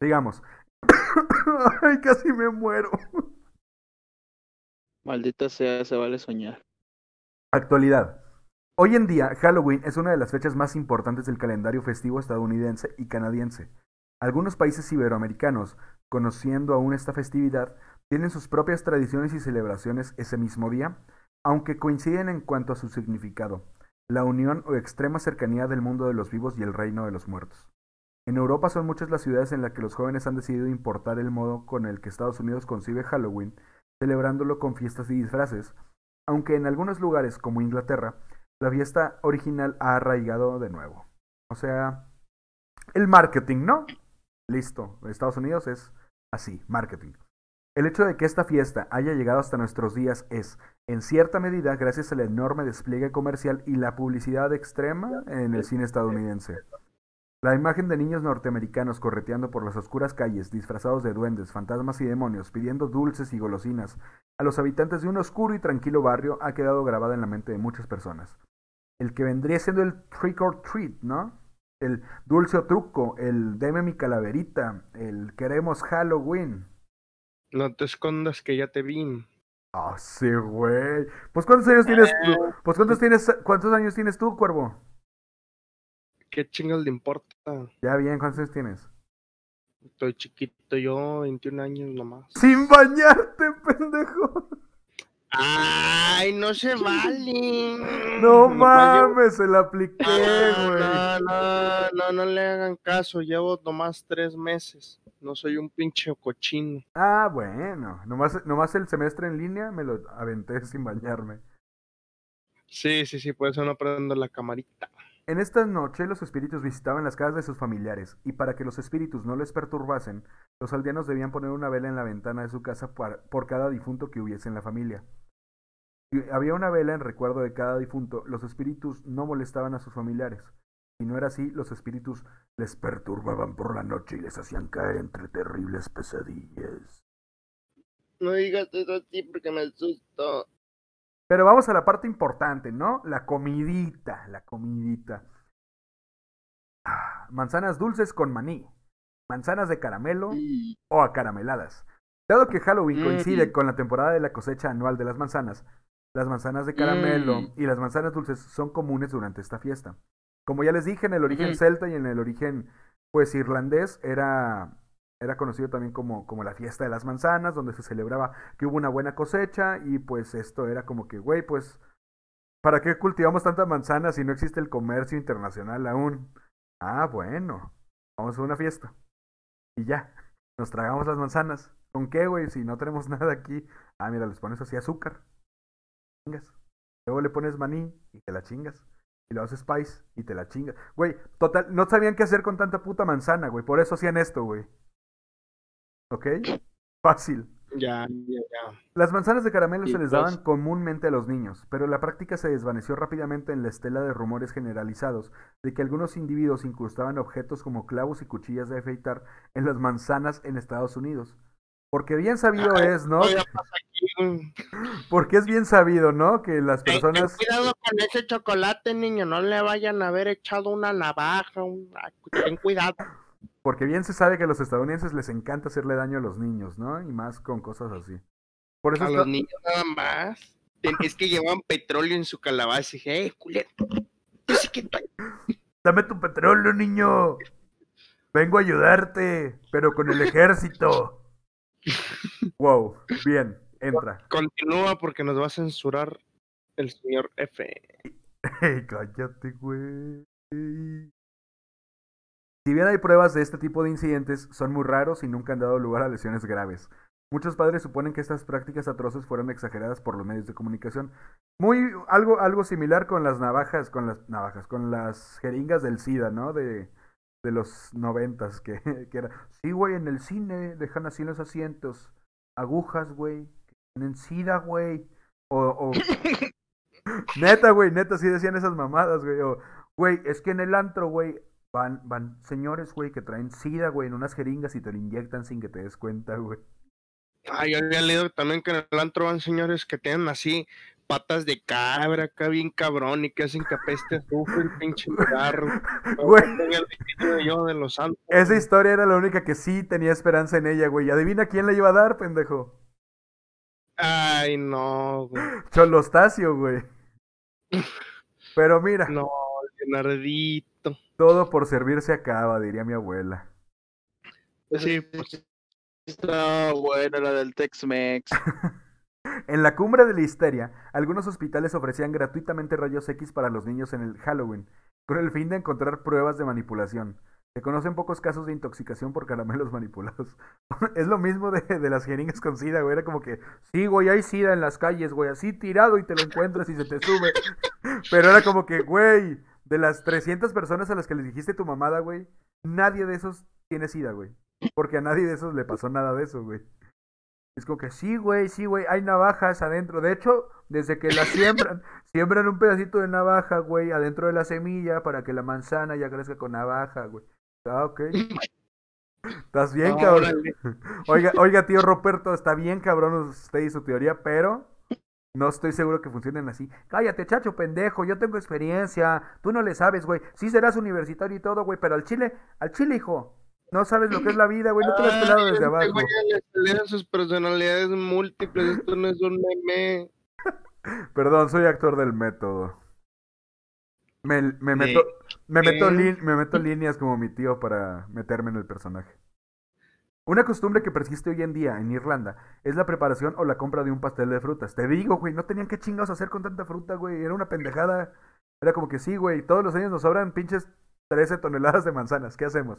Digamos. 0.00 0.42
Ay, 1.82 2.00
casi 2.00 2.32
me 2.32 2.48
muero. 2.48 2.90
Maldita 5.04 5.48
sea, 5.48 5.84
se 5.84 5.96
vale 5.96 6.18
soñar. 6.18 6.62
Actualidad. 7.52 8.22
Hoy 8.78 8.94
en 8.94 9.08
día, 9.08 9.34
Halloween 9.34 9.82
es 9.84 9.96
una 9.96 10.12
de 10.12 10.16
las 10.16 10.30
fechas 10.30 10.54
más 10.54 10.76
importantes 10.76 11.26
del 11.26 11.36
calendario 11.36 11.82
festivo 11.82 12.20
estadounidense 12.20 12.94
y 12.96 13.08
canadiense. 13.08 13.68
Algunos 14.22 14.54
países 14.54 14.92
iberoamericanos, 14.92 15.76
conociendo 16.08 16.74
aún 16.74 16.94
esta 16.94 17.12
festividad, 17.12 17.74
tienen 18.08 18.30
sus 18.30 18.46
propias 18.46 18.84
tradiciones 18.84 19.34
y 19.34 19.40
celebraciones 19.40 20.14
ese 20.16 20.38
mismo 20.38 20.70
día, 20.70 20.98
aunque 21.44 21.76
coinciden 21.76 22.28
en 22.28 22.40
cuanto 22.40 22.72
a 22.72 22.76
su 22.76 22.88
significado, 22.88 23.64
la 24.08 24.22
unión 24.22 24.62
o 24.68 24.76
extrema 24.76 25.18
cercanía 25.18 25.66
del 25.66 25.80
mundo 25.80 26.06
de 26.06 26.14
los 26.14 26.30
vivos 26.30 26.56
y 26.56 26.62
el 26.62 26.72
reino 26.72 27.04
de 27.04 27.10
los 27.10 27.26
muertos. 27.26 27.68
En 28.28 28.36
Europa 28.36 28.68
son 28.68 28.86
muchas 28.86 29.10
las 29.10 29.22
ciudades 29.22 29.50
en 29.50 29.62
las 29.62 29.72
que 29.72 29.82
los 29.82 29.96
jóvenes 29.96 30.28
han 30.28 30.36
decidido 30.36 30.68
importar 30.68 31.18
el 31.18 31.32
modo 31.32 31.66
con 31.66 31.86
el 31.86 32.00
que 32.00 32.10
Estados 32.10 32.38
Unidos 32.38 32.64
concibe 32.64 33.02
Halloween, 33.02 33.56
celebrándolo 34.00 34.60
con 34.60 34.76
fiestas 34.76 35.10
y 35.10 35.14
disfraces, 35.14 35.74
aunque 36.30 36.54
en 36.54 36.64
algunos 36.64 37.00
lugares 37.00 37.38
como 37.38 37.60
Inglaterra, 37.60 38.14
la 38.62 38.70
fiesta 38.70 39.18
original 39.22 39.76
ha 39.80 39.96
arraigado 39.96 40.60
de 40.60 40.70
nuevo. 40.70 41.06
O 41.50 41.56
sea, 41.56 42.06
el 42.94 43.08
marketing, 43.08 43.64
¿no? 43.64 43.84
Listo, 44.48 45.00
Estados 45.08 45.36
Unidos 45.38 45.66
es 45.66 45.92
así, 46.32 46.62
marketing. 46.68 47.14
El 47.76 47.86
hecho 47.86 48.04
de 48.04 48.16
que 48.16 48.26
esta 48.26 48.44
fiesta 48.44 48.86
haya 48.92 49.14
llegado 49.14 49.40
hasta 49.40 49.56
nuestros 49.56 49.92
días 49.96 50.24
es, 50.30 50.56
en 50.88 51.02
cierta 51.02 51.40
medida, 51.40 51.74
gracias 51.74 52.12
al 52.12 52.20
enorme 52.20 52.64
despliegue 52.64 53.10
comercial 53.10 53.64
y 53.66 53.74
la 53.74 53.96
publicidad 53.96 54.52
extrema 54.52 55.24
en 55.26 55.54
el 55.54 55.64
cine 55.64 55.82
estadounidense. 55.82 56.58
La 57.42 57.54
imagen 57.54 57.88
de 57.88 57.96
niños 57.96 58.22
norteamericanos 58.22 59.00
correteando 59.00 59.50
por 59.50 59.64
las 59.64 59.74
oscuras 59.74 60.12
calles, 60.12 60.50
disfrazados 60.50 61.02
de 61.02 61.14
duendes, 61.14 61.52
fantasmas 61.52 61.98
y 62.02 62.04
demonios, 62.04 62.50
pidiendo 62.50 62.88
dulces 62.88 63.32
y 63.32 63.38
golosinas 63.38 63.98
a 64.38 64.42
los 64.42 64.58
habitantes 64.58 65.00
de 65.00 65.08
un 65.08 65.16
oscuro 65.16 65.54
y 65.54 65.58
tranquilo 65.58 66.02
barrio 66.02 66.38
ha 66.42 66.52
quedado 66.52 66.84
grabada 66.84 67.14
en 67.14 67.22
la 67.22 67.26
mente 67.26 67.52
de 67.52 67.58
muchas 67.58 67.86
personas. 67.86 68.38
El 69.00 69.14
que 69.14 69.24
vendría 69.24 69.58
siendo 69.58 69.82
el 69.82 70.02
trick 70.10 70.38
or 70.42 70.60
treat, 70.60 71.00
¿no? 71.00 71.32
El 71.80 72.02
dulce 72.26 72.58
o 72.58 72.64
truco, 72.64 73.16
el 73.16 73.58
deme 73.58 73.80
mi 73.80 73.94
calaverita, 73.94 74.84
el 74.92 75.34
queremos 75.34 75.82
Halloween. 75.82 76.66
No 77.52 77.74
te 77.74 77.86
escondas 77.86 78.42
que 78.42 78.58
ya 78.58 78.70
te 78.70 78.82
vi. 78.82 79.26
Ah, 79.72 79.94
sí, 79.96 80.30
güey. 80.30 81.06
Pues 81.32 81.46
¿cuántos 81.46 81.68
años 81.68 81.86
tienes 81.86 82.12
tú? 82.22 82.32
Pues 82.62 82.76
¿cuántos 82.76 82.98
tienes 82.98 83.34
cuántos 83.44 83.72
años 83.72 83.94
tienes 83.94 84.18
tú, 84.18 84.36
cuervo? 84.36 84.89
¿Qué 86.30 86.48
chingas 86.48 86.80
le 86.80 86.90
importa? 86.90 87.34
Ya 87.82 87.96
bien, 87.96 88.18
¿cuántos 88.18 88.38
años 88.38 88.52
tienes? 88.52 88.88
Estoy 89.84 90.14
chiquito 90.14 90.76
yo, 90.76 91.20
21 91.20 91.62
años 91.62 91.88
nomás. 91.94 92.26
Sin 92.34 92.68
bañarte, 92.68 93.44
pendejo. 93.66 94.48
Ay, 95.32 96.32
no 96.32 96.54
se 96.54 96.74
vale. 96.74 97.78
No 98.20 98.48
mames, 98.48 99.36
se 99.36 99.46
la 99.46 99.60
apliqué, 99.60 100.04
güey. 100.04 100.80
no, 100.80 101.20
no, 101.20 101.90
no, 101.92 102.12
no 102.12 102.24
le 102.24 102.46
hagan 102.46 102.76
caso. 102.76 103.20
Llevo 103.22 103.60
nomás 103.64 104.04
tres 104.06 104.36
meses. 104.36 105.00
No 105.20 105.34
soy 105.34 105.56
un 105.56 105.68
pinche 105.68 106.12
cochino. 106.20 106.80
Ah, 106.94 107.28
bueno. 107.32 108.00
Nomás, 108.06 108.44
nomás 108.46 108.74
el 108.74 108.88
semestre 108.88 109.28
en 109.28 109.38
línea 109.38 109.70
me 109.70 109.84
lo 109.84 110.02
aventé 110.10 110.64
sin 110.66 110.84
bañarme. 110.84 111.40
Sí, 112.70 113.04
sí, 113.04 113.20
sí, 113.20 113.32
por 113.34 113.48
eso 113.50 113.64
no 113.66 113.76
prendo 113.76 114.14
la 114.14 114.28
camarita. 114.30 114.90
En 115.26 115.38
esta 115.40 115.66
noche 115.66 116.06
los 116.06 116.22
espíritus 116.22 116.62
visitaban 116.62 117.04
las 117.04 117.16
casas 117.16 117.34
de 117.36 117.42
sus 117.42 117.58
familiares, 117.58 118.16
y 118.24 118.32
para 118.32 118.56
que 118.56 118.64
los 118.64 118.78
espíritus 118.78 119.26
no 119.26 119.36
les 119.36 119.52
perturbasen, 119.52 120.24
los 120.58 120.72
aldeanos 120.72 121.06
debían 121.06 121.32
poner 121.32 121.50
una 121.50 121.68
vela 121.68 121.88
en 121.88 121.96
la 121.96 122.04
ventana 122.04 122.42
de 122.42 122.48
su 122.48 122.62
casa 122.62 122.94
par- 122.94 123.24
por 123.30 123.46
cada 123.46 123.68
difunto 123.68 124.10
que 124.10 124.20
hubiese 124.22 124.48
en 124.48 124.54
la 124.54 124.62
familia. 124.62 125.04
Si 126.12 126.22
había 126.30 126.54
una 126.54 126.70
vela 126.70 126.94
en 126.94 127.00
recuerdo 127.00 127.40
de 127.40 127.52
cada 127.52 127.76
difunto, 127.78 128.22
los 128.26 128.44
espíritus 128.44 129.04
no 129.06 129.26
molestaban 129.26 129.74
a 129.74 129.80
sus 129.80 129.92
familiares. 129.92 130.40
Si 131.00 131.04
no 131.06 131.18
era 131.18 131.26
así, 131.26 131.50
los 131.50 131.72
espíritus 131.72 132.24
les 132.56 132.76
perturbaban 132.76 133.56
por 133.56 133.74
la 133.74 133.82
noche 133.82 134.16
y 134.16 134.20
les 134.20 134.38
hacían 134.38 134.68
caer 134.68 134.98
entre 134.98 135.26
terribles 135.28 135.88
pesadillas. 135.88 137.02
No 138.20 138.32
digas 138.34 138.68
eso 138.72 138.92
así 138.94 139.24
porque 139.24 139.50
me 139.50 139.62
asusto. 139.62 140.46
Pero 141.30 141.44
vamos 141.44 141.68
a 141.68 141.72
la 141.72 141.84
parte 141.84 142.08
importante, 142.08 142.72
¿no? 142.72 143.02
La 143.04 143.24
comidita, 143.24 144.26
la 144.26 144.40
comidita. 144.40 145.22
Ah, 146.84 147.28
Manzanas 147.30 147.78
dulces 147.78 148.12
con 148.12 148.32
maní, 148.32 148.66
manzanas 149.30 149.68
de 149.68 149.78
caramelo 149.78 150.30
Y 150.34 150.76
o 150.90 151.02
acarameladas. 151.02 151.86
Dado 152.28 152.48
que 152.48 152.58
Halloween 152.58 153.04
coincide 153.04 153.46
Mm. 153.46 153.52
con 153.52 153.66
la 153.66 153.76
temporada 153.76 154.10
de 154.10 154.18
la 154.20 154.32
cosecha 154.32 154.70
anual 154.70 154.96
de 154.96 155.04
las 155.04 155.16
manzanas, 155.16 155.64
las 156.16 156.26
manzanas 156.26 156.66
de 156.66 156.74
caramelo 156.74 157.42
Mm. 157.42 157.52
y 157.56 157.66
las 157.66 157.78
manzanas 157.78 158.12
dulces 158.12 158.40
son 158.40 158.70
comunes 158.72 159.10
durante 159.12 159.40
esta 159.40 159.60
fiesta. 159.60 159.94
Como 160.44 160.64
ya 160.64 160.72
les 160.72 160.84
dije, 160.84 161.06
en 161.06 161.14
el 161.14 161.22
origen 161.22 161.54
celta 161.54 161.88
y 161.88 161.94
en 161.94 162.06
el 162.06 162.18
origen, 162.18 162.68
pues, 163.12 163.34
irlandés, 163.36 164.00
era, 164.02 164.78
era 165.20 165.36
conocido 165.36 165.68
también 165.68 165.92
como, 165.92 166.26
como 166.26 166.44
la 166.44 166.54
fiesta 166.54 166.84
de 166.84 166.90
las 166.90 167.04
manzanas, 167.04 167.54
donde 167.54 167.74
se 167.74 167.82
celebraba 167.82 168.32
que 168.58 168.66
hubo 168.66 168.76
una 168.76 168.88
buena 168.88 169.14
cosecha 169.14 169.78
y 169.84 169.98
pues 169.98 170.34
esto 170.34 170.66
era 170.66 170.86
como 170.86 171.08
que, 171.08 171.18
güey, 171.18 171.42
pues, 171.42 171.78
¿para 172.62 172.80
qué 172.80 172.98
cultivamos 172.98 173.42
tanta 173.42 173.66
manzana 173.66 174.12
si 174.12 174.24
no 174.24 174.32
existe 174.32 174.60
el 174.60 174.70
comercio 174.70 175.18
internacional 175.18 175.86
aún? 175.86 176.32
Ah, 176.80 177.06
bueno, 177.06 177.74
vamos 178.18 178.38
a 178.38 178.42
una 178.42 178.56
fiesta. 178.56 178.94
Y 179.76 179.84
ya, 179.84 180.14
nos 180.58 180.70
tragamos 180.70 181.06
las 181.06 181.18
manzanas. 181.18 181.70
¿Con 181.92 182.08
qué, 182.08 182.26
güey? 182.26 182.48
Si 182.48 182.64
no 182.64 182.78
tenemos 182.78 183.08
nada 183.10 183.32
aquí. 183.32 183.66
Ah, 183.98 184.10
mira, 184.10 184.26
les 184.26 184.40
pones 184.40 184.60
así 184.60 184.76
azúcar. 184.76 185.22
Chingas. 186.24 186.50
Luego 187.06 187.20
le 187.20 187.30
pones 187.30 187.58
maní 187.58 187.92
y 188.12 188.20
te 188.20 188.32
la 188.32 188.42
chingas. 188.42 188.86
Y 189.30 189.34
luego 189.34 189.44
haces 189.44 189.60
spice 189.60 190.02
y 190.16 190.24
te 190.24 190.34
la 190.34 190.48
chingas. 190.48 190.76
Güey, 190.96 191.16
total, 191.38 191.74
no 191.74 191.86
sabían 191.88 192.16
qué 192.16 192.22
hacer 192.22 192.42
con 192.42 192.56
tanta 192.56 192.82
puta 192.82 193.04
manzana, 193.04 193.48
güey. 193.48 193.64
Por 193.64 193.80
eso 193.80 193.94
hacían 193.94 194.16
esto, 194.16 194.44
güey. 194.44 194.66
¿Ok? 196.10 196.26
Fácil. 197.02 197.46
Ya, 197.76 198.04
ya, 198.08 198.40
ya. 198.40 198.78
Las 198.94 199.12
manzanas 199.12 199.44
de 199.44 199.52
caramelo 199.52 199.86
se 199.86 199.92
les 199.92 200.00
pues- 200.00 200.10
daban 200.10 200.38
comúnmente 200.42 201.06
a 201.06 201.10
los 201.12 201.28
niños, 201.28 201.64
pero 201.70 201.86
la 201.86 202.00
práctica 202.00 202.36
se 202.36 202.48
desvaneció 202.48 202.96
rápidamente 202.96 203.52
en 203.52 203.62
la 203.62 203.68
estela 203.68 204.00
de 204.02 204.12
rumores 204.12 204.50
generalizados 204.52 205.30
de 205.62 205.72
que 205.72 205.82
algunos 205.82 206.16
individuos 206.16 206.64
incrustaban 206.64 207.16
objetos 207.18 207.62
como 207.62 207.86
clavos 207.86 208.22
y 208.22 208.26
cuchillas 208.26 208.68
de 208.68 208.78
afeitar 208.80 209.22
en 209.54 209.66
las 209.66 209.76
manzanas 209.76 210.40
en 210.44 210.56
Estados 210.56 210.96
Unidos. 210.96 211.36
Porque 211.92 212.16
bien 212.16 212.38
sabido 212.38 212.74
Ay, 212.76 212.88
es, 212.88 213.06
¿no? 213.06 213.20
Porque 215.08 215.36
es 215.36 215.46
bien 215.46 215.64
sabido, 215.64 216.12
¿no? 216.12 216.42
Que 216.42 216.60
las 216.60 216.82
personas... 216.82 217.36
ten 217.36 217.46
cuidado 217.46 217.72
con 217.74 217.98
ese 217.98 218.26
chocolate, 218.26 218.94
niño. 218.94 219.26
No 219.26 219.40
le 219.42 219.60
vayan 219.60 220.02
a 220.02 220.08
haber 220.08 220.28
echado 220.28 220.70
una 220.70 220.92
navaja. 220.92 221.62
un- 221.62 221.92
Ten 222.30 222.56
cuidado. 222.56 222.94
Porque 223.70 223.84
bien 223.84 224.02
se 224.02 224.12
sabe 224.12 224.36
que 224.36 224.42
a 224.42 224.46
los 224.48 224.58
estadounidenses 224.58 225.12
les 225.12 225.28
encanta 225.28 225.68
hacerle 225.68 225.94
daño 225.94 226.18
a 226.18 226.20
los 226.20 226.38
niños, 226.40 226.76
¿no? 226.76 227.00
Y 227.00 227.04
más 227.12 227.38
con 227.38 227.60
cosas 227.60 227.92
así. 227.92 228.18
Por 228.82 228.94
eso 228.94 229.04
A 229.04 229.06
está- 229.06 229.18
los 229.18 229.26
niños 229.28 229.52
nada 229.64 229.84
más. 229.94 230.58
Es 231.04 231.14
que 231.14 231.28
llevaban 231.28 231.60
petróleo 231.60 232.16
en 232.16 232.24
su 232.24 232.40
calabaza. 232.40 232.96
Y 232.96 232.98
dije, 232.98 233.26
eh, 233.26 233.32
culero. 233.38 233.68
Dame 235.84 236.02
tu 236.02 236.18
petróleo, 236.18 236.72
niño. 236.72 237.38
Vengo 238.34 238.58
a 238.58 238.62
ayudarte, 238.62 239.60
pero 239.70 239.94
con 239.94 240.10
el 240.10 240.20
ejército. 240.22 241.16
Wow, 242.58 242.96
bien, 243.24 243.56
entra. 243.80 244.18
Continúa 244.28 244.98
porque 244.98 245.22
nos 245.24 245.40
va 245.40 245.46
a 245.46 245.50
censurar 245.50 246.18
el 246.76 246.90
señor 246.90 247.30
F. 247.36 247.64
Ey, 248.60 248.86
cállate, 248.86 249.52
güey. 249.52 250.26
Si 252.66 252.74
bien 252.74 252.86
hay 252.86 252.98
pruebas 252.98 253.34
de 253.34 253.42
este 253.42 253.58
tipo 253.58 253.82
de 253.82 253.90
incidentes, 253.90 254.48
son 254.52 254.72
muy 254.72 254.84
raros 254.84 255.22
y 255.22 255.28
nunca 255.28 255.52
han 255.52 255.60
dado 255.60 255.78
lugar 255.78 256.02
a 256.02 256.08
lesiones 256.08 256.44
graves. 256.44 256.90
Muchos 257.32 257.56
padres 257.56 257.82
suponen 257.82 258.12
que 258.12 258.20
estas 258.20 258.44
prácticas 258.44 258.88
atroces 258.88 259.24
fueron 259.24 259.50
exageradas 259.50 260.00
por 260.00 260.16
los 260.16 260.26
medios 260.26 260.46
de 260.46 260.54
comunicación. 260.54 261.12
Muy 261.60 261.92
algo, 262.08 262.40
algo 262.40 262.64
similar 262.64 263.06
con 263.06 263.22
las 263.22 263.38
navajas, 263.38 263.88
con 263.88 264.06
las 264.06 264.28
navajas, 264.28 264.66
con 264.66 264.90
las 264.90 265.38
jeringas 265.38 265.82
del 265.82 265.98
SIDA, 265.98 266.30
¿no? 266.30 266.52
De, 266.52 266.90
de 267.44 267.52
los 267.52 267.94
noventas, 267.94 268.60
que, 268.60 268.80
que 269.10 269.18
era, 269.18 269.30
sí, 269.62 269.70
güey, 269.70 269.94
en 269.94 270.08
el 270.08 270.20
cine 270.20 270.74
dejan 270.76 271.06
así 271.06 271.24
los 271.24 271.38
asientos, 271.38 272.12
agujas, 272.58 273.12
güey, 273.12 273.48
tienen 273.94 274.16
SIDA, 274.16 274.58
güey, 274.58 275.08
o, 275.50 275.60
o 275.60 275.92
Neta, 277.40 277.70
güey, 277.70 277.90
neta, 277.90 278.18
sí 278.18 278.28
decían 278.28 278.56
esas 278.56 278.74
mamadas, 278.74 279.24
güey. 279.24 279.40
O, 279.40 279.58
güey, 279.96 280.20
es 280.24 280.42
que 280.42 280.50
en 280.50 280.60
el 280.60 280.74
antro, 280.74 281.08
güey, 281.08 281.40
van, 281.72 282.00
van 282.04 282.38
señores, 282.44 282.92
güey, 282.92 283.12
que 283.12 283.22
traen 283.22 283.50
sida, 283.50 283.88
güey, 283.88 284.08
en 284.08 284.14
unas 284.14 284.34
jeringas 284.34 284.74
y 284.74 284.80
te 284.80 284.92
lo 284.92 284.98
inyectan 284.98 285.44
sin 285.44 285.60
que 285.60 285.68
te 285.68 285.82
des 285.82 285.96
cuenta, 285.96 286.36
güey. 286.36 286.58
Ah, 287.48 287.66
yo 287.66 287.78
había 287.78 288.02
leído 288.02 288.28
también 288.30 288.62
que 288.62 288.70
en 288.70 288.84
el 288.90 288.98
antro 288.98 289.24
van 289.24 289.40
señores 289.40 289.86
que 289.86 289.96
tienen 289.96 290.28
así 290.28 290.66
patas 291.10 291.44
de 291.44 291.60
cabra 291.60 292.24
acá 292.24 292.48
bien 292.48 292.70
cabrón 292.70 293.24
y 293.24 293.30
que 293.30 293.42
hacen 293.42 293.64
que 293.64 293.74
apeste 293.74 294.16
azufre 294.16 294.62
el 294.62 294.70
pinche 294.78 295.10
cigarro. 295.10 295.66
Güey. 296.18 296.44
Había 296.44 296.82
leído 297.18 297.40
yo 297.40 297.64
de 297.64 297.74
los 297.74 297.94
santos. 297.94 298.22
Esa 298.28 298.56
historia 298.56 298.92
era 298.92 299.06
la 299.06 299.16
única 299.16 299.42
que 299.42 299.56
sí 299.56 299.82
tenía 299.82 300.12
esperanza 300.12 300.58
en 300.58 300.68
ella, 300.68 300.86
güey. 300.86 301.10
Adivina 301.10 301.46
quién 301.46 301.66
le 301.66 301.74
iba 301.74 301.88
a 301.88 301.92
dar, 301.92 302.16
pendejo. 302.16 302.78
Ay, 303.96 304.56
no, 304.56 305.26
güey. 305.28 305.42
Cholostacio, 305.72 306.56
güey. 306.56 306.84
Pero 308.54 308.80
mira, 308.80 309.08
No, 309.08 309.28
Leonardito. 309.78 310.96
Todo 311.20 311.50
por 311.50 311.66
servir 311.66 312.00
se 312.00 312.14
acaba, 312.14 312.58
diría 312.60 312.82
mi 312.82 312.94
abuela. 312.94 313.50
Sí, 314.70 315.02
pues, 315.02 315.44
Está 316.06 316.72
buena 316.72 317.20
la 317.20 317.32
del 317.32 317.54
Tex-Mex. 317.54 318.30
En 319.46 319.62
la 319.62 319.76
cumbre 319.76 320.06
de 320.06 320.14
la 320.14 320.22
histeria, 320.22 320.72
algunos 320.94 321.26
hospitales 321.26 321.74
ofrecían 321.74 322.10
gratuitamente 322.10 322.74
rayos 322.74 323.06
X 323.06 323.32
para 323.32 323.50
los 323.50 323.66
niños 323.66 323.92
en 323.92 324.00
el 324.00 324.16
Halloween, 324.16 324.66
con 325.06 325.18
el 325.18 325.30
fin 325.30 325.50
de 325.50 325.56
encontrar 325.56 326.02
pruebas 326.02 326.38
de 326.38 326.46
manipulación. 326.46 327.18
Se 327.54 327.60
conocen 327.60 327.94
pocos 327.94 328.22
casos 328.22 328.46
de 328.46 328.54
intoxicación 328.54 329.12
por 329.12 329.26
caramelos 329.26 329.70
manipulados. 329.72 330.38
es 330.96 331.06
lo 331.06 331.18
mismo 331.18 331.50
de, 331.50 331.60
de 331.60 331.90
las 331.90 332.06
jeringas 332.06 332.40
con 332.40 332.56
sida, 332.56 332.80
güey. 332.80 332.94
Era 332.94 333.04
como 333.04 333.20
que, 333.20 333.40
sí, 333.74 333.84
güey, 333.84 334.08
hay 334.08 334.22
sida 334.22 334.54
en 334.54 334.62
las 334.62 334.78
calles, 334.78 335.12
güey, 335.12 335.28
así 335.28 335.52
tirado 335.52 335.98
y 335.98 336.04
te 336.04 336.14
lo 336.14 336.22
encuentras 336.22 336.70
y 336.70 336.76
se 336.76 336.86
te 336.86 336.98
sube. 337.04 337.30
Pero 338.10 338.30
era 338.30 338.42
como 338.42 338.64
que, 338.64 338.80
güey, 338.80 339.38
de 339.70 339.78
las 339.78 340.04
300 340.04 340.52
personas 340.52 340.90
a 340.90 340.94
las 340.94 341.06
que 341.06 341.14
les 341.14 341.24
dijiste 341.24 341.54
tu 341.54 341.64
mamada, 341.64 342.00
güey, 342.00 342.28
nadie 342.64 343.06
de 343.06 343.14
esos 343.14 343.46
tiene 343.68 343.88
sida, 343.88 344.12
güey. 344.12 344.34
Porque 344.74 344.98
a 344.98 345.00
nadie 345.00 345.24
de 345.24 345.34
esos 345.34 345.54
le 345.54 345.64
pasó 345.64 345.88
nada 345.88 346.12
de 346.12 346.24
eso, 346.24 346.42
güey. 346.42 346.60
Es 347.56 347.64
como 347.64 347.78
que 347.78 347.90
sí, 347.90 348.16
güey, 348.16 348.48
sí, 348.48 348.66
güey, 348.66 348.84
hay 348.88 349.00
navajas 349.00 349.62
adentro. 349.62 350.00
De 350.00 350.12
hecho, 350.12 350.48
desde 350.68 350.98
que 350.98 351.08
la 351.08 351.24
siembran, 351.24 351.82
siembran 352.12 352.48
un 352.48 352.58
pedacito 352.58 352.98
de 352.98 353.08
navaja, 353.08 353.58
güey, 353.58 353.92
adentro 353.92 354.26
de 354.26 354.32
la 354.32 354.44
semilla 354.44 355.02
para 355.02 355.24
que 355.24 355.32
la 355.32 355.42
manzana 355.42 355.96
ya 355.96 356.10
crezca 356.10 356.36
con 356.36 356.52
navaja, 356.52 357.06
güey. 357.06 357.24
Ah, 357.66 357.84
ok. 357.84 358.00
Estás 359.22 359.74
bien, 359.74 359.96
cabrón. 359.96 360.24
órale. 360.24 360.54
Oiga, 361.08 361.32
oiga, 361.36 361.66
tío 361.66 361.82
Roberto, 361.82 362.32
está 362.32 362.54
bien, 362.54 362.80
cabrón, 362.80 363.28
usted 363.28 363.60
y 363.60 363.70
su 363.70 363.82
teoría, 363.82 364.22
pero 364.22 364.66
no 365.34 365.48
estoy 365.48 365.72
seguro 365.72 366.00
que 366.00 366.10
funcionen 366.10 366.48
así. 366.48 366.68
Cállate, 366.88 367.26
chacho, 367.26 367.54
pendejo, 367.54 368.04
yo 368.04 368.18
tengo 368.18 368.36
experiencia. 368.36 369.22
Tú 369.42 369.52
no 369.52 369.62
le 369.62 369.74
sabes, 369.74 370.04
güey. 370.06 370.20
Sí 370.34 370.50
serás 370.50 370.76
universitario 370.76 371.36
y 371.36 371.40
todo, 371.40 371.64
güey, 371.64 371.78
pero 371.80 371.94
al 371.94 372.04
chile, 372.04 372.34
al 372.58 372.72
chile, 372.72 372.96
hijo. 372.96 373.36
No 373.72 373.84
sabes 373.84 374.10
lo 374.10 374.20
que 374.22 374.30
es 374.30 374.36
la 374.36 374.48
vida, 374.48 374.72
güey. 374.72 374.84
No 374.84 374.94
te 374.96 375.02
lo 375.02 375.08
has 375.08 375.22
pelado 375.22 375.38
Ay, 375.38 375.44
desde 375.44 375.54
este 375.54 375.64
abajo. 375.66 375.92
güey 375.92 376.06
sus 376.86 377.04
personalidades 377.04 377.88
múltiples. 377.90 378.78
Esto 378.78 378.96
no 378.96 379.08
es 379.08 379.20
un 379.22 379.40
meme. 379.40 380.10
Perdón, 381.14 381.48
soy 381.48 381.66
actor 381.66 381.96
del 381.96 382.12
método. 382.12 382.80
Me, 384.22 384.42
me 384.42 384.72
¿De 384.72 384.76
meto, 384.76 385.04
me, 385.46 385.62
meto 385.62 385.90
me 385.90 386.36
meto 386.36 386.58
líneas 386.58 386.98
como 386.98 387.16
mi 387.16 387.28
tío 387.30 387.58
para 387.60 388.06
meterme 388.08 388.50
en 388.50 388.56
el 388.56 388.66
personaje. 388.66 389.14
Una 390.26 390.44
costumbre 390.44 390.82
que 390.82 390.90
persiste 390.90 391.30
hoy 391.30 391.42
en 391.42 391.52
día 391.52 391.78
en 391.80 391.90
Irlanda 391.90 392.36
es 392.62 392.76
la 392.76 392.86
preparación 392.86 393.34
o 393.36 393.44
la 393.44 393.56
compra 393.58 393.82
de 393.82 393.90
un 393.90 394.00
pastel 394.00 394.30
de 394.30 394.40
frutas. 394.40 394.74
Te 394.74 394.86
digo, 394.86 395.16
güey, 395.16 395.34
no 395.34 395.44
tenían 395.44 395.66
que 395.66 395.78
chingados 395.78 396.10
hacer 396.10 396.28
con 396.28 396.42
tanta 396.42 396.64
fruta, 396.64 396.94
güey. 396.94 397.22
Era 397.24 397.34
una 397.34 397.48
pendejada. 397.48 398.12
Era 398.62 398.72
como 398.72 398.88
que 398.88 398.98
sí, 398.98 399.16
güey, 399.16 399.42
todos 399.42 399.64
los 399.64 399.74
años 399.74 399.90
nos 399.90 400.02
sobran 400.02 400.32
pinches 400.32 400.68
13 401.10 401.38
toneladas 401.38 401.84
de 401.84 401.92
manzanas. 401.92 402.36
¿Qué 402.36 402.44
hacemos? 402.44 402.78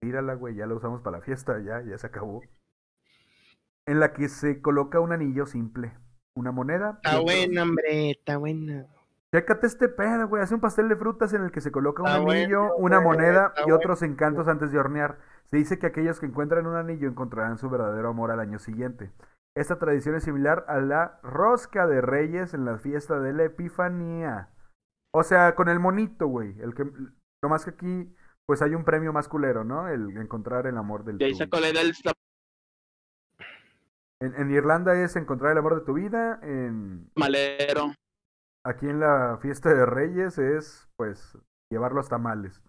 Tírala, 0.00 0.34
güey, 0.34 0.56
ya 0.56 0.66
la 0.66 0.74
usamos 0.74 1.00
para 1.00 1.18
la 1.18 1.22
fiesta, 1.22 1.60
ya, 1.60 1.80
ya 1.80 1.96
se 1.96 2.08
acabó. 2.08 2.42
En 3.86 4.00
la 4.00 4.12
que 4.12 4.28
se 4.28 4.60
coloca 4.60 5.00
un 5.00 5.12
anillo 5.12 5.46
simple, 5.46 5.92
una 6.36 6.52
moneda. 6.52 6.98
Está 7.04 7.20
buena, 7.20 7.62
hombre. 7.62 8.10
Está 8.10 8.36
buena. 8.36 8.86
Chécate 9.34 9.66
este 9.66 9.88
pedo, 9.88 10.28
güey. 10.28 10.42
Hace 10.42 10.54
un 10.54 10.60
pastel 10.60 10.88
de 10.88 10.96
frutas 10.96 11.32
en 11.32 11.42
el 11.42 11.52
que 11.52 11.60
se 11.60 11.72
coloca 11.72 12.02
un 12.02 12.08
Está 12.08 12.20
anillo, 12.20 12.60
bueno, 12.62 12.76
una 12.78 12.96
güey, 12.98 13.08
moneda 13.08 13.52
y 13.58 13.62
bueno. 13.62 13.76
otros 13.76 14.02
encantos 14.02 14.48
antes 14.48 14.72
de 14.72 14.78
hornear. 14.78 15.18
Se 15.52 15.58
dice 15.58 15.78
que 15.78 15.86
aquellos 15.86 16.18
que 16.18 16.24
encuentran 16.26 16.66
un 16.66 16.76
anillo 16.76 17.08
encontrarán 17.08 17.58
su 17.58 17.68
verdadero 17.68 18.08
amor 18.08 18.30
al 18.30 18.40
año 18.40 18.58
siguiente. 18.58 19.12
Esta 19.54 19.78
tradición 19.78 20.14
es 20.14 20.24
similar 20.24 20.64
a 20.66 20.78
la 20.78 21.20
rosca 21.22 21.86
de 21.86 22.00
reyes 22.00 22.54
en 22.54 22.64
la 22.64 22.78
fiesta 22.78 23.20
de 23.20 23.34
la 23.34 23.44
Epifanía. 23.44 24.48
O 25.14 25.22
sea, 25.22 25.54
con 25.54 25.68
el 25.68 25.78
monito, 25.78 26.26
güey. 26.26 26.58
El 26.60 26.74
que, 26.74 26.84
no 26.84 27.48
más 27.50 27.66
que 27.66 27.70
aquí, 27.72 28.16
pues 28.46 28.62
hay 28.62 28.74
un 28.74 28.84
premio 28.84 29.12
más 29.12 29.28
culero, 29.28 29.62
¿no? 29.62 29.88
El 29.88 30.16
encontrar 30.16 30.66
el 30.66 30.78
amor 30.78 31.04
del 31.04 31.20
Y 31.20 31.24
ahí 31.24 31.32
tu- 31.32 31.38
sacó 31.38 31.60
la 31.60 31.68
idea 31.68 31.82
del 31.82 31.92
en, 34.22 34.34
en 34.36 34.50
Irlanda 34.52 34.94
es 35.02 35.16
encontrar 35.16 35.52
el 35.52 35.58
amor 35.58 35.74
de 35.74 35.84
tu 35.84 35.92
vida. 35.94 36.38
En, 36.42 37.10
malero. 37.16 37.92
Aquí 38.64 38.88
en 38.88 39.00
la 39.00 39.36
fiesta 39.42 39.74
de 39.74 39.84
Reyes 39.84 40.38
es, 40.38 40.88
pues, 40.96 41.36
llevar 41.70 41.92
los 41.92 42.08
tamales. 42.08 42.62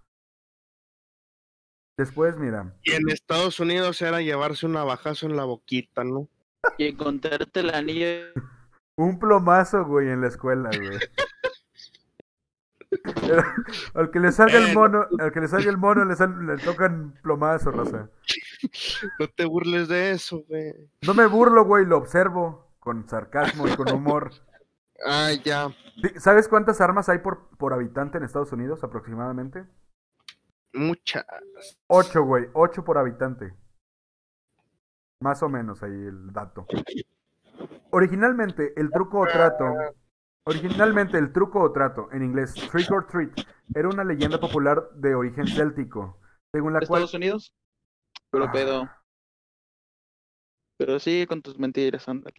Después, 1.97 2.37
mira, 2.37 2.73
Y 2.83 2.91
en 2.93 3.07
Estados 3.09 3.59
Unidos 3.59 4.01
era 4.01 4.21
llevarse 4.21 4.65
un 4.65 4.73
navajazo 4.73 5.27
en 5.27 5.35
la 5.37 5.43
boquita, 5.43 6.03
¿no? 6.03 6.27
Y 6.77 6.87
encontrarte 6.87 7.59
el 7.59 7.69
anillo 7.73 8.07
un 8.95 9.19
plomazo, 9.19 9.85
güey, 9.85 10.09
en 10.09 10.21
la 10.21 10.27
escuela, 10.27 10.69
güey. 10.75 10.99
Al 13.95 14.11
que 14.11 14.19
le 14.19 14.31
salga 14.31 14.57
el 14.59 14.73
mono, 14.73 15.07
al 15.19 15.31
que 15.31 15.39
le 15.41 15.47
salga 15.47 15.69
el 15.69 15.77
mono 15.77 16.05
le, 16.05 16.15
sal- 16.15 16.45
le 16.45 16.57
tocan 16.57 17.13
plomazo, 17.23 17.71
raza. 17.71 18.09
No 19.19 19.27
te 19.27 19.43
burles 19.45 19.87
de 19.89 20.11
eso, 20.11 20.45
güey. 20.47 20.73
No 21.01 21.13
me 21.13 21.25
burlo, 21.25 21.65
güey, 21.65 21.85
lo 21.85 21.97
observo 21.97 22.71
con 22.79 23.07
sarcasmo 23.09 23.67
y 23.67 23.75
con 23.75 23.91
humor. 23.91 24.31
Ah, 25.05 25.31
ya. 25.43 25.67
¿Sabes 26.17 26.47
cuántas 26.47 26.79
armas 26.79 27.09
hay 27.09 27.17
por, 27.17 27.49
por 27.57 27.73
habitante 27.73 28.17
en 28.17 28.23
Estados 28.23 28.53
Unidos 28.53 28.83
aproximadamente? 28.83 29.65
Muchas. 30.73 31.25
Ocho, 31.87 32.23
güey, 32.23 32.45
ocho 32.53 32.83
por 32.83 32.97
habitante. 32.97 33.53
Más 35.21 35.41
o 35.43 35.49
menos 35.49 35.81
ahí 35.83 35.91
el 35.91 36.31
dato. 36.33 36.65
Originalmente, 37.91 38.73
el 38.75 38.89
truco 38.91 39.19
o 39.19 39.25
trato. 39.27 39.65
Originalmente, 40.45 41.17
el 41.17 41.31
truco 41.31 41.61
o 41.61 41.71
trato, 41.71 42.11
en 42.11 42.23
inglés, 42.23 42.53
trick 42.71 42.91
or 42.91 43.07
treat, 43.07 43.31
era 43.73 43.87
una 43.87 44.03
leyenda 44.03 44.39
popular 44.39 44.89
de 44.95 45.15
origen 45.15 45.47
céltico, 45.47 46.19
según 46.53 46.73
la 46.73 46.79
cual. 46.79 47.03
¿Estados 47.03 47.13
Unidos? 47.13 47.53
Pero 48.29 48.45
Ah. 48.45 48.51
pedo. 48.51 48.89
Pero 50.77 50.99
sigue 50.99 51.27
con 51.27 51.41
tus 51.41 51.57
mentiras, 51.59 52.09
ándale. 52.09 52.35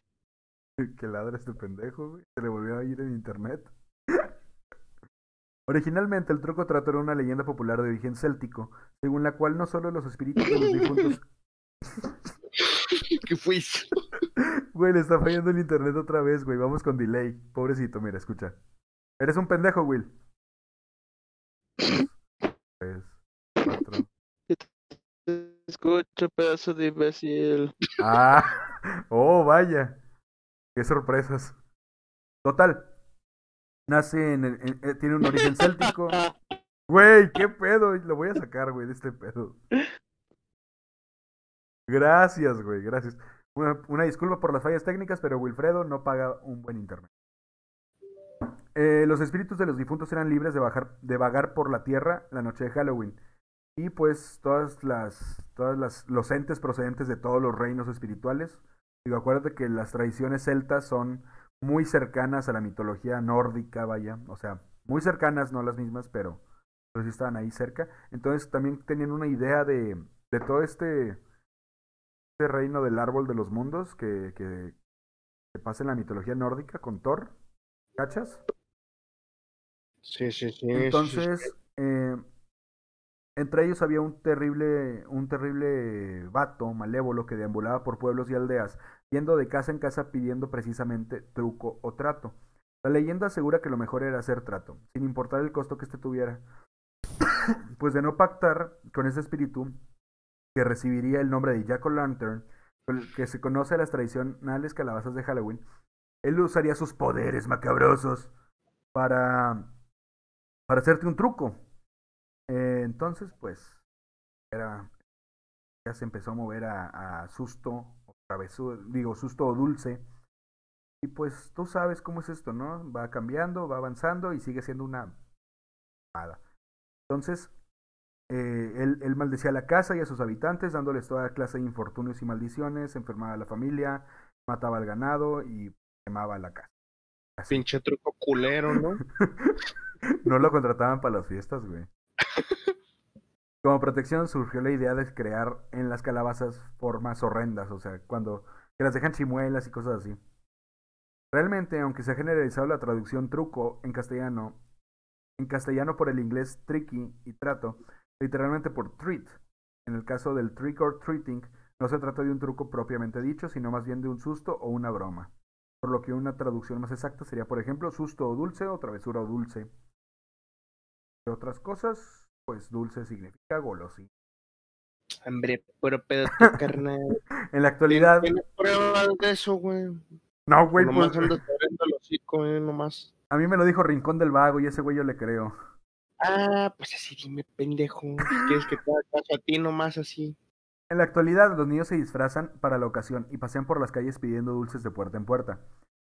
Que 0.99 1.07
ladra 1.07 1.39
este 1.39 1.53
pendejo, 1.55 2.11
güey. 2.11 2.24
Se 2.35 2.43
le 2.43 2.49
volvió 2.49 2.78
a 2.78 2.85
ir 2.85 3.01
en 3.01 3.12
internet. 3.12 3.64
Originalmente, 5.67 6.33
el 6.33 6.41
truco 6.41 6.67
trato 6.67 6.91
era 6.91 7.01
una 7.01 7.15
leyenda 7.15 7.45
popular 7.45 7.81
de 7.81 7.89
origen 7.89 8.17
céltico, 8.17 8.71
según 9.03 9.23
la 9.23 9.33
cual 9.37 9.57
no 9.57 9.67
solo 9.67 9.91
los 9.91 10.05
espíritus 10.07 10.45
de 10.45 10.59
los 10.59 10.73
difuntos. 10.73 11.21
¿Qué 13.27 13.37
fuiste? 13.37 13.89
Güey, 14.73 14.93
le 14.93 15.01
está 15.01 15.19
fallando 15.19 15.51
el 15.51 15.59
internet 15.59 15.97
otra 15.97 16.21
vez, 16.23 16.45
güey. 16.45 16.59
Vamos 16.59 16.83
con 16.83 16.97
delay. 16.97 17.33
Pobrecito, 17.53 18.01
mira, 18.01 18.19
escucha. 18.19 18.55
Eres 19.21 19.37
un 19.37 19.47
pendejo, 19.47 19.83
Will. 19.83 20.11
Tres, 22.79 23.05
cuatro. 23.65 24.07
Escucha, 25.67 26.29
pedazo 26.37 26.75
de 26.75 26.89
imbécil. 26.89 27.75
Ah, 28.03 28.45
oh, 29.09 29.45
vaya. 29.45 29.99
Qué 30.77 30.85
sorpresas. 30.85 31.55
Total. 32.45 32.93
Nace 33.89 34.35
en, 34.35 34.45
el- 34.45 34.61
en- 34.62 34.80
eh, 34.82 34.95
tiene 34.95 35.16
un 35.16 35.26
origen 35.26 35.57
céltico. 35.57 36.09
Güey, 36.87 37.32
qué 37.32 37.49
pedo. 37.49 37.95
Lo 37.97 38.14
voy 38.14 38.28
a 38.28 38.35
sacar, 38.35 38.70
güey, 38.70 38.87
de 38.87 38.93
este 38.93 39.11
pedo. 39.11 39.57
Gracias, 41.89 42.61
güey, 42.62 42.82
gracias. 42.82 43.16
Una, 43.57 43.80
una 43.89 44.05
disculpa 44.05 44.39
por 44.39 44.53
las 44.53 44.62
fallas 44.62 44.85
técnicas, 44.85 45.20
pero 45.20 45.39
Wilfredo 45.39 45.85
no 45.85 46.05
paga 46.05 46.39
un 46.43 46.61
buen 46.62 46.76
internet. 46.76 47.11
Eh, 48.74 49.05
los 49.07 49.20
espíritus 49.20 49.57
de 49.59 49.66
los 49.66 49.78
difuntos 49.78 50.12
eran 50.12 50.28
libres 50.28 50.53
de, 50.53 50.61
bajar, 50.61 50.99
de 51.01 51.16
vagar 51.16 51.55
por 51.55 51.70
la 51.70 51.85
tierra 51.85 52.26
la 52.30 52.43
noche 52.43 52.64
de 52.64 52.70
Halloween. 52.70 53.18
Y 53.78 53.91
pues 53.91 54.41
todas 54.43 54.85
las, 54.85 55.43
todas 55.55 55.78
las, 55.78 56.09
los 56.11 56.30
entes 56.30 56.61
procedentes 56.61 57.09
de 57.09 57.16
todos 57.16 57.41
los 57.41 57.55
reinos 57.59 57.89
espirituales. 57.89 58.59
Digo, 59.07 59.16
acuérdate 59.18 59.55
que 59.55 59.68
las 59.68 59.93
tradiciones 59.93 60.45
celtas 60.45 60.87
son 60.87 61.22
muy 61.65 61.85
cercanas 61.85 62.49
a 62.49 62.53
la 62.53 62.61
mitología 62.61 63.21
nórdica, 63.21 63.85
vaya. 63.87 64.19
O 64.29 64.37
sea, 64.37 64.61
muy 64.85 65.01
cercanas, 65.01 65.53
no 65.53 65.62
las 65.62 65.77
mismas, 65.77 66.09
pero, 66.09 66.41
pero 66.93 67.05
sí 67.05 67.11
estaban 67.11 67.37
ahí 67.37 67.51
cerca. 67.51 67.89
Entonces 68.11 68.51
también 68.51 68.85
tenían 68.87 69.12
una 69.12 69.27
idea 69.27 69.65
de, 69.65 69.97
de 70.31 70.41
todo 70.41 70.62
este, 70.62 71.19
este 72.39 72.49
reino 72.49 72.83
del 72.83 72.99
árbol 72.99 73.27
de 73.27 73.35
los 73.35 73.51
mundos 73.51 73.95
que, 73.97 74.33
que, 74.37 74.75
que 75.53 75.59
pasa 75.61 75.85
en 75.85 75.89
la 75.89 75.95
mitología 75.97 76.35
nórdica 76.35 76.79
con 76.81 77.01
Thor. 77.01 77.31
¿Cachas? 77.97 78.41
Sí, 80.03 80.31
sí, 80.31 80.51
sí. 80.53 80.93
sí, 80.93 81.09
sí. 81.19 81.29
Entonces, 81.31 81.57
eh, 81.77 82.17
entre 83.37 83.65
ellos 83.65 83.83
había 83.83 84.01
un 84.01 84.21
terrible, 84.23 85.05
un 85.09 85.29
terrible 85.29 86.29
vato 86.29 86.73
malévolo 86.73 87.27
que 87.27 87.37
deambulaba 87.37 87.83
por 87.83 87.99
pueblos 87.99 88.31
y 88.31 88.35
aldeas, 88.35 88.79
yendo 89.15 89.37
de 89.37 89.49
casa 89.49 89.71
en 89.71 89.79
casa 89.79 90.11
pidiendo 90.11 90.51
precisamente 90.51 91.21
truco 91.21 91.79
o 91.83 91.95
trato. 91.95 92.35
La 92.85 92.91
leyenda 92.91 93.29
asegura 93.29 93.61
que 93.61 93.71
lo 93.71 93.77
mejor 93.77 94.03
era 94.03 94.19
hacer 94.19 94.43
trato, 94.43 94.79
sin 94.93 95.05
importar 95.05 95.41
el 95.41 95.53
costo 95.53 95.79
que 95.79 95.85
éste 95.85 95.99
tuviera. 95.99 96.41
pues 97.79 97.95
de 97.95 98.03
no 98.03 98.17
pactar 98.17 98.79
con 98.93 99.07
ese 99.07 99.21
espíritu 99.21 99.73
que 100.57 100.65
recibiría 100.65 101.21
el 101.21 101.31
nombre 101.31 101.53
de 101.53 101.65
Jack 101.65 101.87
O'Lantern, 101.87 102.45
que 103.17 103.27
se 103.27 103.41
conoce 103.41 103.75
a 103.75 103.79
las 103.79 103.91
tradicionales 103.91 104.75
calabazas 104.75 105.15
de 105.15 105.23
Halloween, 105.23 105.65
él 106.25 106.39
usaría 106.41 106.75
sus 106.75 106.93
poderes 106.93 107.49
macabrosos 107.49 108.31
para 108.93 109.71
para 110.67 110.81
hacerte 110.81 111.07
un 111.07 111.17
truco. 111.17 111.55
Eh, 112.51 112.83
entonces, 112.85 113.33
pues, 113.41 113.79
era, 114.53 114.91
ya 115.87 115.95
se 115.95 116.05
empezó 116.05 116.33
a 116.33 116.35
mover 116.35 116.65
a, 116.65 117.23
a 117.23 117.29
susto, 117.29 117.87
travesura, 118.29 118.81
digo, 118.89 119.14
susto 119.14 119.53
dulce. 119.55 120.01
Y 121.03 121.09
pues 121.09 121.53
tú 121.55 121.66
sabes 121.66 122.01
cómo 122.01 122.20
es 122.20 122.29
esto, 122.29 122.53
¿no? 122.53 122.91
Va 122.91 123.11
cambiando, 123.11 123.68
va 123.68 123.77
avanzando 123.77 124.33
y 124.33 124.41
sigue 124.41 124.62
siendo 124.62 124.85
una. 124.85 125.14
Entonces, 127.09 127.51
eh, 128.31 128.72
él, 128.77 129.01
él 129.03 129.16
maldecía 129.16 129.51
a 129.51 129.55
la 129.55 129.66
casa 129.66 129.97
y 129.97 130.01
a 130.01 130.07
sus 130.07 130.20
habitantes, 130.20 130.72
dándoles 130.72 131.07
toda 131.07 131.35
clase 131.35 131.59
de 131.59 131.64
infortunios 131.64 132.22
y 132.22 132.25
maldiciones, 132.25 132.97
enfermaba 132.97 133.35
a 133.35 133.37
la 133.37 133.47
familia, 133.47 134.07
mataba 134.49 134.79
al 134.79 134.87
ganado 134.87 135.43
y 135.43 135.75
quemaba 136.07 136.39
la 136.39 136.55
casa. 136.55 136.68
Así. 137.39 137.55
Pinche 137.55 137.81
truco 137.81 138.14
culero, 138.18 138.75
¿no? 138.75 138.99
No 140.25 140.39
lo 140.39 140.51
contrataban 140.51 141.01
para 141.01 141.16
las 141.16 141.27
fiestas, 141.27 141.64
güey. 141.64 141.87
Como 143.65 143.81
protección 143.81 144.29
surgió 144.29 144.61
la 144.61 144.73
idea 144.73 144.95
de 144.95 145.15
crear 145.15 145.57
en 145.73 145.89
las 145.89 146.03
calabazas 146.03 146.61
formas 146.77 147.23
horrendas, 147.23 147.71
o 147.71 147.81
sea, 147.81 147.99
cuando 148.07 148.45
que 148.77 148.85
las 148.85 148.93
dejan 148.93 149.12
chimuelas 149.12 149.67
y 149.67 149.71
cosas 149.71 150.01
así. 150.01 150.15
Realmente, 151.33 151.81
aunque 151.81 152.03
se 152.03 152.12
ha 152.12 152.15
generalizado 152.15 152.67
la 152.67 152.79
traducción 152.79 153.31
truco 153.31 153.81
en 153.83 153.93
castellano, 153.93 154.61
en 155.41 155.47
castellano 155.47 155.97
por 155.97 156.11
el 156.11 156.19
inglés 156.19 156.62
tricky 156.67 157.19
y 157.25 157.33
trato, 157.33 157.79
literalmente 158.21 158.69
por 158.69 158.99
treat. 158.99 159.27
En 159.89 159.95
el 159.95 160.05
caso 160.05 160.35
del 160.35 160.55
trick 160.55 160.83
or 160.83 161.01
treating, 161.01 161.43
no 161.81 161.89
se 161.89 161.99
trata 161.99 162.23
de 162.23 162.31
un 162.31 162.41
truco 162.41 162.69
propiamente 162.69 163.23
dicho, 163.23 163.49
sino 163.49 163.71
más 163.71 163.87
bien 163.87 164.03
de 164.03 164.09
un 164.09 164.19
susto 164.19 164.59
o 164.59 164.69
una 164.69 164.91
broma. 164.91 165.33
Por 165.81 165.91
lo 165.91 166.03
que 166.03 166.12
una 166.12 166.37
traducción 166.37 166.83
más 166.83 166.93
exacta 166.93 167.25
sería, 167.25 167.47
por 167.47 167.59
ejemplo, 167.59 167.91
susto 167.91 168.29
o 168.29 168.35
dulce 168.35 168.67
o 168.67 168.79
travesura 168.79 169.23
o 169.23 169.27
dulce. 169.27 169.71
De 171.27 171.33
otras 171.33 171.61
cosas, 171.61 172.24
pues 172.45 172.70
dulce 172.70 173.05
significa 173.07 173.59
golosina. 173.59 174.09
Hombre, 175.26 175.64
puro 175.80 176.03
pedo 176.05 176.26
tu 176.38 176.59
carnal. 176.59 177.01
En 177.53 177.62
la 177.62 177.68
actualidad, 177.68 178.20
¿Tienes 178.20 178.44
pruebas 178.56 179.09
de 179.20 179.31
eso, 179.31 179.55
güey? 179.55 179.86
no, 180.47 180.69
güey, 180.69 180.85
nomás 180.86 181.09
pues, 181.09 181.19
andas 181.19 181.40
abriendo 181.40 181.85
el 181.86 181.94
hocico, 181.94 182.47
eh, 182.47 182.60
nomás. 182.60 183.14
a 183.31 183.36
mí 183.36 183.47
me 183.47 183.56
lo 183.56 183.64
dijo 183.64 183.82
Rincón 183.82 184.19
del 184.19 184.31
Vago 184.31 184.60
y 184.60 184.66
ese 184.66 184.82
güey 184.82 184.97
yo 184.97 185.05
le 185.05 185.16
creo. 185.16 185.55
Ah, 186.19 186.73
pues 186.77 186.94
así 186.94 187.16
dime, 187.16 187.44
pendejo. 187.56 188.01
Si 188.01 188.47
quieres 188.48 188.66
que 188.66 188.77
te 188.77 188.90
haga 188.90 189.01
caso 189.12 189.35
a 189.35 189.39
ti 189.39 189.59
nomás 189.59 189.98
así. 189.98 190.36
En 190.90 190.98
la 190.98 191.05
actualidad, 191.05 191.56
los 191.56 191.66
niños 191.66 191.89
se 191.89 191.97
disfrazan 191.97 192.52
para 192.60 192.78
la 192.78 192.86
ocasión 192.86 193.27
y 193.31 193.39
pasean 193.39 193.66
por 193.66 193.81
las 193.81 193.90
calles 193.90 194.19
pidiendo 194.19 194.52
dulces 194.52 194.82
de 194.82 194.90
puerta 194.90 195.16
en 195.16 195.24
puerta. 195.24 195.60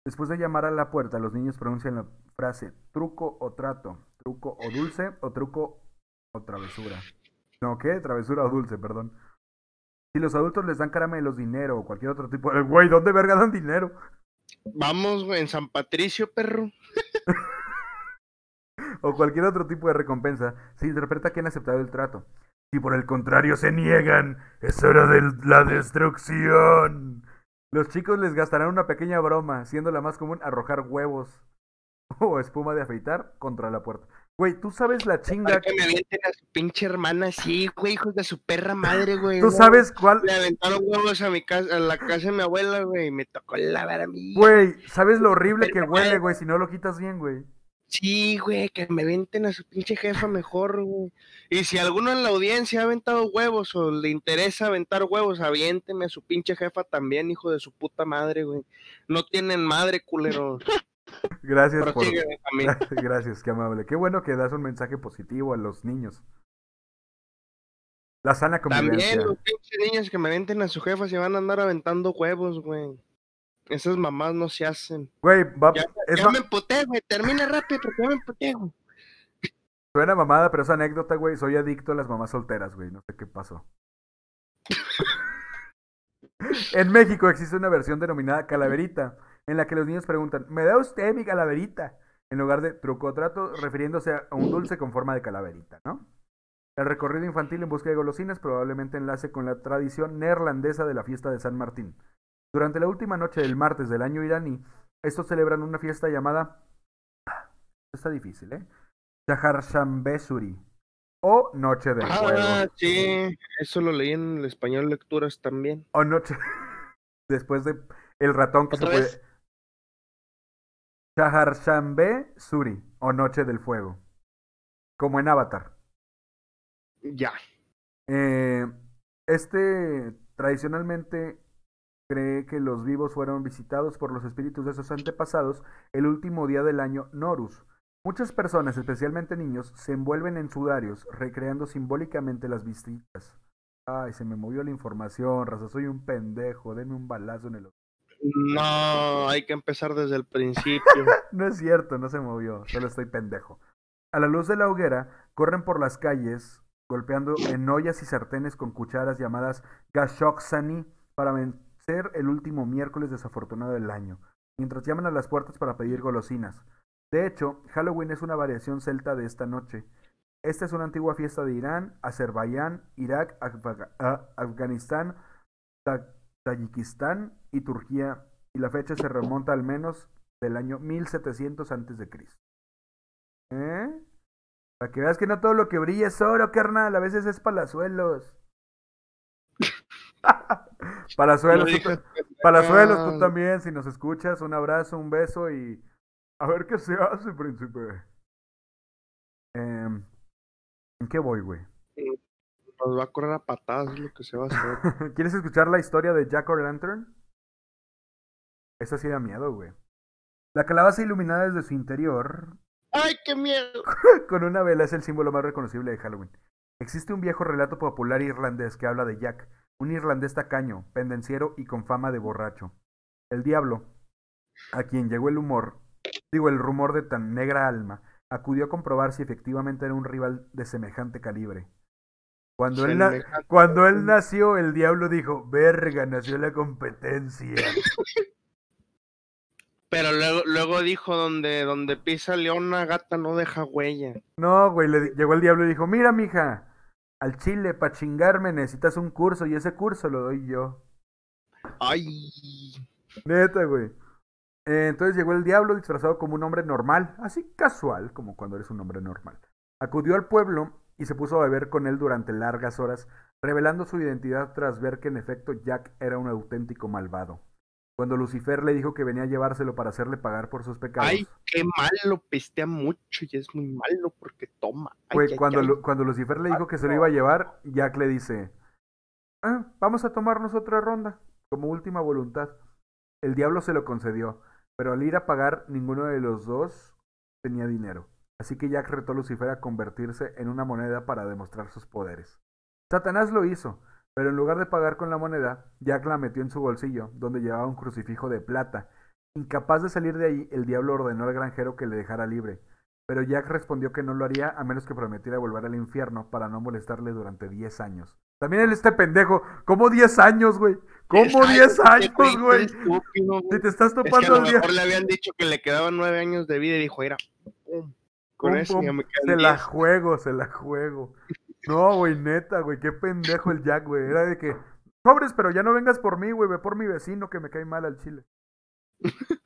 Después 0.06 0.30
de 0.30 0.38
llamar 0.38 0.64
a 0.64 0.70
la 0.70 0.90
puerta, 0.90 1.18
los 1.18 1.32
niños 1.34 1.58
pronuncian 1.58 1.96
la 1.96 2.06
frase 2.34 2.72
truco 2.92 3.36
o 3.40 3.52
trato, 3.52 3.98
truco 4.16 4.56
o 4.58 4.70
dulce 4.70 5.10
o 5.20 5.32
truco 5.32 5.79
o 6.32 6.42
travesura. 6.42 6.96
No, 7.60 7.78
¿qué? 7.78 8.00
Travesura 8.00 8.44
o 8.44 8.48
dulce, 8.48 8.78
perdón. 8.78 9.12
Si 10.14 10.20
los 10.20 10.34
adultos 10.34 10.64
les 10.64 10.78
dan 10.78 10.90
caramelos, 10.90 11.36
dinero 11.36 11.78
o 11.78 11.84
cualquier 11.84 12.10
otro 12.10 12.28
tipo 12.28 12.52
de... 12.52 12.62
Güey, 12.62 12.88
¿dónde 12.88 13.12
verga 13.12 13.36
dan 13.36 13.52
dinero? 13.52 13.92
Vamos, 14.64 15.24
güey, 15.24 15.40
en 15.40 15.48
San 15.48 15.68
Patricio, 15.68 16.32
perro. 16.32 16.70
o 19.02 19.14
cualquier 19.14 19.44
otro 19.44 19.66
tipo 19.66 19.86
de 19.88 19.94
recompensa, 19.94 20.54
se 20.76 20.88
interpreta 20.88 21.32
que 21.32 21.40
han 21.40 21.46
aceptado 21.46 21.78
el 21.80 21.90
trato. 21.90 22.24
Si 22.72 22.80
por 22.80 22.94
el 22.94 23.04
contrario 23.04 23.56
se 23.56 23.72
niegan, 23.72 24.38
es 24.60 24.82
hora 24.84 25.06
de 25.06 25.22
la 25.44 25.64
destrucción. 25.64 27.24
Los 27.72 27.88
chicos 27.88 28.18
les 28.18 28.34
gastarán 28.34 28.68
una 28.68 28.86
pequeña 28.86 29.20
broma, 29.20 29.64
siendo 29.64 29.90
la 29.90 30.00
más 30.00 30.18
común 30.18 30.40
arrojar 30.42 30.80
huevos 30.88 31.42
o 32.20 32.40
espuma 32.40 32.74
de 32.74 32.82
afeitar 32.82 33.34
contra 33.38 33.70
la 33.70 33.82
puerta. 33.82 34.06
Güey, 34.40 34.58
tú 34.58 34.70
sabes 34.70 35.04
la 35.04 35.20
chinga. 35.20 35.60
Que 35.60 35.74
me 35.74 35.82
avienten 35.82 36.18
a 36.24 36.32
su 36.32 36.46
pinche 36.50 36.86
hermana 36.86 37.26
así, 37.26 37.68
güey, 37.76 37.92
hijos 37.92 38.14
de 38.14 38.24
su 38.24 38.38
perra 38.38 38.74
madre, 38.74 39.16
güey. 39.16 39.38
Tú 39.38 39.50
sabes 39.50 39.92
cuál. 39.92 40.22
Le 40.24 40.32
aventaron 40.32 40.80
huevos 40.82 41.20
a 41.20 41.28
mi 41.28 41.44
casa, 41.44 41.76
a 41.76 41.78
la 41.78 41.98
casa 41.98 42.28
de 42.28 42.32
mi 42.32 42.40
abuela, 42.40 42.82
güey, 42.84 43.08
y 43.08 43.10
me 43.10 43.26
tocó 43.26 43.58
lavar 43.58 44.00
a 44.00 44.06
mí. 44.06 44.32
Güey, 44.32 44.76
sabes 44.88 45.20
lo 45.20 45.32
horrible 45.32 45.68
que 45.68 45.82
huele, 45.82 46.16
güey, 46.16 46.34
si 46.34 46.46
no 46.46 46.56
lo 46.56 46.70
quitas 46.70 46.98
bien, 46.98 47.18
güey. 47.18 47.44
Sí, 47.88 48.38
güey, 48.38 48.70
que 48.70 48.86
me 48.88 49.04
venten 49.04 49.44
a 49.44 49.52
su 49.52 49.62
pinche 49.64 49.94
jefa 49.94 50.26
mejor, 50.26 50.84
güey. 50.84 51.12
Y 51.50 51.64
si 51.64 51.76
alguno 51.76 52.10
en 52.10 52.22
la 52.22 52.30
audiencia 52.30 52.80
ha 52.80 52.84
aventado 52.84 53.28
huevos 53.30 53.74
o 53.74 53.90
le 53.90 54.08
interesa 54.08 54.68
aventar 54.68 55.04
huevos, 55.04 55.40
aviénteme 55.42 56.06
a 56.06 56.08
su 56.08 56.22
pinche 56.22 56.56
jefa 56.56 56.82
también, 56.82 57.30
hijo 57.30 57.50
de 57.50 57.60
su 57.60 57.72
puta 57.72 58.06
madre, 58.06 58.44
güey. 58.44 58.62
No 59.06 59.22
tienen 59.22 59.62
madre, 59.62 60.00
culero. 60.00 60.60
Gracias 61.42 61.84
por... 61.84 61.94
Prosigue. 61.94 62.40
Gracias, 62.90 63.42
qué 63.42 63.50
amable. 63.50 63.86
Qué 63.86 63.96
bueno 63.96 64.22
que 64.22 64.36
das 64.36 64.52
un 64.52 64.62
mensaje 64.62 64.98
positivo 64.98 65.54
a 65.54 65.56
los 65.56 65.84
niños. 65.84 66.22
La 68.22 68.34
sana 68.34 68.60
convivencia. 68.60 69.10
También 69.12 69.28
los 69.28 69.38
pinches 69.38 69.78
niños 69.80 70.10
que 70.10 70.18
me 70.18 70.28
venten 70.28 70.60
a 70.62 70.68
su 70.68 70.80
jefa 70.80 71.08
se 71.08 71.18
van 71.18 71.34
a 71.34 71.38
andar 71.38 71.60
aventando 71.60 72.12
huevos, 72.12 72.60
güey. 72.60 72.98
Esas 73.68 73.96
mamás 73.96 74.34
no 74.34 74.48
se 74.48 74.66
hacen. 74.66 75.10
Güey, 75.22 75.44
va- 75.58 75.72
Ya, 75.74 75.84
ya 76.16 76.30
me 76.30 76.38
emputé, 76.38 76.84
güey. 76.84 77.00
Termina 77.06 77.46
rápido 77.46 77.80
porque 77.82 78.02
ya 78.02 78.08
me 78.08 78.14
emputé, 78.14 78.52
güey. 78.52 78.72
suena 79.94 80.14
mamada, 80.14 80.50
pero 80.50 80.64
es 80.64 80.70
anécdota, 80.70 81.14
güey. 81.14 81.36
Soy 81.36 81.56
adicto 81.56 81.92
a 81.92 81.94
las 81.94 82.08
mamás 82.08 82.30
solteras, 82.30 82.74
güey. 82.74 82.90
No 82.90 83.00
sé 83.02 83.16
qué 83.16 83.26
pasó. 83.26 83.64
en 86.74 86.92
México 86.92 87.28
existe 87.28 87.56
una 87.56 87.68
versión 87.68 88.00
denominada 88.00 88.46
calaverita, 88.46 89.16
en 89.48 89.56
la 89.56 89.66
que 89.66 89.74
los 89.74 89.86
niños 89.86 90.06
preguntan, 90.06 90.46
¿me 90.48 90.64
da 90.64 90.76
usted 90.78 91.14
mi 91.14 91.24
calaverita? 91.24 91.98
En 92.32 92.38
lugar 92.38 92.60
de 92.60 92.72
truco 92.72 93.08
o 93.08 93.14
trato, 93.14 93.52
refiriéndose 93.56 94.12
a 94.14 94.28
un 94.32 94.50
dulce 94.50 94.78
con 94.78 94.92
forma 94.92 95.14
de 95.14 95.22
calaverita, 95.22 95.80
¿no? 95.84 96.06
El 96.78 96.86
recorrido 96.86 97.24
infantil 97.26 97.62
en 97.62 97.68
busca 97.68 97.90
de 97.90 97.96
golosinas 97.96 98.38
probablemente 98.38 98.96
enlace 98.96 99.32
con 99.32 99.44
la 99.46 99.60
tradición 99.62 100.18
neerlandesa 100.18 100.84
de 100.86 100.94
la 100.94 101.02
fiesta 101.02 101.30
de 101.30 101.40
San 101.40 101.56
Martín. 101.56 101.96
Durante 102.54 102.78
la 102.80 102.86
última 102.86 103.16
noche 103.16 103.40
del 103.42 103.56
martes 103.56 103.88
del 103.88 104.02
año 104.02 104.22
iraní, 104.22 104.64
estos 105.04 105.26
celebran 105.26 105.62
una 105.62 105.78
fiesta 105.78 106.08
llamada... 106.08 106.64
Está 107.92 108.08
difícil, 108.10 108.52
¿eh? 108.52 108.64
Shaharshanbesuri 109.28 110.56
o 111.22 111.50
Noche 111.54 111.92
del 111.94 112.06
Ah, 112.08 112.16
Fuego. 112.16 112.72
sí. 112.76 113.36
Eso 113.58 113.80
lo 113.80 113.92
leí 113.92 114.12
en 114.12 114.38
el 114.38 114.44
español 114.44 114.88
lecturas 114.88 115.40
también. 115.40 115.84
O 115.92 116.04
Noche... 116.04 116.36
Después 117.28 117.64
de 117.64 117.76
el 118.20 118.34
ratón 118.34 118.68
que 118.68 118.76
se 118.76 118.84
¿Otra 118.84 118.96
puede... 118.98 119.29
vez? 121.16 121.24
Shaharshanbe 121.24 122.32
Suri 122.36 122.82
o 122.98 123.12
Noche 123.12 123.44
del 123.44 123.58
Fuego. 123.58 123.98
Como 124.98 125.20
en 125.20 125.28
Avatar. 125.28 125.76
Ya. 127.02 127.32
Eh, 128.08 128.66
este 129.26 130.18
tradicionalmente 130.36 131.38
cree 132.08 132.44
que 132.44 132.58
los 132.58 132.84
vivos 132.84 133.14
fueron 133.14 133.44
visitados 133.44 133.96
por 133.96 134.10
los 134.10 134.24
espíritus 134.24 134.66
de 134.66 134.74
sus 134.74 134.90
antepasados 134.90 135.62
el 135.92 136.06
último 136.06 136.46
día 136.46 136.62
del 136.62 136.80
año 136.80 137.08
Norus. 137.12 137.64
Muchas 138.04 138.32
personas, 138.32 138.78
especialmente 138.78 139.36
niños, 139.36 139.72
se 139.76 139.92
envuelven 139.92 140.38
en 140.38 140.48
sudarios, 140.48 141.06
recreando 141.12 141.66
simbólicamente 141.66 142.48
las 142.48 142.64
visitas. 142.64 143.38
Ay, 143.86 144.12
se 144.12 144.24
me 144.24 144.36
movió 144.36 144.64
la 144.64 144.70
información, 144.70 145.46
raza, 145.46 145.68
soy 145.68 145.86
un 145.86 146.04
pendejo, 146.04 146.74
denme 146.74 146.94
un 146.94 147.08
balazo 147.08 147.48
en 147.48 147.56
el... 147.56 147.70
No, 148.22 149.28
hay 149.28 149.46
que 149.46 149.52
empezar 149.52 149.94
desde 149.94 150.16
el 150.16 150.24
principio. 150.24 150.80
No 151.32 151.46
es 151.46 151.58
cierto, 151.58 151.96
no 151.96 152.08
se 152.08 152.18
movió, 152.18 152.64
solo 152.66 152.88
estoy 152.88 153.06
pendejo. 153.06 153.60
A 154.12 154.18
la 154.18 154.26
luz 154.26 154.48
de 154.48 154.56
la 154.56 154.68
hoguera, 154.68 155.28
corren 155.34 155.62
por 155.64 155.78
las 155.78 155.96
calles, 155.96 156.60
golpeando 156.88 157.36
en 157.48 157.68
ollas 157.68 158.02
y 158.02 158.04
sartenes 158.04 158.56
con 158.56 158.72
cucharas 158.72 159.16
llamadas 159.16 159.62
gashoksani 159.94 160.84
para 161.14 161.30
vencer 161.30 162.10
el 162.14 162.28
último 162.28 162.66
miércoles 162.66 163.10
desafortunado 163.10 163.72
del 163.72 163.92
año, 163.92 164.18
mientras 164.58 164.84
llaman 164.84 165.06
a 165.06 165.12
las 165.12 165.28
puertas 165.28 165.56
para 165.56 165.76
pedir 165.76 166.00
golosinas. 166.00 166.64
De 167.12 167.26
hecho, 167.26 167.62
Halloween 167.68 168.10
es 168.10 168.22
una 168.22 168.34
variación 168.34 168.80
celta 168.80 169.14
de 169.14 169.26
esta 169.26 169.46
noche. 169.46 169.84
Esta 170.42 170.64
es 170.64 170.72
una 170.72 170.84
antigua 170.84 171.14
fiesta 171.14 171.44
de 171.44 171.54
Irán, 171.54 171.98
Azerbaiyán, 172.02 172.82
Irak, 172.96 173.36
ah, 173.40 174.28
Afganistán, 174.36 175.16
Tayikistán 176.44 177.38
y 177.52 177.60
Turquía, 177.60 178.26
y 178.54 178.58
la 178.58 178.70
fecha 178.70 178.96
se 178.96 179.08
remonta 179.08 179.52
al 179.52 179.62
menos 179.62 180.08
del 180.42 180.56
año 180.56 180.78
1700 180.78 181.70
antes 181.72 181.98
de 181.98 182.08
Cristo. 182.08 182.40
¿Eh? 183.52 183.88
Para 184.78 184.92
que 184.92 185.00
veas 185.00 185.18
que 185.18 185.26
no 185.26 185.40
todo 185.40 185.54
lo 185.54 185.68
que 185.68 185.78
brilla 185.78 186.06
es 186.06 186.20
oro, 186.20 186.50
carnal, 186.50 186.96
a 186.96 187.00
veces 187.00 187.26
es 187.26 187.40
palazuelos. 187.40 188.34
palazuelos, 191.16 191.70
Lo 191.70 191.96
tú, 191.96 192.02
palazuelos, 192.42 193.12
tú 193.12 193.18
también, 193.18 193.60
si 193.60 193.70
nos 193.70 193.86
escuchas, 193.86 194.40
un 194.40 194.54
abrazo, 194.54 194.98
un 194.98 195.10
beso 195.10 195.50
y 195.50 195.84
a 196.40 196.46
ver 196.46 196.66
qué 196.66 196.78
se 196.78 196.94
hace, 196.94 197.32
príncipe. 197.32 198.02
Em, 199.54 200.02
¿En 201.00 201.08
qué 201.08 201.18
voy, 201.18 201.40
güey? 201.40 201.60
Nos 202.84 202.98
va 202.98 203.04
a 203.04 203.12
correr 203.12 203.32
a 203.32 203.44
patadas, 203.44 203.92
es 203.92 204.00
lo 204.00 204.12
que 204.12 204.24
se 204.24 204.36
va 204.36 204.44
a 204.44 204.46
hacer. 204.46 204.80
¿Quieres 205.14 205.34
escuchar 205.34 205.68
la 205.68 205.78
historia 205.78 206.12
de 206.12 206.28
Jack 206.28 206.48
O'Lantern? 206.48 207.14
Esa 208.80 208.96
sí 208.96 209.08
da 209.08 209.18
miedo, 209.18 209.52
güey. 209.52 209.72
La 210.54 210.64
calabaza 210.64 211.02
iluminada 211.02 211.48
desde 211.48 211.62
su 211.62 211.74
interior 211.74 212.56
¡Ay, 212.92 213.14
qué 213.24 213.36
miedo! 213.36 213.84
con 214.28 214.42
una 214.42 214.62
vela 214.62 214.84
es 214.84 214.92
el 214.92 215.02
símbolo 215.02 215.30
más 215.30 215.44
reconocible 215.44 215.92
de 215.92 215.98
Halloween. 215.98 216.30
Existe 216.80 217.12
un 217.12 217.20
viejo 217.20 217.44
relato 217.44 217.78
popular 217.78 218.20
irlandés 218.20 218.76
que 218.76 218.86
habla 218.86 219.04
de 219.04 219.18
Jack, 219.18 219.48
un 219.78 219.92
irlandés 219.92 220.34
tacaño, 220.34 220.86
pendenciero 220.92 221.54
y 221.56 221.66
con 221.66 221.84
fama 221.84 222.10
de 222.10 222.18
borracho. 222.18 222.72
El 223.30 223.44
diablo, 223.44 223.84
a 224.72 224.84
quien 224.84 225.08
llegó 225.08 225.28
el 225.28 225.38
humor, 225.38 225.78
digo 226.32 226.48
el 226.48 226.58
rumor 226.58 226.92
de 226.92 227.02
tan 227.02 227.32
negra 227.34 227.68
alma, 227.68 228.02
acudió 228.28 228.64
a 228.64 228.68
comprobar 228.68 229.12
si 229.12 229.22
efectivamente 229.22 229.84
era 229.84 229.94
un 229.94 230.04
rival 230.04 230.48
de 230.52 230.64
semejante 230.64 231.20
calibre. 231.20 231.68
Cuando 232.60 232.84
él, 232.84 232.98
na- 232.98 233.14
cuando 233.46 233.86
él 233.88 234.04
nació, 234.04 234.58
el 234.58 234.74
diablo 234.74 235.08
dijo, 235.08 235.48
verga, 235.48 236.04
nació 236.04 236.36
la 236.36 236.52
competencia. 236.52 237.54
Pero 239.88 240.12
luego, 240.12 240.42
luego 240.44 240.82
dijo, 240.82 241.16
donde, 241.16 241.64
donde 241.64 241.96
pisa 241.96 242.36
leona, 242.36 242.84
gata 242.84 243.16
no 243.16 243.34
deja 243.34 243.64
huella. 243.64 244.12
No, 244.36 244.70
güey, 244.72 244.88
le 244.88 245.14
llegó 245.14 245.32
el 245.32 245.40
diablo 245.40 245.64
y 245.64 245.68
dijo, 245.68 245.86
mira, 245.86 246.12
mija, 246.12 246.68
al 247.18 247.38
chile, 247.38 247.72
para 247.72 247.94
chingarme 247.94 248.52
necesitas 248.52 248.98
un 248.98 249.08
curso 249.10 249.46
y 249.46 249.54
ese 249.54 249.74
curso 249.74 250.10
lo 250.10 250.20
doy 250.20 250.46
yo. 250.46 250.82
¡Ay! 251.80 252.30
Neta, 253.24 253.64
güey. 253.64 253.86
Eh, 254.66 254.88
entonces 254.90 255.16
llegó 255.16 255.32
el 255.32 255.44
diablo 255.44 255.76
disfrazado 255.76 256.18
como 256.18 256.34
un 256.34 256.42
hombre 256.42 256.62
normal, 256.62 257.14
así 257.22 257.54
casual, 257.56 258.12
como 258.12 258.36
cuando 258.36 258.56
eres 258.56 258.68
un 258.68 258.80
hombre 258.82 259.00
normal. 259.00 259.38
Acudió 259.80 260.14
al 260.14 260.26
pueblo 260.28 260.74
y 261.00 261.06
se 261.06 261.14
puso 261.14 261.40
a 261.40 261.44
beber 261.44 261.70
con 261.70 261.86
él 261.86 261.98
durante 261.98 262.30
largas 262.34 262.78
horas, 262.78 263.08
revelando 263.42 263.86
su 263.86 263.98
identidad 263.98 264.52
tras 264.52 264.80
ver 264.80 265.00
que 265.00 265.08
en 265.08 265.16
efecto 265.16 265.54
Jack 265.54 265.92
era 265.98 266.18
un 266.18 266.28
auténtico 266.28 266.88
malvado. 266.88 267.40
Cuando 267.96 268.18
Lucifer 268.18 268.62
le 268.62 268.74
dijo 268.74 268.92
que 268.92 269.02
venía 269.02 269.22
a 269.22 269.26
llevárselo 269.26 269.74
para 269.74 269.88
hacerle 269.88 270.18
pagar 270.18 270.50
por 270.50 270.62
sus 270.62 270.76
pecados. 270.76 271.08
¡Ay, 271.08 271.26
qué 271.46 271.64
malo! 271.64 272.22
Pestea 272.28 272.66
mucho 272.66 272.98
y 273.22 273.34
es 273.34 273.46
muy 273.54 273.68
malo 273.68 274.12
porque 274.18 274.46
toma. 274.58 274.94
Ay, 275.08 275.34
cuando, 275.36 275.60
ay. 275.60 275.68
Cuando 275.82 276.04
Lucifer 276.04 276.38
le 276.38 276.50
dijo 276.50 276.66
que 276.66 276.76
se 276.76 276.86
lo 276.86 276.92
iba 276.92 277.06
a 277.06 277.10
llevar, 277.10 277.60
Jack 277.64 277.96
le 277.96 278.06
dice, 278.06 278.52
ah, 279.42 279.72
vamos 279.80 280.04
a 280.04 280.12
tomarnos 280.12 280.54
otra 280.54 280.82
ronda, 280.82 281.18
como 281.50 281.68
última 281.68 282.02
voluntad. 282.02 282.50
El 283.22 283.34
diablo 283.34 283.62
se 283.62 283.72
lo 283.72 283.86
concedió, 283.86 284.42
pero 284.76 284.92
al 284.92 285.02
ir 285.02 285.16
a 285.16 285.24
pagar, 285.24 285.64
ninguno 285.68 286.04
de 286.04 286.20
los 286.20 286.44
dos 286.44 286.94
tenía 287.42 287.66
dinero. 287.66 288.06
Así 288.40 288.56
que 288.56 288.70
Jack 288.70 288.88
retó 288.88 289.12
a 289.12 289.14
Lucifer 289.14 289.50
a 289.50 289.60
convertirse 289.60 290.32
en 290.38 290.48
una 290.48 290.64
moneda 290.64 291.04
para 291.04 291.26
demostrar 291.26 291.68
sus 291.68 291.84
poderes. 291.84 292.40
Satanás 292.90 293.30
lo 293.30 293.44
hizo, 293.44 293.82
pero 294.14 294.30
en 294.30 294.36
lugar 294.36 294.58
de 294.58 294.64
pagar 294.64 294.96
con 294.96 295.10
la 295.10 295.18
moneda, 295.18 295.66
Jack 295.80 296.06
la 296.06 296.16
metió 296.16 296.42
en 296.42 296.50
su 296.50 296.58
bolsillo, 296.58 297.10
donde 297.12 297.40
llevaba 297.40 297.66
un 297.66 297.76
crucifijo 297.76 298.30
de 298.30 298.40
plata. 298.40 298.88
Incapaz 299.36 299.82
de 299.82 299.90
salir 299.90 300.16
de 300.16 300.26
ahí, 300.26 300.48
el 300.52 300.64
diablo 300.64 300.94
ordenó 300.94 301.24
al 301.24 301.34
granjero 301.34 301.76
que 301.76 301.86
le 301.86 301.96
dejara 301.96 302.26
libre. 302.26 302.62
Pero 303.06 303.22
Jack 303.22 303.46
respondió 303.46 303.92
que 303.92 304.02
no 304.02 304.14
lo 304.14 304.24
haría 304.24 304.48
a 304.48 304.64
menos 304.64 304.86
que 304.86 304.94
prometiera 304.94 305.36
volver 305.36 305.66
al 305.66 305.74
infierno 305.74 306.30
para 306.30 306.48
no 306.48 306.62
molestarle 306.62 307.10
durante 307.10 307.46
10 307.46 307.78
años. 307.82 308.16
También 308.40 308.62
él 308.62 308.72
este 308.72 308.90
pendejo, 308.92 309.42
¿cómo 309.66 309.90
10 309.90 310.18
años, 310.18 310.58
güey? 310.58 310.78
¿Cómo 311.08 311.44
10 311.44 311.80
años, 311.80 312.14
güey? 312.40 312.64
Estúpido, 312.64 313.40
Si 313.50 313.60
te 313.60 313.68
estás 313.68 313.88
Es 313.88 313.94
que 313.94 314.00
a 314.00 314.04
topando 314.04 314.38
lo 314.38 314.42
día. 314.44 314.52
mejor 314.54 314.72
le 314.72 314.80
habían 314.80 315.06
dicho 315.06 315.32
que 315.36 315.44
le 315.44 315.60
quedaban 315.60 315.98
nueve 315.98 316.20
años 316.20 316.46
de 316.46 316.58
vida 316.58 316.76
y 316.76 316.80
dijo, 316.80 317.02
mira, 317.02 317.16
pum, 317.66 317.92
con 318.40 318.54
Pum, 318.54 318.56
eso 318.56 318.74
pum, 318.74 318.84
ya 318.84 318.92
me 318.92 319.04
se 319.24 319.36
la 319.36 319.52
diez". 319.52 319.62
juego, 319.62 320.18
se 320.18 320.32
la 320.32 320.46
juego. 320.50 321.14
No, 321.66 321.96
güey, 321.96 322.18
neta, 322.18 322.60
güey, 322.60 322.80
qué 322.80 322.92
pendejo 322.92 323.50
el 323.50 323.62
Jack, 323.62 323.86
güey. 323.86 324.04
Era 324.04 324.24
de 324.24 324.38
que, 324.38 324.56
sobres, 325.04 325.32
pero 325.34 325.50
ya 325.50 325.62
no 325.62 325.74
vengas 325.74 325.98
por 325.98 326.18
mí, 326.18 326.32
güey, 326.32 326.48
ve 326.48 326.58
por 326.58 326.76
mi 326.76 326.86
vecino 326.86 327.28
que 327.30 327.40
me 327.40 327.50
cae 327.50 327.64
mal 327.66 327.84
al 327.84 327.98
chile. 327.98 328.24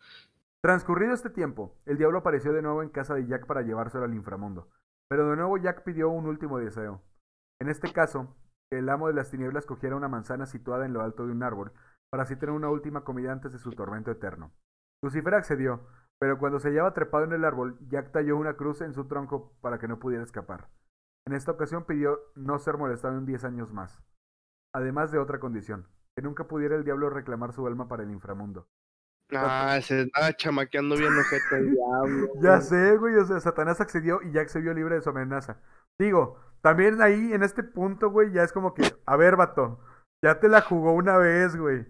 Transcurrido 0.62 1.12
este 1.12 1.30
tiempo, 1.30 1.76
el 1.86 1.98
diablo 1.98 2.18
apareció 2.18 2.52
de 2.52 2.62
nuevo 2.62 2.82
en 2.82 2.88
casa 2.88 3.14
de 3.14 3.26
Jack 3.26 3.46
para 3.46 3.62
llevárselo 3.62 4.04
al 4.04 4.14
inframundo. 4.14 4.70
Pero 5.08 5.28
de 5.28 5.36
nuevo 5.36 5.58
Jack 5.58 5.82
pidió 5.84 6.08
un 6.08 6.26
último 6.26 6.58
deseo. 6.58 7.02
En 7.60 7.68
este 7.68 7.92
caso, 7.92 8.34
que 8.70 8.78
el 8.78 8.88
amo 8.88 9.08
de 9.08 9.14
las 9.14 9.30
tinieblas 9.30 9.66
cogiera 9.66 9.96
una 9.96 10.08
manzana 10.08 10.46
situada 10.46 10.86
en 10.86 10.92
lo 10.92 11.02
alto 11.02 11.26
de 11.26 11.32
un 11.32 11.42
árbol, 11.42 11.72
para 12.10 12.22
así 12.22 12.36
tener 12.36 12.54
una 12.54 12.70
última 12.70 13.04
comida 13.04 13.32
antes 13.32 13.52
de 13.52 13.58
su 13.58 13.72
tormento 13.72 14.10
eterno. 14.10 14.52
Lucifer 15.02 15.34
accedió, 15.34 15.86
pero 16.24 16.38
cuando 16.38 16.58
se 16.58 16.68
hallaba 16.68 16.94
trepado 16.94 17.24
en 17.24 17.34
el 17.34 17.44
árbol, 17.44 17.76
Jack 17.86 18.10
talló 18.10 18.38
una 18.38 18.54
cruz 18.54 18.80
en 18.80 18.94
su 18.94 19.04
tronco 19.04 19.52
para 19.60 19.78
que 19.78 19.86
no 19.86 19.98
pudiera 19.98 20.24
escapar. 20.24 20.70
En 21.26 21.34
esta 21.34 21.50
ocasión 21.50 21.84
pidió 21.84 22.18
no 22.34 22.58
ser 22.58 22.78
molestado 22.78 23.18
en 23.18 23.26
10 23.26 23.44
años 23.44 23.74
más. 23.74 24.00
Además 24.74 25.12
de 25.12 25.18
otra 25.18 25.38
condición, 25.38 25.86
que 26.16 26.22
nunca 26.22 26.48
pudiera 26.48 26.76
el 26.76 26.84
diablo 26.84 27.10
reclamar 27.10 27.52
su 27.52 27.66
alma 27.66 27.88
para 27.88 28.04
el 28.04 28.10
inframundo. 28.10 28.66
Ah, 29.34 29.78
se 29.82 30.00
estaba 30.00 30.32
chamaqueando 30.32 30.96
bien 30.96 31.12
ojete 31.12 31.58
el 31.58 31.72
diablo. 31.72 32.28
Ya 32.40 32.62
sé, 32.62 32.96
güey, 32.96 33.16
o 33.16 33.26
sea, 33.26 33.38
Satanás 33.40 33.82
accedió 33.82 34.22
y 34.22 34.32
Jack 34.32 34.48
se 34.48 34.62
vio 34.62 34.72
libre 34.72 34.94
de 34.94 35.02
su 35.02 35.10
amenaza. 35.10 35.60
Digo, 35.98 36.40
también 36.62 37.02
ahí, 37.02 37.34
en 37.34 37.42
este 37.42 37.62
punto, 37.62 38.08
güey, 38.08 38.32
ya 38.32 38.44
es 38.44 38.52
como 38.54 38.72
que, 38.72 38.82
a 39.04 39.16
ver, 39.18 39.36
vato, 39.36 39.78
ya 40.24 40.40
te 40.40 40.48
la 40.48 40.62
jugó 40.62 40.92
una 40.92 41.18
vez, 41.18 41.54
güey. 41.54 41.84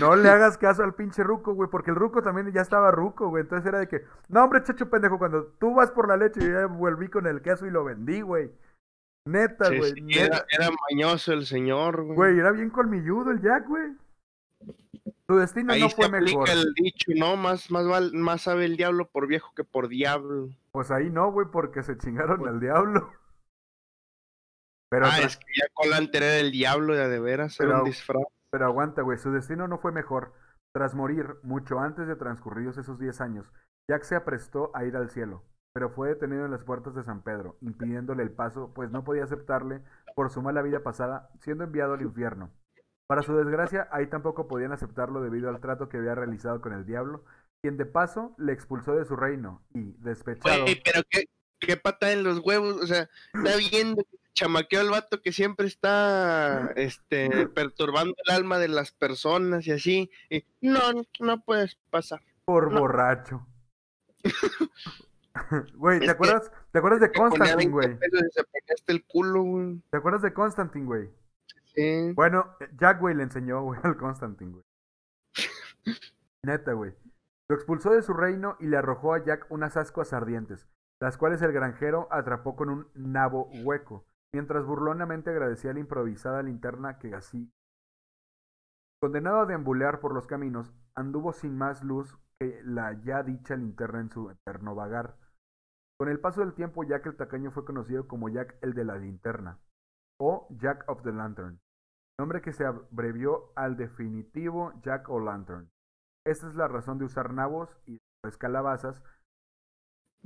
No 0.00 0.16
le 0.16 0.28
hagas 0.30 0.56
caso 0.58 0.82
al 0.82 0.94
pinche 0.94 1.22
ruco, 1.22 1.52
güey, 1.54 1.68
porque 1.70 1.90
el 1.90 1.96
ruco 1.96 2.22
también 2.22 2.50
ya 2.52 2.62
estaba 2.62 2.90
ruco, 2.90 3.28
güey. 3.28 3.42
Entonces 3.42 3.66
era 3.66 3.78
de 3.78 3.88
que, 3.88 4.04
no, 4.28 4.44
hombre, 4.44 4.62
chacho 4.62 4.88
pendejo, 4.88 5.18
cuando 5.18 5.44
tú 5.58 5.74
vas 5.74 5.90
por 5.90 6.08
la 6.08 6.16
leche, 6.16 6.40
yo 6.40 6.52
ya 6.52 6.66
volví 6.66 7.08
con 7.08 7.26
el 7.26 7.42
queso 7.42 7.66
y 7.66 7.70
lo 7.70 7.84
vendí, 7.84 8.20
güey. 8.22 8.50
Neta, 9.26 9.66
Sí, 9.66 9.78
güey. 9.78 9.92
sí, 9.92 10.00
neta. 10.02 10.24
era, 10.24 10.46
era 10.50 10.68
mañoso 10.90 11.32
el 11.32 11.46
señor, 11.46 12.02
güey. 12.02 12.16
Güey, 12.16 12.38
era 12.38 12.50
bien 12.52 12.70
colmilludo 12.70 13.30
el 13.30 13.40
Jack, 13.40 13.66
güey. 13.68 13.92
Su 15.26 15.36
destino 15.36 15.72
Ahí 15.72 15.80
no 15.80 15.88
se 15.88 15.96
fue 15.96 16.06
aplica 16.06 16.38
mejor. 16.38 16.48
el 16.50 16.74
dicho, 16.74 17.10
¿no? 17.16 17.36
Más, 17.36 17.70
más, 17.70 17.86
val- 17.86 18.12
más 18.14 18.42
sabe 18.42 18.66
el 18.66 18.76
diablo 18.76 19.08
por 19.08 19.26
viejo 19.26 19.52
que 19.54 19.64
por 19.64 19.88
diablo. 19.88 20.50
Pues 20.72 20.90
ahí 20.90 21.08
no, 21.10 21.30
güey, 21.32 21.46
porque 21.50 21.82
se 21.82 21.96
chingaron 21.96 22.46
al 22.46 22.60
diablo. 22.60 23.10
Pero, 24.90 25.06
ah, 25.06 25.18
es 25.20 25.36
que 25.36 25.46
ya 25.58 25.66
Colante 25.72 26.18
era 26.18 26.36
el 26.38 26.52
diablo 26.52 26.94
de, 26.94 27.08
de 27.08 27.20
veras, 27.20 27.58
era 27.58 27.78
un 27.78 27.84
disfraz. 27.84 28.22
Pero 28.54 28.66
aguanta, 28.66 29.02
güey, 29.02 29.18
su 29.18 29.32
destino 29.32 29.66
no 29.66 29.78
fue 29.78 29.90
mejor. 29.90 30.32
Tras 30.72 30.94
morir, 30.94 31.38
mucho 31.42 31.80
antes 31.80 32.06
de 32.06 32.14
transcurridos 32.14 32.78
esos 32.78 33.00
10 33.00 33.20
años, 33.20 33.52
Jack 33.90 34.04
se 34.04 34.14
aprestó 34.14 34.70
a 34.74 34.84
ir 34.84 34.96
al 34.96 35.10
cielo, 35.10 35.42
pero 35.72 35.90
fue 35.90 36.10
detenido 36.10 36.44
en 36.44 36.52
las 36.52 36.62
puertas 36.62 36.94
de 36.94 37.02
San 37.02 37.24
Pedro, 37.24 37.56
impidiéndole 37.62 38.22
el 38.22 38.30
paso, 38.30 38.72
pues 38.72 38.92
no 38.92 39.02
podía 39.02 39.24
aceptarle 39.24 39.82
por 40.14 40.30
su 40.30 40.40
mala 40.40 40.62
vida 40.62 40.84
pasada, 40.84 41.30
siendo 41.40 41.64
enviado 41.64 41.94
al 41.94 42.02
infierno. 42.02 42.52
Para 43.08 43.22
su 43.22 43.36
desgracia, 43.36 43.88
ahí 43.90 44.06
tampoco 44.06 44.46
podían 44.46 44.70
aceptarlo 44.70 45.20
debido 45.20 45.48
al 45.48 45.60
trato 45.60 45.88
que 45.88 45.96
había 45.96 46.14
realizado 46.14 46.60
con 46.60 46.74
el 46.74 46.86
diablo, 46.86 47.24
quien 47.60 47.76
de 47.76 47.86
paso 47.86 48.36
le 48.38 48.52
expulsó 48.52 48.94
de 48.94 49.04
su 49.04 49.16
reino 49.16 49.64
y, 49.74 49.94
despechado... 49.98 50.64
Pero 50.84 51.02
qué, 51.58 51.76
pata 51.76 52.12
en 52.12 52.22
los 52.22 52.38
huevos, 52.38 52.76
o 52.76 52.86
sea, 52.86 53.08
está 53.32 53.56
viendo 53.56 54.04
chamaqueó 54.34 54.80
al 54.80 54.90
vato 54.90 55.22
que 55.22 55.32
siempre 55.32 55.66
está 55.66 56.72
este 56.76 57.46
perturbando 57.48 58.14
el 58.26 58.34
alma 58.34 58.58
de 58.58 58.68
las 58.68 58.92
personas 58.92 59.66
y 59.66 59.72
así. 59.72 60.10
y, 60.28 60.44
no, 60.60 60.80
no 61.20 61.40
puedes 61.40 61.76
pasar. 61.90 62.20
Por 62.44 62.72
No. 62.72 62.80
borracho. 62.80 63.46
Güey, 65.74 65.98
¿te 65.98 66.10
acuerdas, 66.10 66.52
¿te 66.70 66.78
acuerdas 66.78 67.00
de 67.00 67.10
Constantine, 67.10 67.56
20 67.56 67.72
güey? 67.72 67.98
se 68.30 68.92
el 68.92 69.04
culo, 69.04 69.42
güey. 69.42 69.82
¿Te 69.90 69.96
acuerdas 69.96 70.22
de 70.22 70.32
Constantine, 70.32 70.86
güey? 70.86 71.10
Sí. 71.74 72.12
Bueno, 72.14 72.56
Jack, 72.78 73.00
güey, 73.00 73.16
le 73.16 73.24
enseñó, 73.24 73.60
güey, 73.62 73.80
al 73.82 73.96
Constantine, 73.96 74.52
güey. 74.52 74.64
Neta, 76.44 76.72
güey. 76.74 76.94
Lo 77.48 77.56
expulsó 77.56 77.90
de 77.90 78.02
su 78.02 78.14
reino 78.14 78.56
y 78.60 78.66
le 78.66 78.76
arrojó 78.76 79.12
a 79.12 79.24
Jack 79.24 79.46
unas 79.50 79.76
ascuas 79.76 80.12
ardientes, 80.12 80.68
las 81.00 81.16
cuales 81.18 81.42
el 81.42 81.52
granjero 81.52 82.06
atrapó 82.12 82.54
con 82.54 82.70
un 82.70 82.88
nabo 82.94 83.48
hueco, 83.64 84.06
mientras 84.34 84.66
burlonamente 84.66 85.30
agradecía 85.30 85.72
la 85.72 85.78
improvisada 85.78 86.42
linterna 86.42 86.98
que 86.98 87.14
así. 87.14 87.52
Condenado 89.00 89.42
a 89.42 89.46
deambular 89.46 90.00
por 90.00 90.12
los 90.12 90.26
caminos, 90.26 90.74
anduvo 90.96 91.32
sin 91.32 91.56
más 91.56 91.84
luz 91.84 92.18
que 92.40 92.60
la 92.64 93.00
ya 93.04 93.22
dicha 93.22 93.54
linterna 93.54 94.00
en 94.00 94.10
su 94.10 94.30
eterno 94.30 94.74
vagar. 94.74 95.16
Con 95.96 96.08
el 96.08 96.18
paso 96.18 96.40
del 96.40 96.52
tiempo, 96.52 96.82
Jack 96.82 97.06
el 97.06 97.16
tacaño 97.16 97.52
fue 97.52 97.64
conocido 97.64 98.08
como 98.08 98.28
Jack 98.28 98.58
el 98.62 98.74
de 98.74 98.84
la 98.84 98.96
linterna, 98.96 99.60
o 100.20 100.48
Jack 100.50 100.82
of 100.88 101.04
the 101.04 101.12
Lantern, 101.12 101.60
nombre 102.18 102.42
que 102.42 102.52
se 102.52 102.66
abrevió 102.66 103.52
al 103.54 103.76
definitivo 103.76 104.72
Jack 104.82 105.08
o 105.10 105.20
Lantern. 105.20 105.70
Esta 106.26 106.48
es 106.48 106.56
la 106.56 106.66
razón 106.66 106.98
de 106.98 107.04
usar 107.04 107.32
nabos 107.32 107.70
y 107.86 107.98
pues, 108.20 108.36
calabazas 108.36 109.00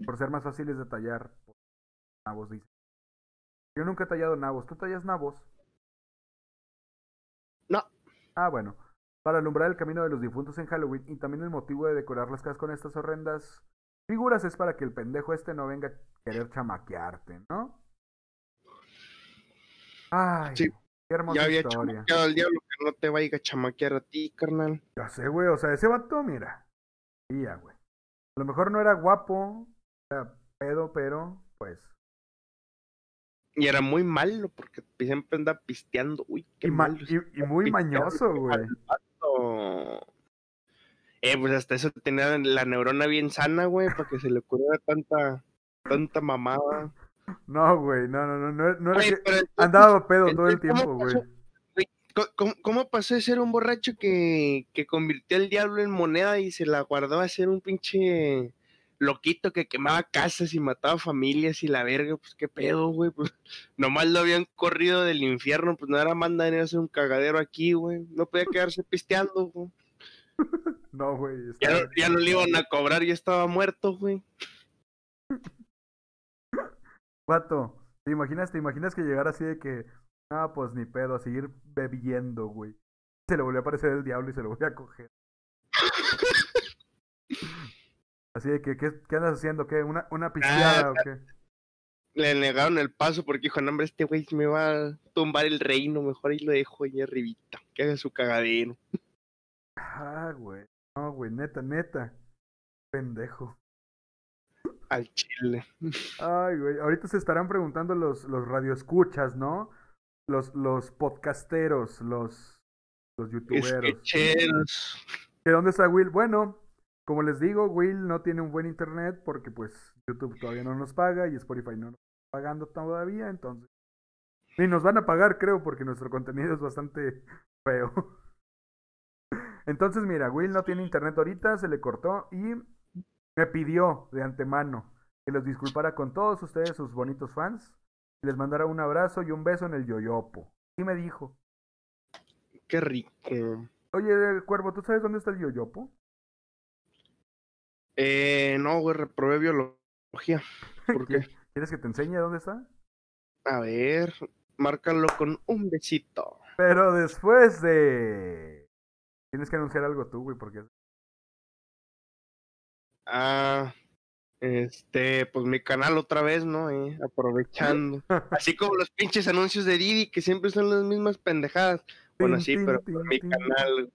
por 0.06 0.16
ser 0.16 0.30
más 0.30 0.44
fáciles 0.44 0.78
de 0.78 0.86
tallar. 0.86 1.30
Nabos 2.26 2.48
dice. 2.48 2.77
Yo 3.78 3.84
nunca 3.84 4.02
he 4.02 4.06
tallado 4.08 4.34
nabos. 4.34 4.66
¿Tú 4.66 4.74
tallas 4.74 5.04
nabos? 5.04 5.36
No. 7.68 7.84
Ah, 8.34 8.48
bueno. 8.48 8.74
Para 9.22 9.38
alumbrar 9.38 9.70
el 9.70 9.76
camino 9.76 10.02
de 10.02 10.08
los 10.08 10.20
difuntos 10.20 10.58
en 10.58 10.66
Halloween 10.66 11.04
y 11.06 11.14
también 11.16 11.44
el 11.44 11.50
motivo 11.50 11.86
de 11.86 11.94
decorar 11.94 12.28
las 12.28 12.42
casas 12.42 12.58
con 12.58 12.72
estas 12.72 12.96
horrendas 12.96 13.62
figuras 14.10 14.42
es 14.44 14.56
para 14.56 14.76
que 14.76 14.82
el 14.84 14.92
pendejo 14.92 15.32
este 15.32 15.54
no 15.54 15.68
venga 15.68 15.88
a 15.88 15.92
querer 16.24 16.50
chamaquearte, 16.50 17.40
¿no? 17.48 17.78
Ay, 20.10 20.56
Sí. 20.56 20.70
qué 21.08 21.14
hermosa 21.14 21.38
Ya 21.38 21.44
había 21.44 21.60
historia. 21.60 21.92
chamaqueado 21.94 22.22
al 22.24 22.34
diablo 22.34 22.60
que 22.60 22.84
no 22.84 22.92
te 22.94 23.08
vaya 23.10 23.36
a 23.36 23.38
chamaquear 23.40 23.92
a 23.92 24.00
ti, 24.00 24.32
carnal. 24.34 24.82
Ya 24.96 25.08
sé, 25.08 25.28
güey, 25.28 25.46
o 25.46 25.56
sea, 25.56 25.72
ese 25.72 25.86
vato, 25.86 26.20
mira. 26.24 26.66
Mira, 27.30 27.56
güey. 27.56 27.76
A 27.76 28.40
lo 28.40 28.44
mejor 28.44 28.72
no 28.72 28.80
era 28.80 28.94
guapo, 28.94 29.68
era 30.10 30.34
pedo, 30.58 30.92
pero, 30.92 31.40
pues. 31.58 31.78
Y 33.58 33.66
era 33.66 33.80
muy 33.80 34.04
malo 34.04 34.48
porque 34.48 34.82
siempre 34.98 35.36
anda 35.36 35.58
pisteando. 35.66 36.24
Uy, 36.28 36.46
qué 36.60 36.68
Y, 36.68 36.70
ma- 36.70 36.88
malo. 36.88 36.98
y, 37.08 37.40
y 37.40 37.42
muy 37.42 37.70
mañoso, 37.70 38.32
qué 38.32 38.38
güey. 38.38 38.58
Eh, 41.20 41.36
pues 41.36 41.52
hasta 41.52 41.74
eso 41.74 41.90
tenía 41.90 42.38
la 42.38 42.64
neurona 42.64 43.06
bien 43.06 43.30
sana, 43.30 43.64
güey, 43.66 43.88
para 43.88 44.08
que 44.08 44.20
se 44.20 44.30
le 44.30 44.38
ocurriera 44.38 44.78
tanta, 44.86 45.44
tanta 45.82 46.20
mamada. 46.20 46.92
No, 47.48 47.80
güey, 47.80 48.06
no, 48.08 48.24
no, 48.26 48.38
no, 48.38 48.52
no, 48.52 48.74
no 48.78 48.90
era 48.92 49.00
Oye, 49.00 49.08
que 49.10 49.14
entonces, 49.16 49.44
andaba 49.56 50.06
pedo 50.06 50.32
todo 50.34 50.46
el 50.46 50.54
entonces, 50.54 50.84
¿cómo 50.84 50.96
tiempo, 51.08 51.20
güey. 51.74 51.84
¿Cómo, 52.36 52.54
cómo 52.62 52.88
pasó 52.88 53.14
de 53.14 53.20
ser 53.20 53.38
un 53.40 53.52
borracho 53.52 53.92
que, 53.98 54.66
que 54.72 54.86
convirtió 54.86 55.36
al 55.36 55.48
diablo 55.48 55.82
en 55.82 55.90
moneda 55.90 56.38
y 56.40 56.50
se 56.50 56.66
la 56.66 56.80
guardó 56.80 57.20
a 57.20 57.28
ser 57.28 57.48
un 57.48 57.60
pinche 57.60 58.54
loquito 58.98 59.52
que 59.52 59.68
quemaba 59.68 60.02
casas 60.02 60.54
y 60.54 60.60
mataba 60.60 60.98
familias 60.98 61.62
y 61.62 61.68
la 61.68 61.84
verga? 61.84 62.16
Pues 62.16 62.34
qué 62.34 62.48
pedo, 62.48 62.88
güey. 62.88 63.10
Pues 63.10 63.32
nomás 63.76 64.06
lo 64.06 64.20
habían 64.20 64.46
corrido 64.54 65.04
del 65.04 65.22
infierno, 65.22 65.76
pues 65.76 65.88
no 65.88 65.98
era 65.98 66.14
manda 66.14 66.46
a 66.46 66.62
hacer 66.62 66.78
un 66.78 66.88
cagadero 66.88 67.38
aquí, 67.38 67.72
güey. 67.72 68.06
No 68.10 68.26
podía 68.26 68.46
quedarse 68.46 68.82
pisteando, 68.82 69.46
güey. 69.46 69.70
No, 70.90 71.16
güey. 71.16 71.36
Ya, 71.60 71.88
ya 71.96 72.08
no 72.08 72.18
le 72.18 72.30
iban 72.30 72.56
a 72.56 72.64
cobrar, 72.64 73.04
ya 73.04 73.12
estaba 73.12 73.46
muerto, 73.46 73.96
güey. 73.96 74.20
Vato, 77.28 77.76
¿te 78.04 78.12
imaginas, 78.12 78.50
te 78.50 78.58
imaginas 78.58 78.94
que 78.94 79.02
llegara 79.02 79.30
así 79.30 79.44
de 79.44 79.58
que, 79.58 79.86
ah, 80.32 80.52
pues 80.54 80.72
ni 80.72 80.86
pedo, 80.86 81.14
a 81.14 81.20
seguir 81.20 81.50
bebiendo, 81.62 82.46
güey? 82.46 82.74
Se 83.28 83.36
le 83.36 83.42
volvió 83.42 83.60
a 83.60 83.60
aparecer 83.60 83.92
el 83.92 84.02
diablo 84.02 84.30
y 84.30 84.32
se 84.32 84.42
lo 84.42 84.48
volvió 84.48 84.66
a 84.66 84.74
coger. 84.74 85.08
Así 88.38 88.50
de 88.50 88.62
que, 88.62 88.76
¿qué, 88.76 88.92
qué 89.08 89.16
andas 89.16 89.38
haciendo? 89.38 89.66
¿Qué? 89.66 89.82
¿Una, 89.82 90.06
una 90.12 90.32
pisteada 90.32 90.92
o 90.92 90.94
qué? 91.02 91.18
Le 92.14 92.36
negaron 92.36 92.78
el 92.78 92.92
paso 92.92 93.24
porque 93.24 93.42
dijo, 93.42 93.60
no, 93.60 93.72
hombre, 93.72 93.86
este 93.86 94.04
güey 94.04 94.24
me 94.30 94.46
va 94.46 94.70
a 94.70 94.98
tumbar 95.12 95.44
el 95.44 95.58
reino, 95.58 96.02
mejor 96.02 96.30
ahí 96.30 96.38
lo 96.38 96.52
dejo 96.52 96.84
ahí 96.84 97.00
arribita, 97.00 97.58
que 97.74 97.82
haga 97.82 97.96
su 97.96 98.12
cagadero. 98.12 98.76
Ah, 99.76 100.32
güey. 100.38 100.66
No, 100.96 101.10
güey, 101.10 101.32
neta, 101.32 101.62
neta. 101.62 102.14
Pendejo. 102.92 103.58
Al 104.88 105.12
chile. 105.14 105.66
Ay, 106.20 106.58
güey. 106.58 106.78
Ahorita 106.78 107.08
se 107.08 107.16
estarán 107.16 107.48
preguntando 107.48 107.96
los, 107.96 108.22
los 108.22 108.46
radioescuchas, 108.46 109.34
¿no? 109.34 109.70
Los, 110.28 110.54
los 110.54 110.92
podcasteros, 110.92 112.00
los, 112.02 112.60
los 113.18 113.32
youtuberos. 113.32 113.80
Sketcheros. 113.80 115.04
¿Que 115.44 115.50
dónde 115.50 115.70
está 115.70 115.88
Will? 115.88 116.10
Bueno, 116.10 116.67
como 117.08 117.22
les 117.22 117.40
digo, 117.40 117.64
Will 117.64 118.06
no 118.06 118.20
tiene 118.20 118.42
un 118.42 118.52
buen 118.52 118.66
internet 118.66 119.22
porque 119.24 119.50
pues 119.50 119.72
YouTube 120.06 120.38
todavía 120.38 120.62
no 120.62 120.74
nos 120.74 120.92
paga 120.92 121.26
y 121.26 121.36
Spotify 121.36 121.70
no 121.70 121.92
nos 121.92 121.94
está 121.94 122.28
pagando 122.30 122.66
todavía, 122.66 123.30
entonces. 123.30 123.66
Ni 124.58 124.66
nos 124.66 124.82
van 124.82 124.98
a 124.98 125.06
pagar, 125.06 125.38
creo, 125.38 125.62
porque 125.62 125.86
nuestro 125.86 126.10
contenido 126.10 126.52
es 126.52 126.60
bastante 126.60 127.24
feo. 127.64 127.94
Entonces, 129.64 130.02
mira, 130.02 130.30
Will 130.30 130.50
no 130.50 130.64
tiene 130.64 130.82
internet 130.82 131.16
ahorita, 131.16 131.56
se 131.56 131.68
le 131.68 131.80
cortó 131.80 132.28
y 132.30 132.42
me 133.38 133.46
pidió 133.46 134.10
de 134.12 134.22
antemano 134.22 134.92
que 135.24 135.32
los 135.32 135.46
disculpara 135.46 135.94
con 135.94 136.12
todos 136.12 136.42
ustedes, 136.42 136.76
sus 136.76 136.92
bonitos 136.92 137.32
fans, 137.32 137.72
y 138.22 138.26
les 138.26 138.36
mandara 138.36 138.66
un 138.66 138.80
abrazo 138.80 139.22
y 139.22 139.30
un 139.30 139.44
beso 139.44 139.64
en 139.64 139.72
el 139.72 139.86
yoyopo. 139.86 140.52
Y 140.76 140.84
me 140.84 140.94
dijo, 140.94 141.38
Qué 142.68 142.82
rico. 142.82 143.10
oye, 143.94 144.42
Cuervo, 144.44 144.74
¿tú 144.74 144.82
sabes 144.82 145.00
dónde 145.00 145.16
está 145.16 145.30
el 145.30 145.38
yoyopo? 145.38 145.90
Eh, 148.00 148.56
no, 148.60 148.80
güey, 148.80 148.96
reprobé 148.96 149.40
biología. 149.40 150.40
¿Por 150.86 151.08
qué? 151.08 151.26
¿Quieres 151.52 151.70
que 151.70 151.78
te 151.78 151.88
enseñe 151.88 152.16
dónde 152.16 152.38
está? 152.38 152.64
A 153.44 153.60
ver, 153.60 154.14
márcalo 154.56 155.08
con 155.18 155.40
un 155.46 155.68
besito. 155.68 156.38
Pero 156.56 156.92
después 156.92 157.60
de... 157.60 158.68
Tienes 159.32 159.50
que 159.50 159.56
anunciar 159.56 159.82
algo 159.82 160.06
tú, 160.06 160.22
güey, 160.22 160.38
porque... 160.38 160.62
Ah, 163.06 163.74
este, 164.40 165.26
pues 165.26 165.46
mi 165.46 165.60
canal 165.60 165.98
otra 165.98 166.22
vez, 166.22 166.44
¿no? 166.44 166.70
Eh, 166.70 166.96
aprovechando. 167.04 168.04
Así 168.30 168.54
como 168.54 168.76
los 168.76 168.90
pinches 168.90 169.26
anuncios 169.26 169.64
de 169.64 169.76
Didi, 169.76 170.08
que 170.10 170.22
siempre 170.22 170.50
son 170.50 170.70
las 170.70 170.84
mismas 170.84 171.18
pendejadas. 171.18 171.84
Bueno, 172.16 172.40
sí, 172.40 172.56
pero 172.64 172.80
por 172.80 173.06
mi 173.08 173.18
canal. 173.18 173.92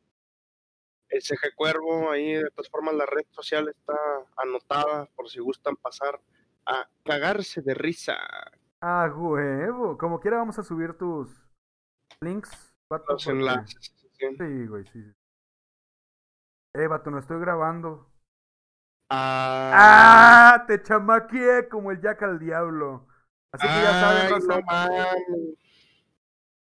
SG 1.19 1.53
Cuervo, 1.55 2.11
ahí 2.11 2.33
de 2.33 2.49
todas 2.51 2.69
formas 2.69 2.93
la 2.95 3.05
red 3.05 3.25
social 3.31 3.67
está 3.69 3.95
anotada 4.37 5.05
por 5.15 5.29
si 5.29 5.39
gustan 5.39 5.75
pasar 5.75 6.19
a 6.65 6.87
cagarse 7.03 7.61
de 7.61 7.73
risa. 7.73 8.17
Ah, 8.81 9.11
huevo. 9.15 9.97
Como 9.97 10.19
quiera 10.19 10.37
vamos 10.37 10.57
a 10.59 10.63
subir 10.63 10.93
tus 10.97 11.29
links. 12.21 12.73
vato, 12.89 13.13
Los 13.13 13.27
enlaces. 13.27 13.75
sí. 14.17 14.35
Sí, 14.37 14.67
güey, 14.67 14.85
sí. 14.87 15.03
Eh, 16.75 16.87
vato, 16.87 17.11
no 17.11 17.19
estoy 17.19 17.39
grabando. 17.39 18.09
Ah, 19.09 20.53
¡Ah! 20.55 20.65
Te 20.65 20.81
chamaqueé 20.81 21.67
como 21.69 21.91
el 21.91 22.01
Jack 22.01 22.23
al 22.23 22.39
diablo. 22.39 23.07
Así 23.51 23.67
que 23.67 23.73
ya 23.73 24.29
raza, 24.29 24.59
no. 24.61 24.61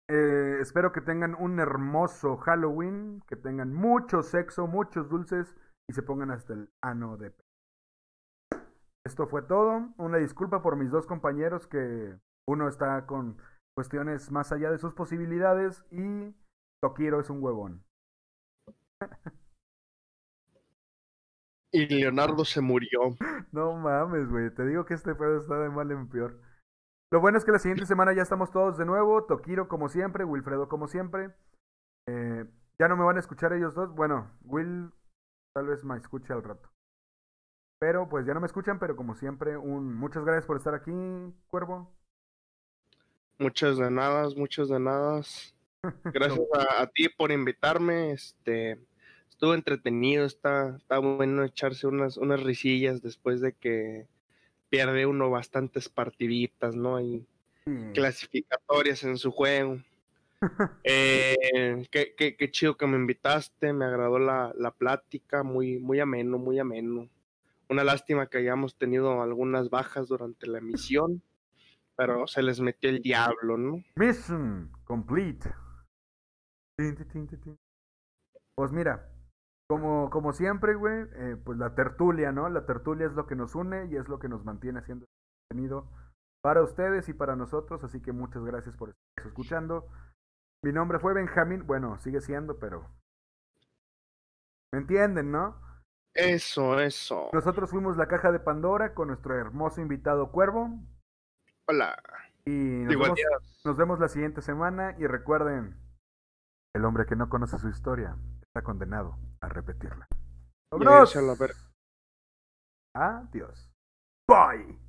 Eh, 0.10 0.58
espero 0.60 0.92
que 0.92 1.02
tengan 1.02 1.36
un 1.36 1.60
hermoso 1.60 2.38
Halloween, 2.38 3.22
que 3.28 3.36
tengan 3.36 3.74
mucho 3.74 4.24
sexo, 4.24 4.66
muchos 4.66 5.08
dulces 5.08 5.56
y 5.88 5.94
se 5.94 6.02
pongan 6.02 6.32
hasta 6.32 6.54
el 6.54 6.70
ano 6.82 7.16
de... 7.18 7.32
Esto 9.06 9.28
fue 9.28 9.44
todo. 9.44 9.94
Una 9.98 10.18
disculpa 10.18 10.62
por 10.62 10.76
mis 10.76 10.90
dos 10.90 11.06
compañeros 11.06 11.68
que 11.68 12.18
uno 12.48 12.68
está 12.68 13.06
con 13.06 13.38
cuestiones 13.78 14.32
más 14.32 14.52
allá 14.52 14.72
de 14.72 14.80
sus 14.80 14.94
posibilidades 14.94 15.86
y 15.92 16.36
Tokiro 16.82 17.20
es 17.20 17.30
un 17.30 17.44
huevón. 17.44 17.84
Y 21.72 21.86
Leonardo 21.86 22.46
se 22.46 22.62
murió. 22.62 23.16
No 23.52 23.74
mames, 23.74 24.28
güey. 24.30 24.54
Te 24.54 24.66
digo 24.66 24.86
que 24.86 24.94
este 24.94 25.16
pedo 25.16 25.38
está 25.38 25.60
de 25.60 25.70
mal 25.70 25.90
en 25.92 26.08
peor. 26.08 26.40
Lo 27.12 27.20
bueno 27.20 27.38
es 27.38 27.46
que 27.46 27.52
la 27.52 27.60
siguiente 27.60 27.86
semana 27.86 28.14
ya 28.14 28.22
estamos 28.22 28.52
todos 28.52 28.78
de 28.78 28.86
nuevo. 28.86 29.26
Tokiro 29.26 29.68
como 29.68 29.90
siempre, 29.90 30.24
Wilfredo 30.24 30.70
como 30.70 30.88
siempre. 30.88 31.34
Eh, 32.08 32.46
ya 32.78 32.88
no 32.88 32.96
me 32.96 33.04
van 33.04 33.18
a 33.18 33.20
escuchar 33.20 33.54
ellos 33.54 33.74
dos. 33.74 33.94
Bueno, 33.94 34.32
Will 34.44 34.92
tal 35.54 35.68
vez 35.68 35.84
me 35.84 35.98
escuche 35.98 36.34
al 36.34 36.44
rato. 36.44 36.70
Pero 37.80 38.10
pues 38.10 38.26
ya 38.26 38.34
no 38.34 38.42
me 38.42 38.48
escuchan, 38.48 38.78
pero 38.78 38.96
como 38.96 39.16
siempre, 39.16 39.58
un 39.58 39.96
muchas 39.96 40.24
gracias 40.24 40.46
por 40.46 40.58
estar 40.58 40.76
aquí, 40.76 40.92
Cuervo. 41.48 41.92
Muchas 43.38 43.78
de 43.78 43.90
nada, 43.90 44.28
muchas 44.36 44.68
de 44.68 44.80
nada. 44.80 45.22
Gracias 46.14 46.46
a, 46.54 46.82
a 46.82 46.88
ti 46.88 47.08
por 47.08 47.32
invitarme. 47.32 48.12
Este 48.12 48.86
estuvo 49.30 49.54
entretenido, 49.54 50.26
está, 50.26 50.76
está 50.76 51.00
bueno 51.00 51.46
echarse 51.46 51.88
unas, 51.88 52.18
unas 52.18 52.44
risillas 52.44 53.02
después 53.02 53.40
de 53.40 53.54
que 53.54 54.06
pierde 54.70 55.06
uno 55.06 55.30
bastantes 55.30 55.90
partiditas, 55.90 56.76
¿no? 56.76 57.00
Y 57.02 57.26
Sí. 57.66 57.92
clasificatorias 57.94 59.04
en 59.04 59.18
su 59.18 59.32
juego. 59.32 59.80
Eh, 60.86 61.86
qué, 61.92 62.16
qué- 62.16 62.36
qué 62.38 62.52
chido 62.52 62.78
que 62.78 62.88
me 62.88 62.96
invitaste, 62.96 63.74
me 63.74 63.86
agradó 63.86 64.18
la, 64.18 64.54
la 64.58 64.72
plática, 64.72 65.44
muy, 65.44 65.78
muy 65.78 66.00
ameno, 66.00 66.38
muy 66.38 66.58
ameno. 66.58 67.10
Una 67.68 67.84
lástima 67.84 68.28
que 68.28 68.38
hayamos 68.40 68.76
tenido 68.76 69.22
algunas 69.22 69.70
bajas 69.70 70.08
durante 70.08 70.48
la 70.48 70.60
emisión, 70.60 71.22
pero 71.98 72.26
se 72.28 72.42
les 72.42 72.60
metió 72.62 72.90
el 72.90 73.02
diablo, 73.02 73.58
¿no? 73.58 73.84
Mission 73.98 74.72
complete. 74.86 75.52
Pues 78.56 78.72
mira, 78.72 79.09
como, 79.70 80.10
como 80.10 80.34
siempre, 80.34 80.74
güey, 80.74 81.06
eh, 81.14 81.38
pues 81.46 81.60
la 81.60 81.76
tertulia, 81.76 82.32
¿no? 82.32 82.50
La 82.50 82.66
tertulia 82.66 83.06
es 83.06 83.14
lo 83.14 83.28
que 83.28 83.36
nos 83.36 83.54
une 83.54 83.86
y 83.86 83.98
es 83.98 84.10
lo 84.10 84.18
que 84.18 84.28
nos 84.28 84.44
mantiene 84.44 84.80
haciendo 84.80 85.06
contenido 85.48 85.88
para 86.42 86.64
ustedes 86.64 87.08
y 87.08 87.14
para 87.14 87.36
nosotros, 87.36 87.84
así 87.84 88.02
que 88.02 88.12
muchas 88.12 88.44
gracias 88.44 88.76
por 88.76 88.90
estar 88.90 89.28
escuchando. 89.28 89.88
Mi 90.64 90.74
nombre 90.74 90.98
fue 90.98 91.14
Benjamín, 91.14 91.68
bueno, 91.68 92.00
sigue 92.00 92.20
siendo, 92.20 92.58
pero... 92.58 92.90
¿Me 94.74 94.80
entienden, 94.80 95.32
no? 95.32 95.56
Eso, 96.16 96.80
eso. 96.80 97.30
Nosotros 97.32 97.70
fuimos 97.70 97.96
la 97.96 98.08
caja 98.08 98.32
de 98.32 98.40
Pandora 98.40 98.96
con 98.96 99.10
nuestro 99.10 99.36
hermoso 99.36 99.82
invitado 99.82 100.32
Cuervo 100.32 100.80
Hola. 101.68 102.02
y 102.46 102.52
nos 102.52 103.78
vemos 103.78 104.00
la 104.00 104.08
siguiente 104.08 104.42
semana 104.42 104.96
y 104.98 105.06
recuerden, 105.06 105.78
el 106.74 106.86
hombre 106.86 107.06
que 107.06 107.16
no 107.16 107.30
conoce 107.30 107.60
su 107.60 107.70
historia 107.70 108.16
está 108.60 108.62
condenado 108.62 109.18
a 109.42 109.48
repetirla. 109.48 110.08
¡Vámonos! 110.72 111.16
Adiós. 112.94 113.72
Bye. 114.28 114.89